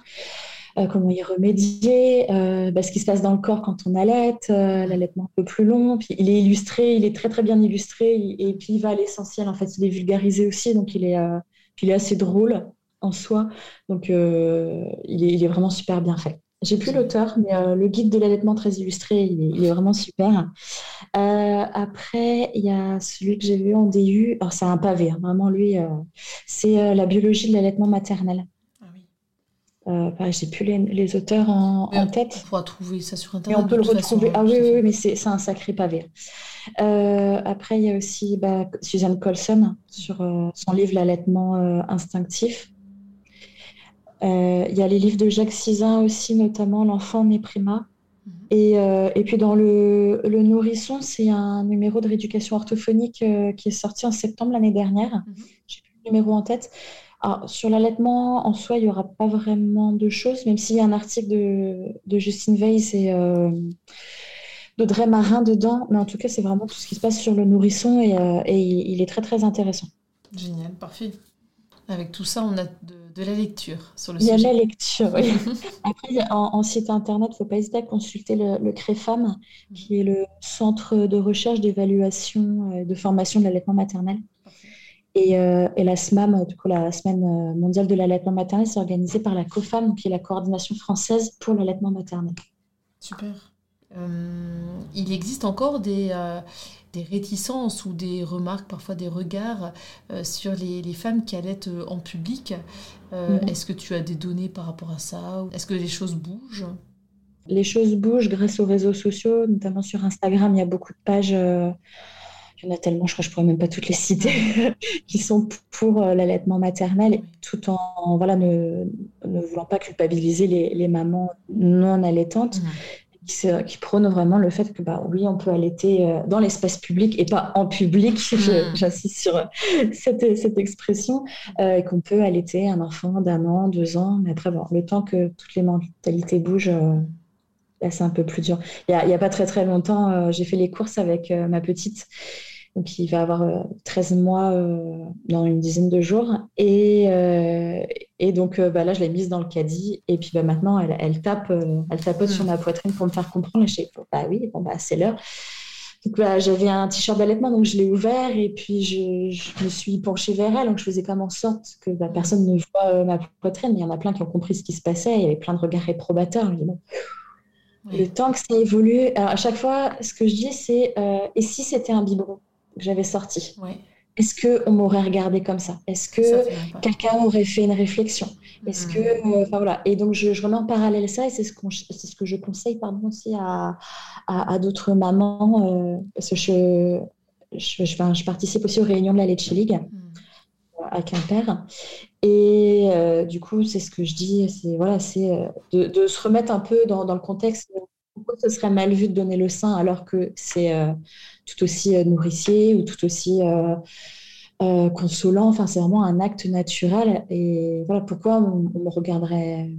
comment 0.90 1.10
y 1.10 1.22
remédier, 1.22 2.26
bah, 2.72 2.82
ce 2.82 2.92
qui 2.92 3.00
se 3.00 3.06
passe 3.06 3.22
dans 3.22 3.32
le 3.32 3.38
corps 3.38 3.62
quand 3.62 3.78
on 3.86 3.94
allaite, 3.94 4.46
euh, 4.50 4.86
l'allaitement 4.86 5.24
un 5.24 5.30
peu 5.36 5.44
plus 5.44 5.64
long. 5.64 5.98
Puis 5.98 6.14
il 6.18 6.28
est 6.30 6.40
illustré, 6.42 6.94
il 6.96 7.04
est 7.04 7.14
très 7.14 7.28
très 7.28 7.42
bien 7.42 7.60
illustré, 7.62 8.14
il- 8.16 8.36
et 8.40 8.54
puis 8.54 8.74
il 8.74 8.80
va 8.80 8.90
à 8.90 8.94
l'essentiel. 8.94 9.48
En 9.48 9.54
fait, 9.54 9.76
il 9.78 9.84
est 9.84 9.88
vulgarisé 9.88 10.46
aussi, 10.46 10.74
donc 10.74 10.94
il 10.94 11.04
est, 11.04 11.16
puis 11.76 11.86
il 11.86 11.90
est 11.90 11.94
assez 11.94 12.16
drôle 12.16 12.66
en 13.00 13.12
soi. 13.12 13.48
Donc, 13.88 14.10
euh, 14.10 14.84
il 15.04 15.24
est, 15.24 15.32
il 15.32 15.44
est 15.44 15.48
vraiment 15.48 15.70
super 15.70 16.02
bien 16.02 16.16
fait. 16.16 16.40
J'ai 16.62 16.78
plus 16.78 16.92
l'auteur, 16.92 17.36
mais 17.38 17.54
euh, 17.54 17.74
le 17.74 17.86
guide 17.88 18.10
de 18.10 18.18
l'allaitement 18.18 18.54
très 18.54 18.70
illustré, 18.70 19.22
il 19.24 19.42
est, 19.42 19.50
il 19.50 19.64
est 19.64 19.70
vraiment 19.70 19.92
super. 19.92 20.50
Euh, 21.16 21.64
après, 21.72 22.50
il 22.54 22.64
y 22.64 22.70
a 22.70 22.98
celui 23.00 23.38
que 23.38 23.44
j'ai 23.44 23.56
vu 23.58 23.74
en 23.74 23.84
DU. 23.86 24.38
Alors, 24.40 24.52
c'est 24.52 24.64
un 24.64 24.78
pavé, 24.78 25.10
hein, 25.10 25.18
vraiment, 25.20 25.50
lui, 25.50 25.76
c'est 26.46 26.94
la 26.94 27.06
biologie 27.06 27.48
de 27.48 27.54
l'allaitement 27.54 27.86
maternel. 27.86 28.46
Ah 28.80 28.86
oui. 28.94 29.06
Pareil, 30.18 30.32
j'ai 30.32 30.48
plus 30.48 30.64
les, 30.64 30.78
les 30.78 31.14
auteurs 31.16 31.48
en, 31.48 31.90
en 31.92 31.92
on 31.92 32.06
tête. 32.06 32.42
pourra 32.48 32.62
trouver 32.62 33.00
ça 33.00 33.16
sur 33.16 33.34
Internet. 33.36 33.64
on 33.64 33.68
peut 33.68 33.76
le 33.76 33.84
façon, 33.84 34.16
retrouver. 34.16 34.28
hein, 34.30 34.32
Ah 34.34 34.44
oui, 34.44 34.56
à 34.56 34.60
oui, 34.60 34.60
fait. 34.68 34.74
oui, 34.76 34.82
mais 34.82 34.92
c'est 34.92 35.14
c'est 35.16 35.28
un 35.28 35.38
sacré 35.38 35.72
pavé. 35.72 36.10
Après, 36.76 37.78
il 37.78 37.84
y 37.84 37.90
a 37.92 37.96
aussi 37.96 38.36
bah, 38.36 38.66
Suzanne 38.82 39.18
Colson 39.20 39.76
sur 39.86 40.16
son 40.54 40.72
livre 40.72 40.94
L'allaitement 40.94 41.54
instinctif. 41.88 42.70
Euh, 44.22 44.66
il 44.68 44.76
y 44.76 44.82
a 44.82 44.88
les 44.88 44.98
livres 44.98 45.16
de 45.16 45.28
Jacques 45.28 45.52
Sizun 45.52 46.00
aussi, 46.02 46.34
notamment 46.34 46.84
L'enfant 46.84 47.24
né 47.24 47.38
prima. 47.38 47.86
Mhm. 48.26 48.32
Et, 48.50 48.78
euh, 48.78 49.10
et 49.14 49.24
puis 49.24 49.36
dans 49.36 49.54
le, 49.54 50.20
le 50.24 50.42
Nourrisson, 50.42 51.00
c'est 51.00 51.28
un 51.28 51.64
numéro 51.64 52.00
de 52.00 52.08
rééducation 52.08 52.56
orthophonique 52.56 53.22
euh, 53.22 53.52
qui 53.52 53.68
est 53.68 53.72
sorti 53.72 54.06
en 54.06 54.12
septembre 54.12 54.52
l'année 54.52 54.72
dernière. 54.72 55.22
Mhm. 55.26 55.34
J'ai 55.66 55.80
plus 55.82 55.92
numéro 56.06 56.32
en 56.32 56.42
tête. 56.42 56.70
Alors, 57.20 57.48
sur 57.48 57.70
l'allaitement, 57.70 58.46
en 58.46 58.54
soi, 58.54 58.76
il 58.76 58.84
n'y 58.84 58.90
aura 58.90 59.04
pas 59.04 59.26
vraiment 59.26 59.92
de 59.92 60.08
choses, 60.08 60.44
même 60.46 60.58
s'il 60.58 60.76
y 60.76 60.80
a 60.80 60.84
un 60.84 60.92
article 60.92 61.28
de, 61.28 62.00
de 62.06 62.18
Justine 62.18 62.56
Weiss 62.56 62.94
et 62.94 63.10
euh, 63.10 63.50
d'Audrey 64.78 65.06
Marin 65.06 65.42
dedans. 65.42 65.86
Mais 65.90 65.98
en 65.98 66.04
tout 66.04 66.18
cas, 66.18 66.28
c'est 66.28 66.42
vraiment 66.42 66.66
tout 66.66 66.74
ce 66.74 66.86
qui 66.86 66.94
se 66.94 67.00
passe 67.00 67.18
sur 67.18 67.34
le 67.34 67.44
nourrisson 67.44 68.00
et, 68.00 68.16
et 68.46 68.58
il, 68.58 69.00
est 69.00 69.06
très, 69.06 69.22
très 69.22 69.44
intéressant. 69.44 69.88
Génial, 70.36 70.72
parfait. 70.72 71.10
Avec 71.88 72.12
tout 72.12 72.24
ça, 72.24 72.44
on 72.44 72.58
a 72.58 72.64
de, 72.64 72.95
la 73.24 73.34
lecture 73.34 73.92
sur 73.96 74.12
le 74.12 74.20
sujet. 74.20 74.34
Il 74.34 74.40
y 74.40 74.46
a 74.46 74.52
la 74.52 74.58
lecture, 74.58 75.10
oui. 75.14 75.32
Après, 75.84 76.08
en, 76.30 76.62
site 76.62 76.90
internet, 76.90 77.28
il 77.30 77.32
ne 77.32 77.36
faut 77.36 77.44
pas 77.44 77.56
hésiter 77.56 77.78
à 77.78 77.82
consulter 77.82 78.36
le, 78.36 78.58
le 78.62 78.72
CREFAM, 78.72 79.36
qui 79.74 80.00
est 80.00 80.04
le 80.04 80.26
Centre 80.40 80.96
de 81.06 81.16
recherche, 81.16 81.60
d'évaluation 81.60 82.72
et 82.72 82.84
de 82.84 82.94
formation 82.94 83.40
de 83.40 83.44
l'allaitement 83.44 83.74
maternel. 83.74 84.18
Euh, 85.16 85.68
et, 85.76 85.84
la 85.84 85.96
SMAM, 85.96 86.44
du 86.44 86.56
coup, 86.56 86.68
la 86.68 86.92
Semaine 86.92 87.24
euh, 87.24 87.58
mondiale 87.58 87.86
de 87.86 87.94
l'allaitement 87.94 88.32
maternel, 88.32 88.66
c'est 88.66 88.78
organisé 88.78 89.18
par 89.18 89.34
la 89.34 89.44
COFAM, 89.44 89.94
qui 89.94 90.08
est 90.08 90.10
la 90.10 90.18
coordination 90.18 90.74
française 90.74 91.36
pour 91.40 91.54
l'allaitement 91.54 91.90
maternel. 91.90 92.34
Super. 93.00 93.52
Euh, 93.96 94.78
il 94.94 95.12
existe 95.12 95.44
encore 95.44 95.80
des, 95.80 96.10
des, 96.96 97.02
réticences 97.02 97.84
ou 97.84 97.92
des 97.92 98.24
remarques, 98.24 98.68
parfois 98.68 98.94
des 98.94 99.08
regards 99.08 99.72
sur 100.22 100.52
les, 100.54 100.82
les, 100.82 100.92
femmes 100.92 101.24
qui 101.24 101.36
allaitent 101.36 101.70
en 101.88 101.98
public. 101.98 102.54
Mhm. 103.12 103.48
Est-ce 103.48 103.66
que 103.66 103.72
tu 103.72 103.94
as 103.94 104.00
des 104.00 104.14
données 104.14 104.48
par 104.48 104.66
rapport 104.66 104.90
à 104.90 104.98
ça 104.98 105.46
Est-ce 105.52 105.66
que 105.66 105.74
les 105.74 105.88
choses 105.88 106.14
bougent? 106.14 106.66
Les 107.46 107.64
choses 107.64 107.94
bougent 107.94 108.28
grâce 108.28 108.58
aux 108.58 108.66
réseaux 108.66 108.94
sociaux, 108.94 109.46
notamment 109.46 109.82
sur 109.82 110.04
Instagram. 110.04 110.54
Il 110.54 110.58
y 110.58 110.62
a 110.62 110.66
beaucoup 110.66 110.92
de 110.92 110.98
pages 111.04 111.34
il 112.62 112.68
y 112.68 112.72
en 112.72 112.74
a 112.74 112.78
tellement, 112.78 113.06
je 113.06 113.12
crois 113.12 113.22
que 113.22 113.28
je 113.28 113.34
pourrais 113.34 113.46
même 113.46 113.58
pas 113.58 113.68
toutes 113.68 113.88
les 113.88 113.94
citer, 113.94 114.32
qui 115.06 115.18
sont 115.18 115.48
pour 115.70 116.02
euh, 116.02 116.14
l'allaitement 116.14 116.58
maternel, 116.58 117.20
tout 117.42 117.68
en 117.68 118.16
voilà, 118.16 118.36
ne, 118.36 118.84
ne, 119.26 119.40
voulant 119.40 119.66
pas 119.66 119.78
culpabiliser 119.78 120.46
les, 120.46 120.74
les 120.74 120.88
mamans 120.88 121.30
non 121.54 122.02
allaitantes. 122.02 122.60
Qui, 123.26 123.48
qui, 123.66 123.78
prônent 123.78 124.06
vraiment 124.08 124.38
le 124.38 124.50
fait 124.50 124.72
que 124.72 124.82
bah 124.82 125.02
oui 125.10 125.26
on 125.26 125.36
peut 125.36 125.50
allaiter 125.50 126.06
euh, 126.06 126.20
dans 126.28 126.38
l'espace 126.38 126.78
public 126.78 127.18
et 127.18 127.24
pas 127.24 127.50
en 127.56 127.66
public 127.66 128.18
j'insiste 128.74 129.18
sur 129.18 129.36
euh, 129.36 129.44
cette, 129.92 130.36
cette 130.36 130.58
expression 130.58 131.24
et 131.58 131.82
qu'on 131.82 132.00
peut 132.00 132.22
allaiter 132.22 132.68
un 132.68 132.80
enfant 132.80 133.20
d'un 133.20 133.44
an 133.44 133.66
deux 133.68 133.96
ans 133.96 134.20
mais 134.22 134.30
après 134.30 134.52
bon, 134.52 134.64
le 134.70 134.84
temps 134.86 135.02
que 135.02 135.28
toutes 135.28 135.56
les 135.56 135.62
mentalités 135.62 136.38
bougent 136.38 136.70
c'est 137.90 138.04
un 138.04 138.10
peu 138.10 138.24
plus 138.24 138.42
dur. 138.42 138.58
Il 138.88 138.96
n'y 139.06 139.14
a, 139.14 139.18
pas 139.18 139.28
très 139.28 139.46
très 139.46 139.64
longtemps, 139.64 140.10
euh, 140.10 140.32
j'ai 140.32 140.44
fait 140.44 140.56
les 140.56 140.70
courses 140.70 140.98
avec 140.98 141.30
euh, 141.30 141.48
ma 141.48 141.60
petite, 141.60 142.06
donc 142.76 142.98
il 142.98 143.08
va 143.08 143.22
avoir 143.22 143.42
13 143.84 144.12
euh, 144.12 144.16
mois 144.16 144.52
dans 145.28 145.46
une 145.46 145.60
dizaine 145.60 145.88
de 145.88 146.00
jours. 146.02 146.36
Et, 146.58 147.04
et 148.18 148.32
donc 148.32 148.60
bah, 148.60 148.84
là, 148.84 148.92
je 148.92 149.00
l'ai 149.00 149.08
mise 149.08 149.28
dans 149.28 149.40
le 149.40 149.46
caddie. 149.46 150.02
Et 150.08 150.18
puis 150.18 150.30
bah, 150.34 150.42
maintenant, 150.42 150.78
elle, 150.78 150.94
elle 151.00 151.22
tape, 151.22 151.50
elle 151.50 152.00
tapote 152.00 152.28
sur 152.28 152.44
hmm. 152.44 152.48
ma 152.48 152.58
poitrine 152.58 152.92
pour 152.92 153.06
me 153.06 153.12
faire 153.12 153.30
comprendre. 153.30 153.64
Et 153.64 153.66
je 153.66 153.76
dis, 153.76 153.88
bah 154.12 154.26
oui, 154.28 154.50
bon, 154.52 154.60
bah, 154.60 154.78
c'est 154.78 154.96
l'heure. 154.96 155.16
Donc 156.04 156.18
bah, 156.18 156.38
j'avais 156.38 156.68
un 156.68 156.86
t-shirt 156.86 157.18
d'allaitement, 157.18 157.50
donc 157.50 157.64
je 157.64 157.78
l'ai 157.78 157.90
ouvert 157.90 158.30
et 158.36 158.50
puis 158.50 158.84
je, 158.84 159.64
me 159.64 159.68
suis 159.70 159.98
penchée 159.98 160.34
vers 160.34 160.56
elle. 160.56 160.68
Donc 160.68 160.78
je 160.78 160.84
faisais 160.84 161.02
comme 161.02 161.22
en 161.22 161.30
sorte 161.30 161.78
que 161.80 161.90
bah, 161.90 162.08
personne 162.08 162.44
ne 162.46 162.58
voit 162.58 163.04
ma 163.04 163.18
poitrine. 163.40 163.72
Il 163.74 163.80
y 163.80 163.84
en 163.84 163.90
a 163.90 163.96
plein 163.96 164.12
qui 164.12 164.22
ont 164.22 164.26
compris 164.26 164.54
ce 164.54 164.62
qui 164.62 164.72
se 164.72 164.82
passait. 164.82 165.14
Il 165.16 165.22
y 165.22 165.24
avait 165.24 165.36
plein 165.36 165.54
de 165.54 165.58
regards 165.58 165.82
réprobateurs. 165.82 166.52
Je 166.52 166.56
dis, 166.56 166.64
bon, 166.64 166.78
le 167.92 168.06
temps 168.06 168.32
que 168.32 168.38
ça 168.38 168.56
évolue, 168.56 169.08
alors 169.14 169.30
à 169.30 169.36
chaque 169.36 169.54
fois, 169.54 169.92
ce 170.00 170.12
que 170.12 170.26
je 170.26 170.34
dis, 170.34 170.52
c'est 170.52 170.92
euh, 170.98 171.18
et 171.34 171.42
si 171.42 171.62
c'était 171.62 171.92
un 171.92 172.02
biberon? 172.02 172.40
J'avais 172.76 173.04
sorti 173.04 173.56
Est-ce 174.16 174.62
qu'on 174.64 174.72
m'aurait 174.72 175.02
regardé 175.02 175.42
comme 175.42 175.58
ça? 175.58 175.78
Est-ce 175.86 176.08
que 176.08 176.80
quelqu'un 176.80 177.16
aurait 177.24 177.44
fait 177.44 177.64
une 177.64 177.72
réflexion? 177.72 178.28
Est-ce 178.66 178.86
que. 178.86 179.22
Hmm. 179.22 179.32
Euh, 179.32 179.42
enfin 179.42 179.58
voilà. 179.58 179.82
Et 179.84 179.96
donc, 179.96 180.14
je, 180.14 180.42
remets 180.42 180.56
en 180.56 180.66
parallèle 180.66 181.08
ça 181.08 181.26
et 181.26 181.30
c'est 181.30 181.44
ce, 181.44 181.52
ce, 181.52 182.16
que 182.16 182.24
je 182.24 182.36
conseille 182.36 182.76
pardon, 182.76 183.08
aussi 183.08 183.34
à, 183.38 183.78
à, 184.26 184.58
d'autres 184.58 184.94
mamans. 184.94 185.66
Euh, 185.66 185.96
parce 186.14 186.30
que 186.30 186.36
je, 186.36 187.00
je, 187.52 187.84
je, 187.84 188.24
participe 188.24 188.64
aussi 188.64 188.80
aux 188.80 188.84
réunions 188.84 189.12
de 189.12 189.18
la 189.18 189.26
Leche 189.26 189.50
League. 189.50 189.78
Hmm 189.92 190.06
à 190.90 191.02
Quimper. 191.02 191.64
Et 192.22 192.88
euh, 192.92 193.24
du 193.24 193.40
coup, 193.40 193.64
c'est 193.64 193.80
ce 193.80 193.90
que 193.90 194.04
je 194.04 194.14
dis, 194.14 194.48
c'est 194.48 194.76
voilà, 194.76 194.98
c'est 194.98 195.50
de, 195.72 196.06
se 196.06 196.22
remettre 196.22 196.52
un 196.52 196.60
peu 196.60 196.78
dans, 196.86 197.12
le 197.12 197.20
contexte. 197.20 197.72
Pourquoi 198.16 198.34
ce 198.42 198.48
serait 198.48 198.70
mal 198.70 198.92
vu 198.92 199.08
de 199.08 199.14
donner 199.14 199.36
le 199.36 199.48
sein 199.48 199.74
alors 199.76 200.04
que 200.04 200.32
c'est 200.34 200.74
euh, 200.74 200.92
tout 201.46 201.62
aussi 201.62 202.04
nourricier 202.04 202.74
ou 202.74 202.82
tout 202.82 203.04
aussi 203.04 203.40
consolant? 204.58 205.48
Enfin, 205.48 205.66
c'est 205.68 205.80
vraiment 205.80 206.02
un 206.02 206.18
acte 206.18 206.46
naturel. 206.46 207.24
Et 207.30 207.84
voilà, 207.86 208.00
pourquoi 208.00 208.38
on, 208.38 208.62
me 208.62 208.90
regarderait 208.90 209.70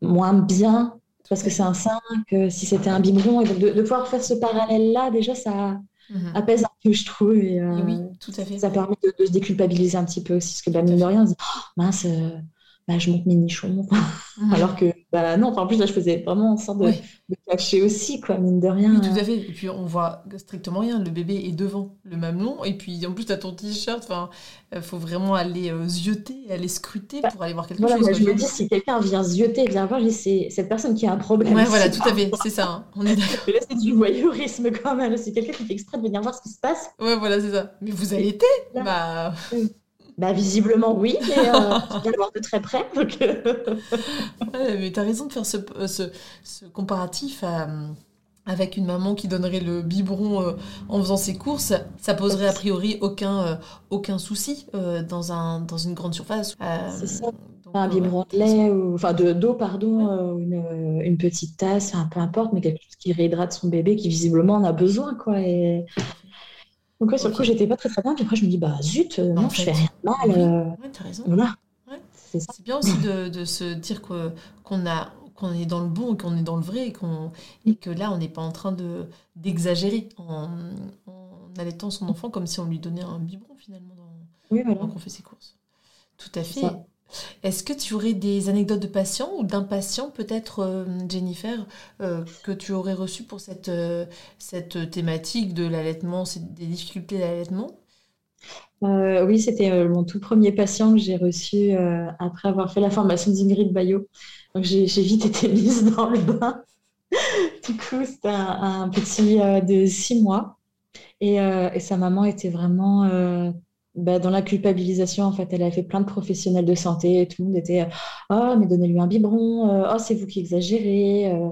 moins 0.00 0.34
bien? 0.34 0.98
Parce 1.28 1.42
que 1.42 1.50
c'est 1.50 1.62
un 1.62 1.74
sein 1.74 1.98
que 2.30 2.48
si 2.48 2.66
c'était 2.66 2.90
un 2.90 3.00
biberon. 3.00 3.40
Et 3.40 3.44
de, 3.46 3.70
de 3.70 3.82
pouvoir 3.82 4.06
faire 4.06 4.22
ce 4.22 4.34
parallèle-là, 4.34 5.10
déjà, 5.10 5.34
ça 5.34 5.80
Mhm. 6.10 6.36
apaise 6.36 6.64
un 6.64 6.70
peu, 6.82 6.92
je 6.92 7.04
trouve. 7.04 7.34
Et, 7.34 7.60
oui, 7.60 7.98
tout 8.20 8.32
à 8.38 8.44
fait. 8.44 8.58
Ça 8.58 8.70
permet 8.70 8.96
de, 9.02 9.26
se 9.26 9.32
déculpabiliser 9.32 9.98
un 9.98 10.04
petit 10.04 10.22
peu 10.22 10.36
aussi, 10.36 10.52
parce 10.52 10.62
que 10.62 10.70
bah, 10.70 10.82
mine 10.82 10.98
de 10.98 11.04
rien, 11.04 11.22
on 11.22 11.26
se 11.26 11.30
dit, 11.30 11.36
oh, 11.40 11.60
mince, 11.76 12.04
euh, 12.04 12.30
bah, 12.88 12.98
je 12.98 13.10
monte 13.10 13.26
mes 13.26 13.34
nichons. 13.34 13.84
Alors 14.52 14.76
que, 14.76 14.84
bah, 15.10 15.36
non, 15.36 15.48
en 15.48 15.66
plus, 15.66 15.76
là, 15.76 15.86
je 15.86 15.92
faisais 15.92 16.22
vraiment 16.24 16.52
en 16.52 16.56
sorte 16.56 16.78
de, 16.78 16.92
cacher 17.48 17.82
aussi, 17.82 18.20
quoi, 18.20 18.38
mine 18.38 18.60
de 18.60 18.68
rien. 18.68 18.92
Oui, 18.92 19.00
tout 19.00 19.18
à 19.18 19.24
fait. 19.24 19.34
Et 19.34 19.52
puis, 19.52 19.68
on 19.68 19.86
voit 19.86 20.22
strictement 20.36 20.80
rien. 20.80 21.02
Le 21.02 21.10
bébé 21.10 21.34
est 21.34 21.52
devant 21.52 21.96
le 22.04 22.16
mamelon. 22.16 22.62
Et 22.62 22.74
puis, 22.74 23.04
en 23.04 23.12
plus, 23.12 23.24
tu 23.24 23.32
as 23.32 23.38
ton 23.38 23.52
t-shirt. 23.52 24.04
Enfin, 24.04 24.30
il 24.72 24.82
faut 24.82 24.98
vraiment 24.98 25.34
aller 25.34 25.70
euh, 25.70 25.88
zioter, 25.88 26.46
aller 26.48 26.68
scruter 26.68 27.22
bah, 27.22 27.30
pour 27.32 27.42
aller 27.42 27.54
voir 27.54 27.66
quelque 27.66 27.80
voilà, 27.80 27.96
chose. 27.98 28.12
je 28.12 28.22
me 28.22 28.34
dis, 28.34 28.44
si 28.44 28.68
quelqu'un 28.68 29.00
vient 29.00 29.24
zioter, 29.24 29.66
vient 29.66 29.86
voir, 29.86 30.00
c'est 30.10 30.48
cette 30.50 30.68
personne 30.68 30.94
qui 30.94 31.08
a 31.08 31.12
un 31.12 31.16
problème. 31.16 31.54
Ouais, 31.54 31.64
voilà, 31.64 31.88
tout 31.88 32.08
à 32.08 32.14
fait. 32.14 32.30
C'est 32.40 32.50
ça. 32.50 32.68
Hein. 32.68 32.84
On 32.94 33.04
est 33.04 33.16
d'accord. 33.16 33.46
là, 33.48 33.60
c'est 33.68 33.78
du 33.78 33.94
voyeurisme 33.94 34.70
quand 34.70 34.94
même. 34.94 35.16
C'est 35.16 35.32
quelqu'un 35.32 35.52
qui 35.54 35.64
fait 35.64 35.72
exprès 35.72 35.98
de 35.98 36.04
venir 36.04 36.22
voir 36.22 36.36
ce 36.36 36.42
qui 36.42 36.50
se 36.50 36.60
passe. 36.60 36.90
Ouais, 37.00 37.16
voilà, 37.16 37.40
c'est 37.40 37.50
ça. 37.50 37.72
Mais 37.80 37.90
vous 37.90 38.14
allaitez? 38.14 38.46
Bah. 38.76 39.34
Bah, 40.18 40.32
visiblement, 40.32 40.96
oui, 40.96 41.16
mais 41.28 41.48
euh, 41.50 41.78
tu 42.02 42.10
le 42.10 42.16
voir 42.16 42.32
de 42.34 42.40
très 42.40 42.60
près. 42.60 42.86
Donc... 42.94 43.18
Euh. 43.20 43.64
mais 44.52 44.90
tu 44.90 44.98
as 44.98 45.02
raison 45.02 45.26
de 45.26 45.32
faire 45.32 45.44
ce, 45.44 45.58
ce, 45.86 46.10
ce 46.42 46.64
comparatif 46.66 47.44
avec 48.46 48.76
une 48.76 48.86
maman 48.86 49.14
qui 49.14 49.28
donnerait 49.28 49.60
le 49.60 49.82
biberon 49.82 50.40
euh, 50.40 50.52
en 50.88 51.00
faisant 51.00 51.16
ses 51.16 51.36
courses. 51.36 51.74
Ça 51.98 52.14
poserait 52.14 52.48
a 52.48 52.52
priori 52.52 52.96
aucun, 53.00 53.40
euh, 53.40 53.54
aucun 53.90 54.18
souci 54.18 54.66
dans, 55.08 55.32
un, 55.32 55.60
dans 55.60 55.78
une 55.78 55.94
grande 55.94 56.14
surface. 56.14 56.56
C'est 56.98 57.06
ça. 57.08 57.26
un 57.74 57.88
biberon 57.88 58.24
de 58.32 58.38
lait, 58.38 58.70
ou, 58.70 58.94
enfin 58.94 59.12
d'eau, 59.12 59.54
pardon, 59.54 60.38
une, 60.38 61.00
une, 61.02 61.18
petite 61.18 61.58
tasse, 61.58 61.92
peu 62.10 62.20
importe, 62.20 62.52
mais 62.52 62.60
quelque 62.60 62.82
chose 62.82 62.96
qui 62.98 63.12
réhydrate 63.12 63.52
son 63.52 63.68
bébé 63.68 63.96
qui 63.96 64.08
visiblement 64.08 64.54
en 64.54 64.64
a 64.64 64.72
besoin. 64.72 65.14
Quoi, 65.14 65.40
et... 65.40 65.84
Donc, 67.00 67.10
ouais, 67.10 67.18
sur 67.18 67.28
le 67.28 67.34
coup, 67.34 67.44
j'étais 67.44 67.66
pas 67.66 67.76
très 67.76 67.88
très 67.88 68.02
bien. 68.02 68.14
Puis 68.14 68.24
après, 68.24 68.36
je 68.36 68.44
me 68.44 68.50
dis, 68.50 68.58
bah 68.58 68.78
zut, 68.80 69.18
euh, 69.18 69.32
non, 69.32 69.48
je 69.50 69.62
fais 69.62 69.72
rien 69.72 69.88
de 70.02 70.10
mal. 70.10 70.38
Euh, 70.38 70.64
ouais, 70.82 70.90
t'as 70.92 71.04
raison. 71.04 71.24
Voilà. 71.26 71.54
C'est 72.22 72.62
bien 72.62 72.78
aussi 72.78 72.98
de, 72.98 73.28
de, 73.28 73.44
se 73.44 73.64
dire 73.64 74.02
qu'on 74.02 74.86
a 74.86 75.12
qu'on 75.34 75.52
est 75.52 75.66
dans 75.66 75.80
le 75.80 75.88
bon 75.88 76.14
et 76.14 76.16
qu'on 76.16 76.36
est 76.36 76.42
dans 76.42 76.56
le 76.56 76.62
vrai 76.62 76.88
et, 76.88 76.92
qu'on 76.92 77.30
et 77.64 77.76
que 77.76 77.90
là, 77.90 78.10
on 78.10 78.18
n'est 78.18 78.28
pas 78.28 78.42
en 78.42 78.52
train 78.52 78.72
de 78.72 79.06
d'exagérer 79.36 80.08
en, 80.16 80.48
en, 81.06 81.58
allaitant 81.58 81.90
son 81.90 82.08
enfant 82.08 82.28
comme 82.30 82.46
si 82.46 82.58
on 82.60 82.64
lui 82.64 82.78
donnait 82.78 83.02
un 83.02 83.18
biberon 83.18 83.54
finalement 83.54 83.94
dans, 83.94 84.10
oui, 84.50 84.62
voilà. 84.64 84.80
quand 84.80 84.90
on 84.94 84.98
fait 84.98 85.10
ses 85.10 85.22
courses. 85.22 85.56
Tout 86.18 86.30
à 86.34 86.42
fait. 86.42 86.62
Est-ce 87.42 87.62
que 87.62 87.72
tu 87.72 87.94
aurais 87.94 88.14
des 88.14 88.48
anecdotes 88.48 88.80
de 88.80 88.86
patients 88.86 89.30
ou 89.38 89.44
d'impatients, 89.44 90.10
peut-être, 90.10 90.60
euh, 90.60 90.84
Jennifer, 91.08 91.66
euh, 92.00 92.24
que 92.44 92.52
tu 92.52 92.72
aurais 92.72 92.94
reçues 92.94 93.24
pour 93.24 93.40
cette, 93.40 93.68
euh, 93.68 94.06
cette 94.38 94.90
thématique 94.90 95.54
de 95.54 95.66
l'allaitement, 95.66 96.24
des 96.56 96.66
difficultés 96.66 97.18
d'allaitement? 97.18 97.78
Oui, 98.82 99.40
c'était 99.40 99.88
mon 99.88 100.04
tout 100.04 100.20
premier 100.20 100.52
patient 100.52 100.92
que 100.92 100.98
j'ai 100.98 101.16
reçu 101.16 101.72
après 102.18 102.48
avoir 102.48 102.72
fait 102.72 102.80
la 102.80 102.90
formation 102.90 103.32
d'Ingrid 103.32 103.72
Bayot. 103.72 104.06
Donc 104.54 104.64
j'ai 104.64 104.84
vite 104.84 105.24
été 105.24 105.48
mise 105.52 105.84
dans 105.96 106.10
le 106.10 106.18
bain. 106.18 106.62
du 107.66 107.74
coup, 107.74 108.04
c'était 108.04 108.28
un, 108.28 108.88
petit 108.90 109.38
de 109.66 109.86
six 109.86 110.22
mois. 110.22 110.58
Et, 111.22 111.38
sa 111.80 111.96
maman 111.96 112.26
était 112.26 112.50
vraiment 112.50 113.08
bah, 113.96 114.18
dans 114.18 114.30
la 114.30 114.42
culpabilisation, 114.42 115.24
en 115.24 115.32
fait, 115.32 115.48
elle 115.52 115.62
a 115.62 115.70
fait 115.70 115.82
plein 115.82 116.00
de 116.00 116.06
professionnels 116.06 116.66
de 116.66 116.74
santé 116.74 117.22
et 117.22 117.28
tout 117.28 117.42
le 117.42 117.48
monde 117.48 117.56
était 117.56 117.88
Oh, 118.30 118.54
mais 118.58 118.66
donnez-lui 118.66 119.00
un 119.00 119.06
biberon, 119.06 119.70
euh, 119.70 119.90
oh, 119.94 119.98
c'est 119.98 120.14
vous 120.14 120.26
qui 120.26 120.40
exagérez. 120.40 121.32
Euh. 121.32 121.48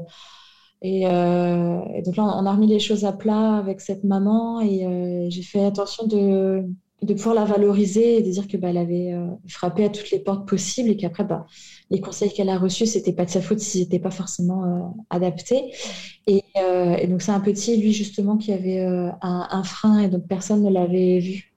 Euh, 0.85 1.81
et, 1.95 2.03
donc 2.03 2.17
là, 2.17 2.25
on 2.25 2.45
a 2.45 2.53
remis 2.53 2.67
les 2.67 2.79
choses 2.79 3.07
à 3.07 3.13
plat 3.13 3.57
avec 3.57 3.81
cette 3.81 4.05
maman 4.05 4.61
et 4.61 5.29
j'ai 5.31 5.43
fait 5.43 5.65
attention 5.65 6.07
de, 6.07 6.65
de, 7.01 7.15
pouvoir 7.15 7.35
la 7.35 7.47
valoriser 7.47 8.19
et 8.19 8.23
de 8.23 8.31
dire 8.31 8.47
que 8.47 8.59
bah, 8.59 8.69
avait 8.69 9.15
frappé 9.49 9.87
à 9.87 9.89
toutes 9.89 10.11
les 10.11 10.19
portes 10.19 10.47
possibles 10.47 10.91
et 10.91 10.97
qu'après, 10.99 11.25
bah, 11.25 11.47
les 11.91 12.01
conseils 12.03 12.31
qu'elle 12.31 12.51
a 12.51 12.59
reçus, 12.59 12.85
c'était 12.85 13.15
pas 13.15 13.25
de 13.25 13.31
sa 13.31 13.41
faute 13.41 13.61
s'ils 13.61 13.81
n'étaient 13.83 13.99
pas 13.99 14.11
forcément 14.11 14.95
adaptés. 15.09 15.73
Et, 16.27 16.43
donc, 17.09 17.23
c'est 17.23 17.33
un 17.33 17.41
petit, 17.41 17.79
lui, 17.79 17.95
justement, 17.95 18.37
qui 18.37 18.53
avait 18.53 18.85
un 19.23 19.63
frein 19.65 20.01
et 20.01 20.09
donc 20.09 20.29
personne 20.29 20.63
ne 20.63 20.71
l'avait 20.71 21.21
vu. 21.21 21.54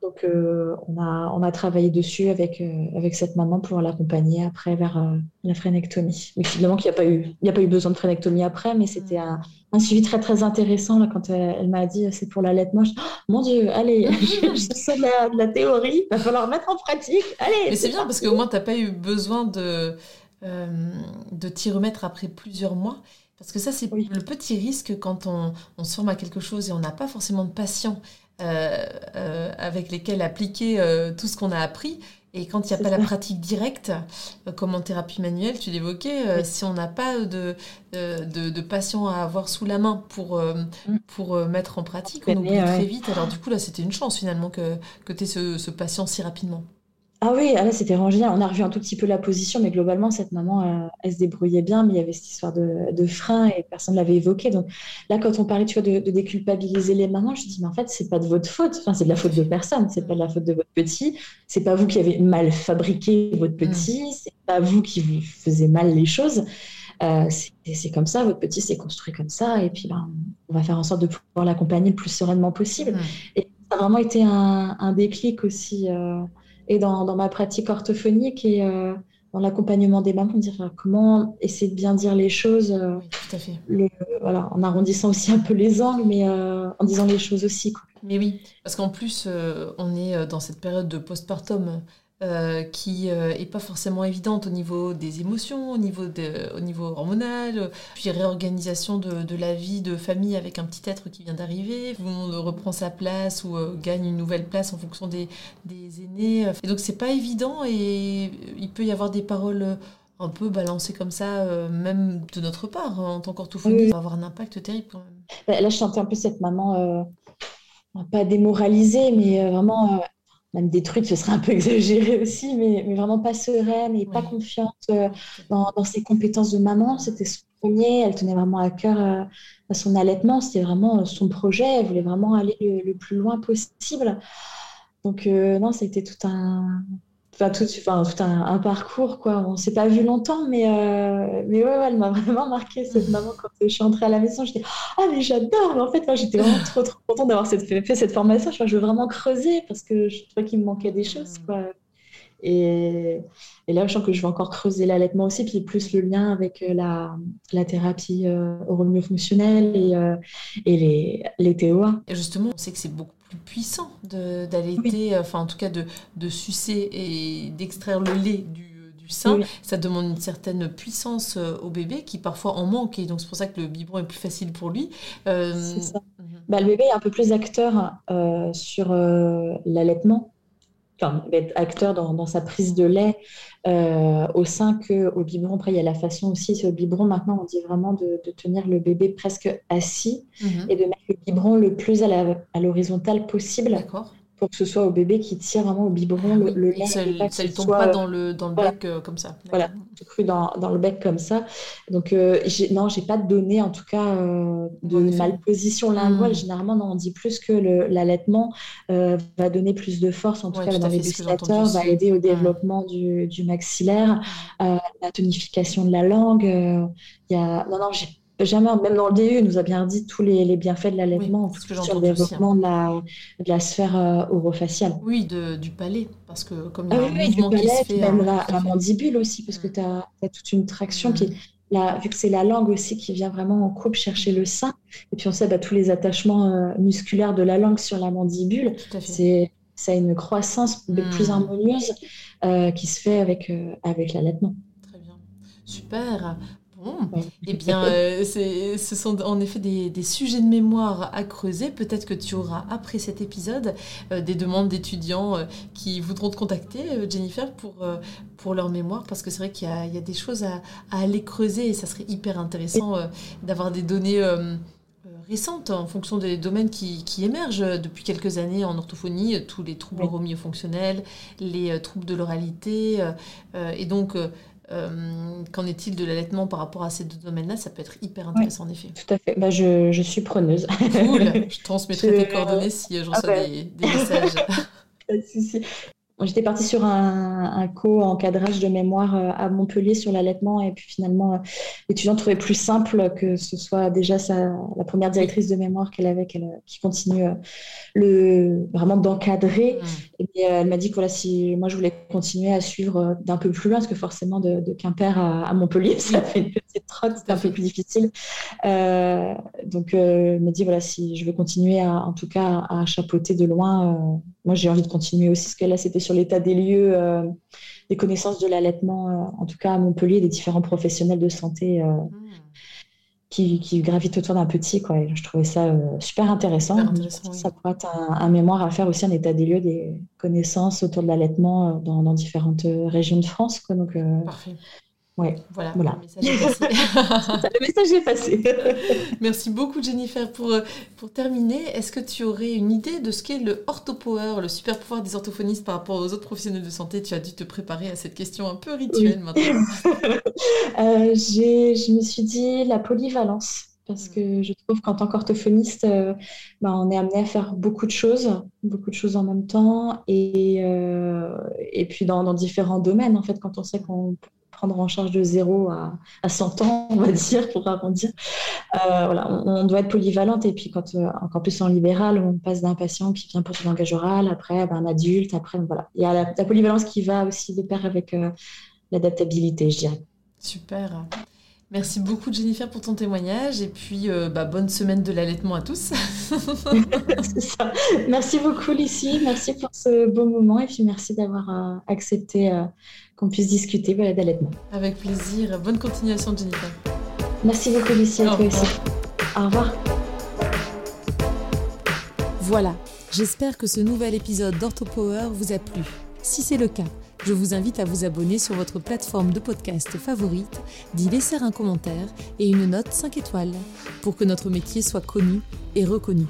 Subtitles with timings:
[0.00, 4.44] Donc, euh, on, a, on a travaillé dessus avec, euh, avec cette maman pour l'accompagner
[4.44, 6.32] après vers euh, la frénectomie.
[6.36, 8.76] Mais finalement, il n'y a, pas eu, il a pas eu besoin de frénectomie après,
[8.76, 9.40] mais c'était un,
[9.72, 12.84] un, suivi très, très intéressant là, quand elle, m'a dit c'est pour l'allaitement.
[12.86, 16.68] Oh, mon Dieu, allez, je, sais de la, de la, théorie, il va falloir mettre
[16.68, 17.24] en pratique.
[17.40, 19.96] Allez, mais c'est bien parce qu'au moins, tu n'as pas eu besoin de,
[20.42, 22.98] de t'y remettre après plusieurs mois.
[23.36, 26.68] Parce que ça, c'est le petit risque quand on, on, se forme à quelque chose
[26.68, 28.00] et on n'a pas forcément de patients
[28.40, 28.86] euh,
[29.16, 31.98] euh, avec lesquels appliquer euh, tout ce qu'on a appris.
[32.34, 33.90] Et quand il n'y a pas la pratique directe,
[34.54, 37.56] comme en thérapie manuelle, tu l'évoquais, si on n'a pas de,
[37.92, 40.98] de, de, patients à avoir sous la main pour, mm.
[41.06, 43.08] pour mettre en pratique, on oublie très vite.
[43.08, 44.76] Alors du coup, là, c'était une chance finalement que,
[45.06, 46.62] que tu aies ce, ce patient si rapidement.
[47.20, 48.24] Ah oui, ah là c'était rangé.
[48.24, 51.12] On a revu un tout petit peu la position, mais globalement, cette maman, euh, elle,
[51.12, 54.00] se débrouillait bien, mais il y avait cette histoire de, de frein et personne ne
[54.00, 54.50] l'avait évoqué.
[54.50, 54.66] Donc
[55.10, 57.72] là, quand on parlait tu vois, de, de déculpabiliser les mamans, je dis, mais en
[57.72, 58.76] fait, c'est pas de votre faute.
[58.80, 59.88] Enfin, c'est de la faute de personne.
[59.90, 61.18] C'est pas de la faute de votre petit.
[61.48, 63.56] C'est pas vous qui avez mal fabriqué votre mm.
[63.56, 64.12] petit.
[64.12, 66.44] C'est pas vous qui vous faisiez mal les choses.
[67.02, 70.10] Euh, c'est comme ça, votre petit s'est construit comme ça, et puis ben,
[70.48, 72.92] on va faire en sorte de pouvoir l'accompagner le plus sereinement possible.
[72.92, 73.00] Mm.
[73.36, 75.88] Et ça a vraiment été un, un déclic aussi.
[75.90, 76.22] Euh,
[76.68, 78.94] et dans, dans, ma pratique orthophonique et euh,
[79.32, 82.72] dans l'accompagnement des mamans, dire euh, comment essayer de bien dire les choses.
[82.72, 83.52] Euh, oui, tout à fait.
[83.66, 83.88] Le,
[84.20, 87.72] voilà, en arrondissant aussi un peu les angles, mais en disant les choses aussi.
[87.72, 87.82] Quoi.
[88.02, 89.28] Mais oui, parce qu'en plus,
[89.78, 91.82] on est dans cette période de postpartum
[92.20, 96.58] euh, qui n'est euh, pas forcément évidente au niveau des émotions, au niveau, de, au
[96.58, 101.22] niveau hormonal, puis réorganisation de, de, la vie de famille avec un petit être qui
[101.22, 104.78] vient d'arriver, tout le monde reprend sa place ou euh, gagne une nouvelle place en
[104.78, 105.28] fonction des,
[105.64, 106.52] des aînés.
[106.64, 109.78] Et donc c'est pas évident et il peut y avoir des paroles
[110.18, 113.98] un peu balancées comme ça, même de notre part, hein, en tant qu'orthophoniste, ça va
[113.98, 115.22] avoir un impact terrible quand même.
[115.46, 117.08] Bah, là, je sentais un peu cette maman,
[118.10, 120.02] pas démoralisée, mais vraiment
[120.54, 124.22] même détruite, ce serait un peu exagéré aussi, mais, mais vraiment pas sereine et pas
[124.22, 125.08] confiante euh,
[125.50, 126.98] dans, dans, ses compétences de maman.
[126.98, 129.24] C'était son premier, elle tenait vraiment à cœur euh,
[129.70, 133.40] à son allaitement, c'était vraiment son projet, elle voulait vraiment aller le, le plus loin
[133.40, 134.18] possible.
[135.04, 136.82] Donc euh, non, ça a été tout un,
[137.40, 139.44] enfin, tout, enfin, tout un, un, parcours, quoi.
[139.46, 143.08] On s'est pas vu longtemps, mais, euh, mais ouais, ouais, elle m'a vraiment marqué, cette
[143.08, 144.44] maman, quand je suis entrée à la maison.
[144.44, 144.62] J'étais,
[144.96, 145.76] ah, mais j'adore!
[145.78, 148.50] En fait, j'étais vraiment trop, trop contente d'avoir fait, cette formation.
[148.50, 151.64] Je, je veux vraiment creuser parce que je trouvais qu'il me manquait des choses, quoi.
[152.42, 153.20] Et,
[153.66, 156.32] et, là, je sens que je vais encore creuser l'allaitement aussi, puis plus le lien
[156.32, 157.16] avec euh, la,
[157.52, 158.56] la thérapie euh,
[159.02, 160.16] fonctionnelle et, euh,
[160.64, 162.00] et les, les TOA.
[162.06, 165.84] Et justement, on sait que c'est beaucoup puissant d'allaiter, enfin en tout cas de,
[166.16, 169.40] de sucer et d'extraire le lait du, du sein.
[169.62, 173.28] Ça demande une certaine puissance euh, au bébé qui parfois en manque et donc c'est
[173.28, 174.90] pour ça que le biberon est plus facile pour lui.
[175.26, 175.80] Euh...
[175.80, 176.00] Ça.
[176.18, 176.40] Mhm.
[176.48, 180.32] Bah, le bébé est un peu plus acteur euh, sur euh, l'allaitement
[181.00, 183.16] enfin, être acteur dans, dans, sa prise de lait
[183.66, 185.56] euh, au sein qu'au biberon.
[185.56, 188.20] Après, il y a la façon aussi, c'est au biberon, maintenant, on dit vraiment de,
[188.24, 190.70] de tenir le bébé presque assis mm -hmm.
[190.70, 193.70] et de mettre le biberon le plus à l'horizontale possible.
[193.70, 196.86] D'accord pour que ce soit au bébé qui tire vraiment au biberon le, le lait.
[196.86, 198.70] Ça ne tombe pas dans le, dans le voilà.
[198.72, 199.36] bec euh, comme ça.
[199.50, 199.70] Voilà,
[200.06, 201.44] cru dans, dans, le bec comme ça.
[201.90, 202.38] Donc, euh,
[202.70, 206.32] non, j'ai pas de données, en tout cas, euh, de malposition linguale.
[206.32, 206.34] Mmh.
[206.34, 208.52] Généralement, non, on dit plus que l'allaitement
[208.90, 211.86] euh, va donner plus de force, en tout ouais, cas, tout dans les gustateurs, va
[211.86, 212.20] aider au mmh.
[212.20, 212.86] développement mmh.
[212.86, 214.20] du, du, maxillaire,
[214.62, 216.44] euh, la tonification de la langue.
[216.44, 216.86] Euh,
[217.30, 217.66] il y a...
[217.68, 218.06] Non, non, j'ai
[218.46, 221.50] jamais, même dans le DU, nous a bien dit tous les, les bienfaits de l'allaitement
[221.52, 223.02] oui, sur le développement aussi, hein.
[223.38, 224.94] de, la, de la sphère euh, orofaciale.
[225.02, 227.62] Oui, de, du palais, parce que comme il y a ah, un oui, mouvement palais,
[227.62, 228.00] qui se fait...
[228.00, 231.14] Même la, la, mandibule aussi, parce que tu as, as, toute une traction mmh.
[231.14, 231.36] qui
[231.70, 234.72] la, vu que c'est la langue aussi qui vient vraiment en coupe chercher le sein,
[235.12, 238.10] et puis on sait bah, tous les attachements euh, musculaires de la langue sur la
[238.10, 241.10] mandibule, c'est ça a une croissance mmh.
[241.10, 241.94] plus harmonieuse
[242.44, 244.56] euh, qui se fait avec, euh, avec l'allaitement.
[244.88, 245.14] Très bien.
[245.64, 246.36] Super.
[246.80, 246.96] Bon,
[247.44, 251.70] eh bien, euh, ce sont en effet des, des, sujets de mémoire à creuser.
[251.70, 253.74] Peut-être que tu auras, après cet épisode,
[254.12, 257.84] euh, des demandes d'étudiants euh, qui voudront te contacter, Jennifer, pour,
[258.36, 260.62] pour leur mémoire, parce que c'est vrai qu'il y, y, a des choses à,
[260.92, 262.94] à, aller creuser et ça serait hyper intéressant
[263.42, 264.22] d'avoir des données
[265.28, 269.76] récentes en fonction des domaines qui, qui, émergent depuis quelques années en orthophonie, tous les
[269.76, 270.08] troubles oui.
[270.08, 271.02] romiofonctionnels,
[271.40, 273.04] les troubles de l'oralité.
[273.54, 274.28] et donc, euh,
[275.52, 277.56] Qu'en est-il de l'allaitement par rapport à ces deux domaines-là?
[277.56, 278.88] Ça peut être hyper intéressant oui, en effet.
[278.88, 279.38] Tout à fait.
[279.38, 280.66] Bah, je, je suis preneuse.
[280.66, 281.22] Cool.
[281.48, 282.22] Je transmettrai je...
[282.22, 284.34] tes coordonnées si je reçois ah, des, des, messages.
[285.26, 285.62] si, si.
[286.26, 291.34] J'étais partie sur un, co-encadrage de mémoire euh, à Montpellier sur l'allaitement et puis finalement,
[291.34, 291.38] euh,
[291.88, 296.06] l'étudiant trouvait plus simple que ce soit déjà sa, la première directrice de mémoire qu'elle
[296.06, 297.34] avait, qui continue euh,
[297.94, 299.78] le, vraiment d'encadrer.
[299.80, 299.86] Mmh.
[300.18, 303.50] Et elle m'a dit que voilà, si moi je voulais continuer à suivre d'un peu
[303.50, 307.30] plus loin, parce que forcément de, Quimper à, Montpellier, ça fait une petite trotte, c'est
[307.32, 308.10] un peu plus difficile.
[309.64, 313.34] donc elle m'a dit voilà, si je veux continuer à, en tout cas à chapeauter
[313.34, 316.54] de loin, moi j'ai envie de continuer aussi, parce que là c'était sur l'état des
[316.54, 317.22] lieux, euh,
[317.90, 321.82] des connaissances de l'allaitement, euh, en tout cas à Montpellier, des différents professionnels de santé
[321.82, 321.92] euh,
[323.30, 323.58] hmm.
[323.60, 324.82] qui, gravitent autour d'un petit.
[324.82, 325.06] Quoi.
[325.14, 326.78] je trouvais ça super intéressant.
[327.32, 331.02] Ça pourrait être un, mémoire à faire aussi, un état des lieux des connaissances autour
[331.02, 333.60] de l'allaitement dans, dans, différentes régions de France.
[333.60, 333.76] Quoi.
[333.76, 334.54] Donc, Parfait.
[335.18, 336.64] Ouais, voilà, le message est passé.
[337.52, 338.42] le message est passé.
[339.20, 340.30] Merci beaucoup Jennifer.
[340.30, 340.60] Pour, euh,
[340.96, 344.78] pour terminer, est-ce que tu aurais une idée de ce qu'est le orthopower, le super
[344.78, 347.02] pouvoir des orthophonistes par rapport aux autres professionnels de santé?
[347.02, 349.42] Tu as dû te préparer à cette question un peu rituelle maintenant.
[350.78, 353.64] euh, je me suis dit la polyvalence.
[353.88, 356.12] Parce que je trouve qu'en tant qu'orthophoniste, euh,
[356.60, 360.02] bah, on est amené à faire beaucoup de choses, beaucoup de choses en même temps,
[360.06, 361.34] et, euh,
[361.72, 363.16] et puis dans, dans, différents domaines.
[363.16, 364.16] En fait, quand on sait qu'on
[364.58, 365.92] prendre en charge de 0 à,
[366.24, 368.10] à 100 ans, on va dire, pour arrondir.
[368.74, 370.44] Euh, voilà, on, doit être polyvalente.
[370.46, 373.54] Et puis, quand, euh, encore plus en libéral, on passe d'un patient qui vient pour
[373.54, 375.88] son langage oral, après ben, un adulte, après, voilà.
[375.94, 378.30] Il y a la, polyvalence qui va aussi de pair avec euh,
[378.90, 380.02] l'adaptabilité, je dirais.
[380.40, 381.06] Super.
[381.70, 385.92] Merci beaucoup Jennifer pour ton témoignage et puis bah, bonne semaine de l'allaitement à tous.
[387.38, 387.72] ça.
[388.08, 392.50] Merci beaucoup Lucie, merci pour ce beau moment et puis merci d'avoir accepté
[393.18, 394.50] qu'on puisse discuter voilà, d'allaitement.
[394.72, 395.58] Avec plaisir.
[395.58, 396.70] Bonne continuation, Jennifer.
[397.44, 398.66] Merci beaucoup, Lucie, à toi aussi.
[399.36, 399.72] Au revoir.
[402.42, 402.74] Voilà,
[403.12, 405.82] j'espère que ce nouvel épisode d'OrthoPower vous a plu.
[406.22, 406.84] Si c'est le cas,
[407.24, 410.60] je vous invite à vous abonner sur votre plateforme de podcast favorite,
[410.94, 412.06] d'y laisser un commentaire
[412.38, 413.52] et une note 5 étoiles
[414.00, 415.40] pour que notre métier soit connu
[415.74, 416.26] et reconnu.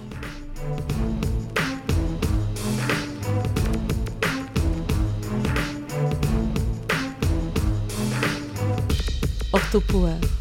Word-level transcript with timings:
Orthopower 9.68 10.37